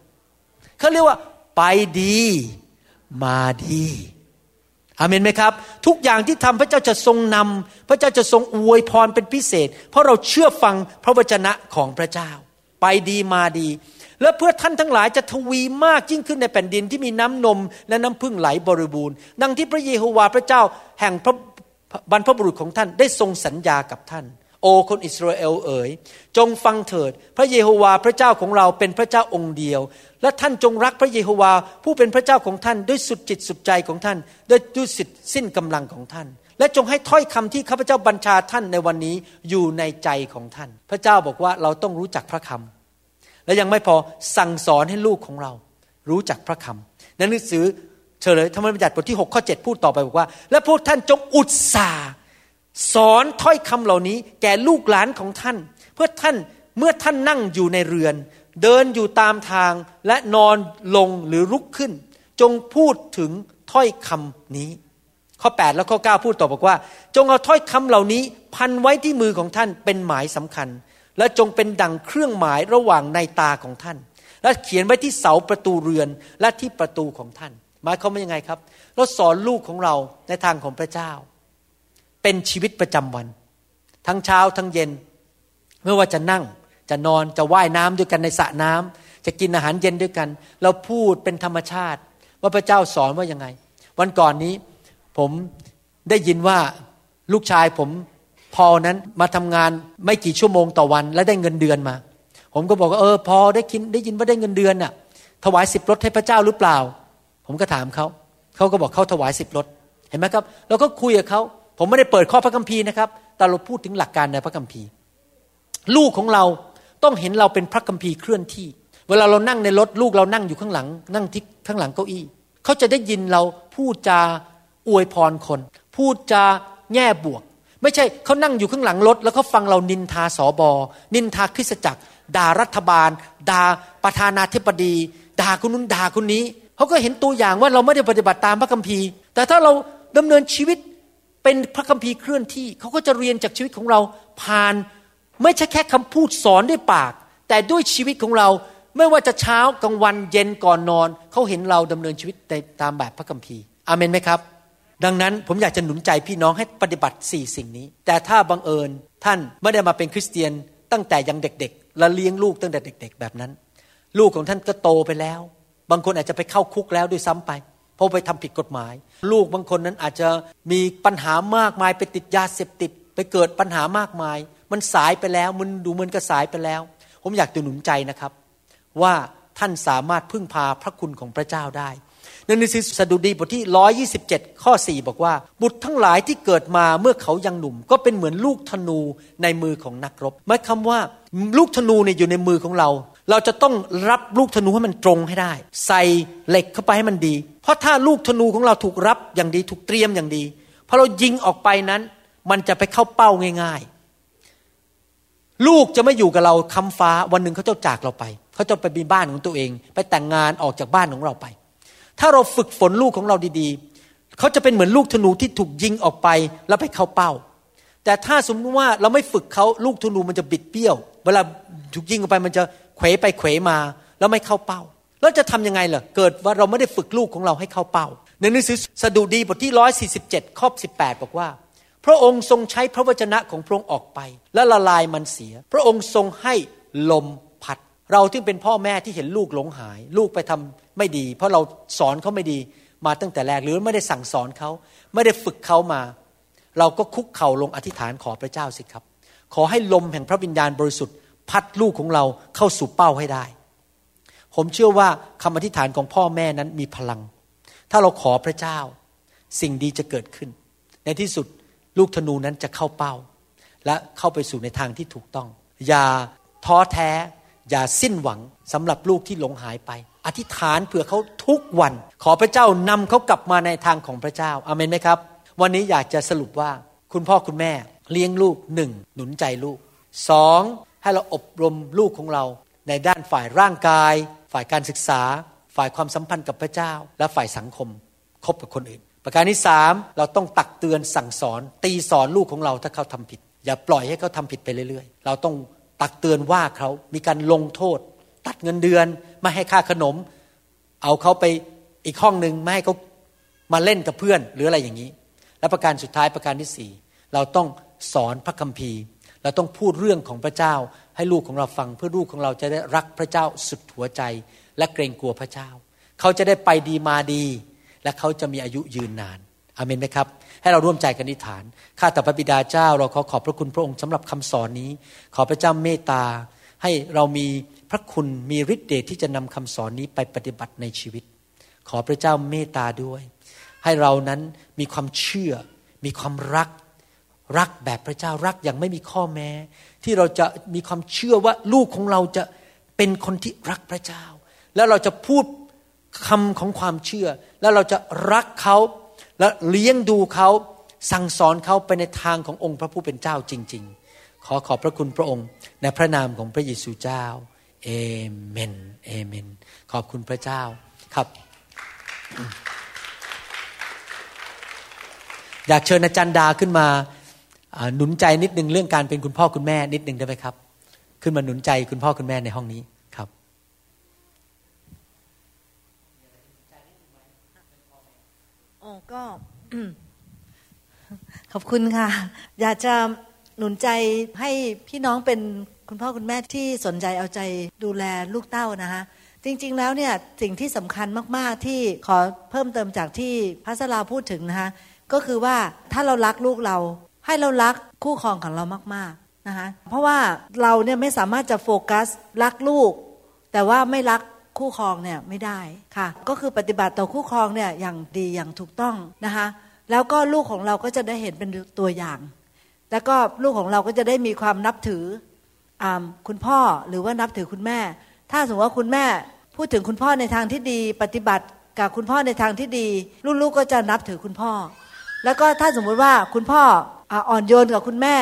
[0.79, 1.17] เขาเรียกว่า
[1.57, 1.61] ไป
[2.01, 2.19] ดี
[3.23, 3.85] มาดี
[4.99, 5.51] อาเมนไหมครับ
[5.85, 12.29] ทุกอย่างที่ทำพระเจ้าจะทรงนำพระเจ้าจะทรงอวยพรเป็นพิเศษ เพราะเราเชื่อฟังพระวจนะของพระเจ้า
[12.81, 13.67] ไปดีมาดี
[14.21, 17.59] และเพื่อท่านทั้งหลายจะทวีมากยิ่งขึ้นในแผ่นดินที่มีน้ำนม
[17.89, 20.61] และน้ำพึ่งไหลบริบูรณ์ ดังที่พระเยโฮวาห์พระเจ้า
[20.99, 21.35] แห่งพระ
[22.11, 24.25] บรรพบุรุษของท่านได้ทรงสัญญากับท่าน
[24.61, 25.89] โอคนอิสราเอลเอ๋ย
[26.37, 29.81] จงฟังเถิด พระเยโฮวาห์พระเจ้าของเราเป็นพระเจ้าองค์เดียว
[30.21, 34.17] และท่านจงรักพระเยโฮวาห์ผู้เป็นพระเจ้าของท่านด้วยสุดจิตสุดใจของท่าน
[34.49, 36.27] ด้วยด้วยสิทธิสิ้นกำลังของท่าน
[36.59, 39.15] และจงให้ถ้อยคำที่ข้าพเจ้าบัญชาท่านในวันนี้
[39.49, 43.95] อยู่ในใจของท่าน พระเจ้าบอกว่าเราต้องรู้จักพระคำและยังไม่พอ
[44.37, 45.51] สั่งสอนให้ลูกของเรา
[46.09, 47.63] รู้จักพระคำในหนังสือ
[48.21, 51.89] เฉลยธรรมบัญญัติบทที่ 6 ข้อ 7 พูดต่อไปบอกว่า และพวกท่านจงอุตสา
[52.93, 55.57] สอนถ้อยคำเหล่านี้ แก่ลูกหลานของท่าน
[55.95, 56.35] เพื่อท่าน
[56.77, 58.15] เมื่อท่านนั่งอยู่ในเรือน
[58.63, 59.73] เดินอยู่ตามทาง
[60.07, 60.57] และนอน
[60.95, 61.91] ลงหรือลุกขึ้น
[62.41, 63.31] จงพูดถึง
[63.71, 64.69] ถ้อยคำนี้
[65.41, 66.75] ข้อ 8 และข้อ 9 พูดต่อบอกว่า
[67.15, 68.21] จงเอาถ้อยคำเหล่านี้
[68.55, 70.67] พันไว้ที่มือของท่านเป็นหมายสำคัญ
[71.17, 73.97] และจงเป็นดังเครื่องหมายระหว่างในตาของท่าน
[74.43, 76.09] และเขียนไว้ที่เสาประตูเรือน
[76.41, 77.53] และที่ประตูของท่าน
[77.85, 78.59] หมายความว่ายังไงครับ
[78.95, 79.95] เราสอนลูกของเรา
[80.27, 81.11] ในทางของพระเจ้า
[82.21, 83.27] เป็นชีวิตประจำวัน
[84.07, 84.89] ทั้งเช้าทั้งเย็น
[85.83, 86.43] ไม่ว่าจะนั่ง
[86.89, 90.27] จะนอนจะว่ายน้ำด้วยกันในสระน้ำจะกินอาหารเย็นด้วยกัน
[90.63, 91.99] เราพูดเป็นธรรมชาติ
[92.41, 93.45] ว่าพระเจ้าสอนว่ายังไง
[93.99, 94.53] วันก่อนนี้
[95.17, 95.31] ผม
[96.09, 96.57] ได้ยินว่า
[97.33, 97.89] ลูกชายผม
[98.55, 99.71] พอนั้นมาทำงาน
[100.05, 101.95] ไม่กี่ชั่วโมงต่อวัน และได้เงินเดือนมา
[102.53, 104.91] ผมก็บอกว่าเออพอได้กินได้ยินว่าได้เงินเดือนน่ะ
[105.43, 106.77] ถวายสิบรถให้พระเจ้าหรือเปล่า
[107.47, 108.05] ผมก็ถามเขา
[108.57, 109.65] เขาก็บอกเขาถวายสิบรถ
[110.09, 111.41] เห็นไหมครับ เราก็คุยกับเขา
[111.79, 114.87] ผมไม่ได้เปิดข้อพระคัมภีร์นะครับ แต่เราพูดถึงหลักการในพระคัมภีร์
[115.95, 116.43] ลูกของเรา
[117.03, 118.67] ต้องเห็นเราเป็นพระคัมภีร์เคลื่อนที่
[119.09, 122.23] เวลาเรานั่งในรถลูกเรานั่งอยู่ข้างหลัง นั่งที่ข้างหลังเก้าอี้
[122.63, 123.41] เขาจะได้ยินเรา
[123.75, 124.19] พูดจา
[124.89, 125.59] อวยพรคน
[125.95, 126.43] พูดจา
[126.93, 127.41] แง่บวก
[127.81, 130.71] ไม่ใช่เขานั่งอยู่ข้างหลังรถ แล้วเขาฟังเรานินทาสอบอ
[131.15, 132.01] นินทาคริสตจักร
[132.37, 133.09] ด่ารัฐบาล
[133.49, 133.61] ด่า
[134.03, 134.95] ประธานาธิบดี
[135.41, 136.43] ด่าคนนู้นด่าคนนี้
[136.77, 139.71] เขาก็เห็นตัวอย่างว่าเราไม่ได้ปฏิบัติตามพระคัมภีร์ แต่ถ้าเรา
[140.17, 140.77] ดำเนินชีวิต
[141.43, 143.99] เป็นพระคัมภีร์เคลื่อนที่เขาก็จะเรียนจากชีวิตของเรา
[144.41, 144.73] ผ่าน
[145.43, 147.13] ไม่ใช่แค่คำพูดสอนด้วยปาก
[147.49, 148.47] แต่ด้วยชีวิตของเรา
[148.97, 152.35] ไม่ว่าจะเช้ากลางวันเย็นก่อนนอน เขาเห็นเราดำเนินชีวิต
[152.81, 154.39] ตามแบบพระคัมภีร์อามนไหมครับ
[155.05, 158.89] ดังนั้นผมอยากจะหนุนใจพี่น้องให้ปฏิบัติสี่สิ่งนี้ แต่ถ้าบังเอิญ
[159.25, 160.51] ท่านไม่ได้มาเป็นคริสเตียน
[160.91, 163.51] ตั้งแต่ยังเด็กๆและเลี้ยงลูกตั้งแต่เด็ก ๆ แบบนั้น
[164.19, 165.39] ลูกของท่านก็โตไปแล้ว
[165.91, 167.51] บางคนอาจจะไปเข้าคุกแล้วด้วยซ้ำไป
[167.95, 168.93] เพราะไปทำผิดกฎหมาย
[169.31, 170.27] ลูกบางคนนั้นอาจจะ
[170.71, 174.37] มีปัญหามากมายไปติดยาเสพติด ไปเกิดปัญหามากมาย
[174.71, 176.81] มันสายไปแล้วมันดูเหมือนกับสายไปแล้ว
[177.23, 178.31] ผมอยากจะหนุนใจนะครับ
[179.01, 179.13] ว่า
[179.59, 181.89] ท่านสามารถพึ่งพาพระคุณของพระเจ้าได้
[182.45, 183.63] ในหนังสือสดุดีบทที่
[184.27, 188.99] 127 ข้อ 4 บอกว่า บุตรทั้งหลายที่เกิดมาเมื่อเขายังหนุ่ม ก็เป็นเหมือนลูกธนู
[189.43, 190.99] ในมือของนักรบหมายคำว่า
[191.57, 192.89] ลูกธนูเนี่ยอยู่ในมือของเรา
[193.29, 193.73] เราจะต้อง
[194.09, 195.53] รับลูกธนูให้มันตรงให้ได้
[195.87, 196.01] ใส่
[196.49, 200.43] เหล็กเข้าไปให้มันดี เพราะถ้าลูกธนูของเราถูกรับอย่างดีถูกเตรียมอย่างดี
[200.87, 202.01] พอเรายิงออกไปนั้น
[202.49, 203.29] มันจะไปเข้าเป้า
[203.63, 203.81] ง่าย
[205.67, 208.23] ลูกจะไม่อยู่กับเราคำฟ้าวันหนึ่งเขาจะจากเราไป
[208.55, 211.45] เขาจะไปมีบ้านของตัวเอง ไปแต่งงานออกจากบ้านของเราไป
[212.19, 216.27] ถ้าเราฝึกฝนลูกของเราดีๆเขาจะเป็นเหมือนลูกธนูที่ถูกยิงออกไป
[216.67, 217.31] แล้วไปเข้าเป้า
[218.03, 220.95] แต่ถ้าสมมติว่าเราไม่ฝึกเขาลูกธนูมันจะบิดเปี้ยว
[221.25, 221.41] เวลา
[221.93, 222.63] ถูกยิงออกไปมันจะ
[222.97, 223.77] เขวไปเขวมา
[224.19, 224.81] แล้วไม่เข้าเป้า
[225.21, 228.07] แล้วจะทํำยังไงล่ะเกิดว่าเราไม่ได้ฝึกลูกของเราให้เข้าเป้า
[228.39, 231.47] ในหนังสือสดุดีบทที่ร้อยสี่สิบเจ็ดข้อสิบแปดบอกว่า
[232.05, 234.19] พระองค์ทรงใช้พระวจนะของพระองค์ออกไป
[234.55, 236.55] และละลายมันเสีย พระองค์ทรงให้
[237.11, 237.25] ลม
[237.63, 237.77] พัด
[238.11, 241.61] เราที่เป็นพ่อแม่ที่เห็นลูกหลงหาย ลูกไปทำไม่ดี เพราะเรา
[241.99, 242.59] สอนเขาไม่ดี
[243.05, 244.69] มาตั้งแต่แรกหรือไม่ได้สั่งสอนเขา
[245.13, 246.01] ไม่ได้ฝึกเขามา
[246.79, 249.03] เราก็คุกเข่าลงอธิษฐานขอพระเจ้าสิครับ
[249.53, 251.15] ขอให้ลมแห่งพระวิญญาณบริสุทธิ์
[251.49, 252.23] พัดลูกของเรา
[252.55, 253.45] เข้าสู่เป้าให้ได้
[254.55, 255.07] ผมเชื่อว่า
[255.43, 257.21] คำอธิษฐานของพ่อแม่นั้นมีพลัง
[257.91, 258.77] ถ้าเราขอพระเจ้า
[259.61, 260.49] สิ่งดีจะเกิดขึ้น
[261.05, 261.45] ในที่สุด
[261.97, 263.13] ลูกธนูนั้นจะเข้าเป้า
[263.85, 265.47] และเข้าไปสู่ในทางที่ถูกต้อง
[265.87, 266.05] อย่า
[266.65, 267.11] ท้อแท้
[267.69, 268.39] อย่าสิ้นหวัง
[268.73, 269.91] สำหรับลูกที่หลงหายไป
[270.25, 271.93] อธิษฐานเผื่อเขาทุกวัน
[272.23, 275.19] ขอพระเจ้านำเขากลับมาในทางของพระเจ้าอาเมนไหมครับ
[275.61, 276.71] วันนี้อยากจะสรุปว่า
[277.13, 277.73] คุณพ่อคุณแม่
[278.11, 279.77] เลี้ยงลูกหนึ่งหนุนใจลูก
[280.29, 280.61] สอง
[281.05, 282.43] ให้เราอบรมลูกของเรา
[282.87, 284.13] ในด้านฝ่ายร่างกาย
[284.53, 285.21] ฝ่ายการศึกษา
[285.75, 287.89] ฝ่ายความสัมพันธ์กับพระเจ้า และฝ่ายสังคม
[288.45, 295.55] คบกับคนอื่น ประการที่สามเราต้องตักเตือนสั่งสอน ตีสอนลูกของเราถ้าเขาทำผิด อย่าปล่อยให้เขาทำผิดไปเรื่อยๆ เราต้อง
[296.01, 297.99] ตักเตือนว่าเขามีการลงโทษ
[298.47, 299.05] ตัดเงินเดือน
[299.41, 300.15] ไม่ให้ค่าขนม
[301.03, 301.45] เอาเขาไป
[302.05, 302.95] อีกห้องหนึ่งไม่ให้เขา
[303.73, 305.09] มาเล่นกับเพื่อนหรืออะไรอย่างนี้
[305.59, 306.91] และประการสุดท้ายประการที่สี่
[307.33, 307.67] เราต้อง
[308.13, 308.99] สอนพระคัมภีร์
[309.45, 310.75] เราต้องพูดเรื่องของพระเจ้า
[311.15, 314.21] ให้ลูกของเราฟัง เพื่อลูกของเราจะได้รักพระเจ้าสุดหัวใจ
[314.77, 315.69] และเกรงกลัวพระเจ้า
[316.19, 317.43] เขาจะได้ไปดีมาดี
[318.03, 319.39] และเขาจะมีอายุยืนนาน
[319.77, 320.27] อเมนไหมครับ
[320.61, 321.63] ให้เราร่วมใจกันนิษฐาน
[321.99, 324.91] ข้าแต่พระบิดาเจ้า เราขอขอบพระคุณพระองค์สำหรับคำสอนนี้
[325.35, 326.23] ขอพระเจ้าเมตตา
[326.83, 327.47] ให้เรามี
[327.89, 331.23] พระคุณมีฤทธิ์เดชที่จะนำคำสอนนี้ไปปฏิบัติในชีวิต
[331.89, 333.21] ขอพระเจ้าเมตตาด้วย
[333.83, 334.39] ให้เรานั้น
[334.79, 335.53] มีความเชื่อ
[336.05, 336.69] มีความรัก
[337.57, 339.49] รักแบบพระเจ้ารักอย่างไม่มีข้อแม้
[340.03, 342.43] ที่เราจะมีความเชื่อว่าลูกของเราจะ
[342.97, 344.23] เป็นคนที่รักพระเจ้า
[344.75, 345.45] แล้วเราจะพูด
[346.27, 347.27] คำของความเชื่อ
[347.61, 347.97] แล้วเราจะ
[348.31, 348.77] รักเขา
[349.39, 350.49] และเลี้ยงดูเขา
[351.11, 353.83] สั่งสอนเขาไปในทางขององค์พระผู้เป็นเจ้าจริง
[354.15, 355.45] ๆ ขอขอบพระคุณพระองค์
[355.81, 357.25] ในพระนามของพระเยซูเจ้า
[357.83, 357.89] เอ
[358.49, 358.73] เมน
[359.05, 359.47] เอเมน
[359.91, 360.61] ขอบคุณพระเจ้า
[361.15, 361.27] ครับ
[365.67, 366.87] อยากเชิญอาจารย์ดาขึ้นมา
[367.95, 370.55] หนุนใจนิดนึงเรื่องการเป็นคุณพ่อคุณแม่นิดนึงได้ไหมครับ
[371.21, 372.81] ขึ้นมาหนุนใจคุณพ่อคุณแม่ในห้องนี้
[373.15, 373.27] ครับ
[378.83, 379.21] อ๋อก็
[381.53, 382.07] ขอบคุณค่ะ
[382.61, 382.93] อยากจะ
[383.57, 383.87] หนุนใจ
[384.39, 384.51] ให้
[384.89, 385.39] พี่น้องเป็น
[385.89, 387.39] คุณพ่อคุณแม่ที่สนใจเอาใจ
[387.83, 388.03] ดูแล
[388.33, 389.01] ลูกเต้านะคะ
[389.43, 391.07] จริงๆแล้วเนี่ยสิ่งที่สำคัญ
[391.37, 392.17] มากๆที่ขอ
[392.51, 393.33] เพิ่มเติมจากที่
[393.65, 394.69] พัสราพูดถึงนะคะ
[395.13, 395.55] ก็คือว่า
[395.91, 396.77] ถ้าเรารักลูกเรา
[397.25, 398.63] ให้เรารักคู่ครองของเรา
[398.95, 400.17] มากๆนะคะเพราะว่า
[400.61, 402.07] เราเนี่ยไม่สามารถจะโฟกัส
[402.43, 402.91] รักลูก
[403.53, 404.21] แต่ว่าไม่รัก
[404.59, 405.59] คู่ครองเนี่ยไม่ได้
[405.97, 408.95] ค่ะ ก็คือปฏิบัติต่อคู่ครองเนี่ยอย่างดีอย่างถูกต้อง
[409.25, 409.47] นะคะ
[409.91, 411.49] แล้วก็ลูกของเราก็จะได้เห็นเป็น
[411.79, 412.19] ตัวอย่าง
[412.91, 415.03] แล้วก็ลูกของเราก็จะได้มีความนับถือ
[415.83, 415.85] อ
[416.27, 416.59] คุณพ่อ
[416.89, 417.79] หรือว่านับถือคุณแม่
[418.31, 419.05] ถ้าสมมติว่าคุณแม่
[419.55, 421.45] พูดถึงคุณพ่อในทางที่ดี ปฏิบัติ
[421.79, 422.87] กับคุณพ่อในทางที่ดี
[423.41, 424.51] ลูกๆก็จะนับถือคุณพ่อ
[425.23, 426.61] แล้วก็ถ้าสมมุติว่าคุณพ่อ
[427.29, 428.17] อ่อนโยนกับคุณแม่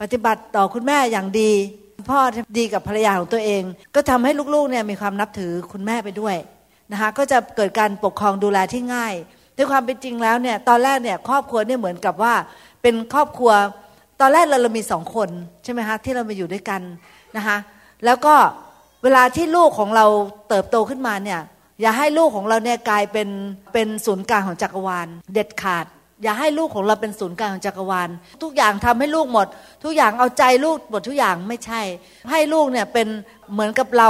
[0.00, 1.50] ปฏิบัติต่อคุณแม่อย่างดี
[2.10, 2.20] พ่อ
[2.58, 3.62] ดีกับภรรยาของตัวเอง
[3.94, 6.36] ก็ทำให้ลูกๆเนี่ยมีความนับถือคุณแม่ไปด้วย
[6.92, 9.14] นะคะก็จะเกิดการปกครองดูแลที่ง่าย
[9.56, 12.34] ด้วยความเป็นจริงแล้วเนี่ยตอนแรกเนี่ยครอบครัวเนี่ยเหมือนกับว่า
[12.82, 13.52] เป็นครอบครัว
[14.20, 15.28] ตอนแรกเราเรามีสองคน
[15.64, 16.80] ใช่ไหมคะที่เรามาอยู่ด้วยกัน
[17.36, 17.56] นะคะ
[18.04, 18.34] แล้วก็
[19.02, 20.06] เวลาที่ลูกของเรา
[20.48, 21.40] เติบโตขึ้นมาเนี่ย
[21.80, 23.28] อย่าให้ลูกของเราเนี่ยกลายเป็น
[23.72, 25.86] เป็นศูนย์กลางของจักรวาลเด็ดขาด
[26.22, 28.08] อย่าให้ลูกของเราเป็นศูนย์กลางของจักรวาล
[28.42, 29.46] ทุกอย่างทำให้ลูกหมด
[29.84, 31.80] ทุกอย่างเอาใจลูกหมดทุกอย่างไม่ใช่
[32.30, 33.08] ให้ลูกเนี่ยเป็น
[33.52, 34.08] เหมือนกับเรา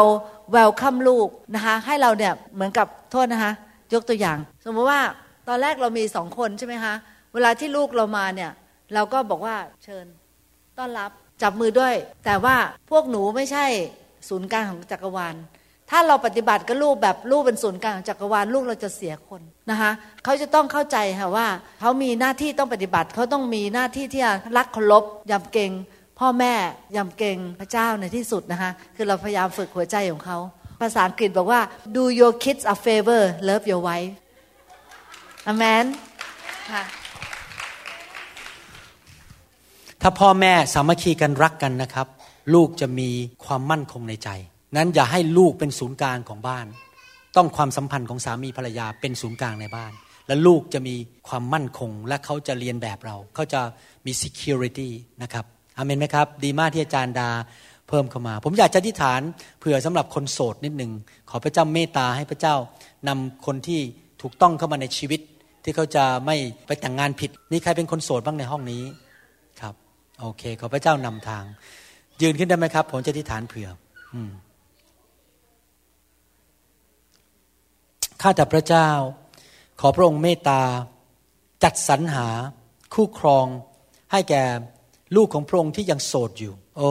[0.52, 3.52] แวลคัมลูกนะคะให้เราเนี่ยเหมือนกับโทษนะคะ
[3.94, 5.00] ยกตัวอย่าง สมมติว่า
[5.48, 6.94] ตอนแรกเรามีสองคนใช่ไหมคะ
[7.34, 8.50] เวลาที่ลูกเรามาเนี่ย
[8.94, 10.06] เราก็บอกว่าเชิญ
[10.78, 11.10] ต้อนรับ
[11.42, 11.94] จับมือด้วย
[12.24, 12.56] แต่ว่า
[12.90, 13.66] พวกหนูไม่ใช่
[14.28, 15.34] ศูนย์กลางของจักรวาล
[15.94, 19.40] ถ้าเราปฏิบัติกับลูกแบบลูกเป็นศูนย์กลางของจักรวาลลูกเราจะเสียคน
[19.70, 19.90] นะคะ
[20.24, 21.46] เขาจะต้องเข้าใจค่ะว่า
[21.80, 25.70] เขามีหน้าที่ต้องปฏิบัติเขาต้องมีหน้าที่ที่จะรักเคารพยำเกรง
[26.18, 26.54] พ่อแม่
[26.96, 30.38] ยำเกรงพระเจ้าในที่สุดนะคะคือเราพยายามฝึกหัวใจของเขา
[30.80, 31.60] ภาษาอังกฤษบอกว่า
[31.96, 34.12] do your kids a favor love your wife
[35.46, 35.84] อเมน
[36.72, 36.82] ค่ะ
[40.02, 42.06] ถ้าพ่อแม่สามัคคีกันรักกันนะครับ
[42.54, 43.08] ลูกจะมี
[43.44, 44.30] ความมั่นคงในใจ
[44.76, 46.66] นั้นอย่าให้ลูกเป็นศูนย์กลางของบ้าน
[47.36, 49.92] ต้องความสัมพันธ์ของสามีภรรยาเป็นศูนย์กลางในบ้าน
[50.26, 50.94] และลูกจะมี
[51.28, 53.60] ความมั่นคง และเขาจะเรียนแบบเรา เขาจะ
[54.06, 54.90] มี security
[55.22, 55.44] นะครับ
[55.76, 57.30] อเมนไหมครับ ดีมากที่อาจารย์ดา
[57.88, 59.20] เพิ่มเข้ามา ผมอยากจะอธิษฐาน
[59.58, 60.92] เผื่อสำหรับคนโสดนิดหนึ่ง
[61.30, 62.54] ขอพระเจ้าเมตตาให้พระเจ้า
[63.08, 63.80] นำคนที่
[64.22, 65.20] ถูกต้องเข้ามาในชีวิต
[65.64, 68.82] ที่เขาจะไม่ไปแต่งงานผิดนี่ใครเป็นคนโสดบ้างในห้องนี้
[69.60, 69.74] ครับ
[70.20, 71.44] โอเค ขอพระเจ้านำทาง
[72.22, 73.68] ยืนขึ้นได้ไหมครับ ผมจะที่ฐานเผื่อ
[78.22, 78.88] ข้าแต่พระเจ้า
[79.80, 80.62] ขอพระองค์เมตตา
[81.62, 82.28] จัดสรรหา
[82.94, 83.46] คู่ครอง
[84.12, 84.44] ให้แก่
[85.16, 86.90] ลูกของพระองค์ที่ยังโสดอยู่ โอ้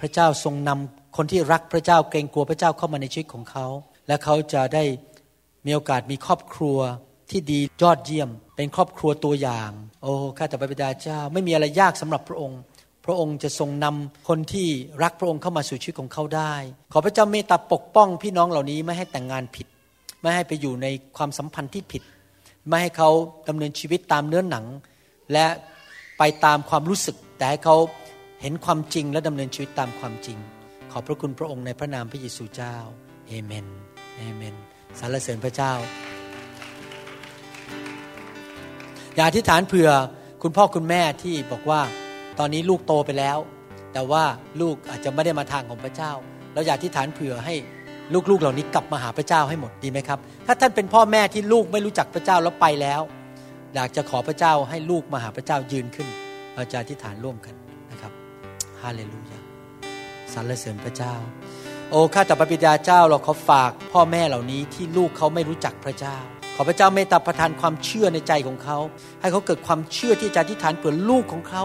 [0.00, 3.66] พระเจ้าทรงนำคนที่รักพระเจ้าเกรงกลัวพระเจ้าเข้ามาในชีวิตของเขา
[4.06, 4.84] และเขาจะได้
[5.66, 6.78] มีโอกาสมีครอบครัว
[7.30, 9.70] ที่ดียอดเยี่ยม เป็นครอบครัวตัวอย่าง
[10.02, 12.60] โอ้ข้าแต่พระบิดาเจ้า ไม่มีอะไรยากสำหรับพระองค์
[13.04, 14.68] พระองค์จะทรงนำคนที่
[15.02, 16.54] รักพระองค์เข้ามาสู่ชีวิตของเขาได้
[16.92, 19.66] ขอพระเจ้าเมตตาปกป้องพี่น้องเหล่านี้ไม่ให้แต่งงานผิด
[20.24, 22.02] ไม่ให้ไปอยู่ในความสัมพันธ์ที่ผิด
[22.68, 23.10] ไม่ให้เขา
[23.48, 24.64] ดำเนินชีวิตตามเนื้อหนัง
[25.32, 25.46] และ
[26.18, 27.76] ไปตามความรู้สึก แต่ให้เขา
[28.40, 30.38] เห็นความจริงและดำเนินชีวิตตามความจริง
[30.92, 32.76] ขอบพระคุณพระองค์ในพระนามพระเยซูเจ้า
[33.28, 33.66] เอเมน
[34.16, 34.54] เอเมน
[34.98, 35.72] สรรเสริญพระเจ้า
[39.14, 39.90] อย่าอธิษฐานเผื่อ
[40.42, 41.80] คุณพ่อคุณแม่ที่บอกว่า
[42.38, 43.38] ตอนนี้ลูกโตไปแล้ว
[43.92, 44.24] แต่ว่า
[44.60, 46.12] ลูกอาจจะไม่ได้มาทางของพระเจ้า
[46.54, 47.54] เราอยากอธิษฐานเผื่อให้
[48.30, 53.02] ลูกๆเหล่านี้กลับมาหาพระเจ้าให้หมดดีไหมครับ ถ้าท่านเป็นพ่อแม่ที่ลูกไม่รู้จักพระเจ้าแล้วไปแล้ว
[53.74, 56.08] อยากจะขอพระเจ้าให้ลูกมาหาพระเจ้ายืนขึ้น
[56.54, 57.54] เราจะอธิษฐานร่วมกัน
[57.90, 58.12] นะครับ
[58.82, 59.38] ฮาเลลูยา
[60.32, 61.14] สรรเสริญพระเจ้า
[61.90, 66.16] โอ้ข้าแต่พระบิดาเจ้าเราขอฝากพ่อแม่เหล่านี้ที่ลูกเขาไม่รู้จักพระเจ้า
[66.56, 68.78] ขอพระเจ้าเมตตาประทานความเชื่อในใจของเขา
[69.20, 71.62] ให้เขาเกิดความเชื่อที่จะอธิษฐานเผื่อลูกของเขา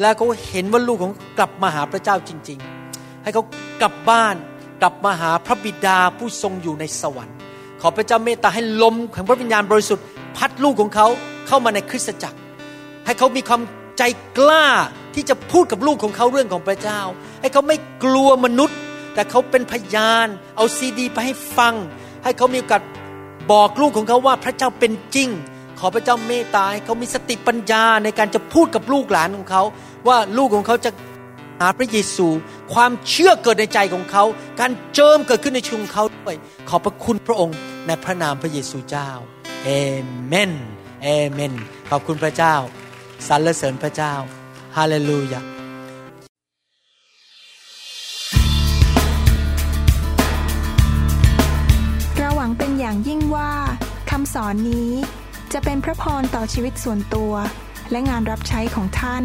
[0.00, 2.58] และเขาเห็นว่าลูกของกลับมาหาพระเจ้าจริง
[2.92, 3.44] ๆ ให้เขา
[3.80, 4.36] กลับบ้าน
[4.80, 7.36] กลับมาหาพระบิดาผู้ทรงอยู่ในสวรรค์
[7.80, 10.04] ขอพระเจ้าเมตตาให้ลมแห่งพระวิญญาณบริสุทธิ์
[10.36, 11.06] พัดลูกของเขา
[11.46, 12.38] เข้ามาในคริสตจักร
[13.06, 13.62] ให้เขามีความ
[13.98, 14.02] ใจ
[14.38, 14.66] กล้า
[15.14, 17.00] ที่จะพูดกับลูกของเขาเรื่องของพระเจ้า
[17.40, 18.78] ให้เขาไม่กลัวมนุษย์
[19.14, 21.74] แต่เขาเป็นพยาน เอาซีดีไปให้ฟัง
[22.24, 22.82] ให้เขามีโอกาส
[23.52, 25.28] บอกลูกของเขาว่าพระเจ้าเป็นจริง
[25.80, 29.62] ขอพระเจ้าเมตตาให้เขามีสติปัญญาในการจะพูดกับลูกหลานของเขา
[30.06, 30.90] ว่าลูกของเขาจะ
[31.60, 32.28] หาพระเยซู
[32.72, 34.24] ความเชื่อเกิดในใจของเขา
[34.60, 36.34] การเจิมเกิดขึ้นในชีวิตของเขาด้วย
[36.68, 39.10] ขอบพระคุณพระองค์ในพระนามพระเยซูเจ้า
[39.64, 39.70] เอ
[40.26, 40.52] เมน
[41.02, 41.54] เอเมน
[41.90, 42.54] ขอบคุณพระเจ้า
[43.28, 44.14] สรรเสริญพระเจ้า
[44.76, 45.40] ฮาเลลูยา
[52.16, 53.52] เราหวังเป็นอย่างยิ่งว่า
[54.10, 54.92] คำสอนนี้
[55.52, 57.32] จะเป็นพระพรต่อชีวิตส่วนตัว
[57.90, 59.24] และงานรับใช้ของท่าน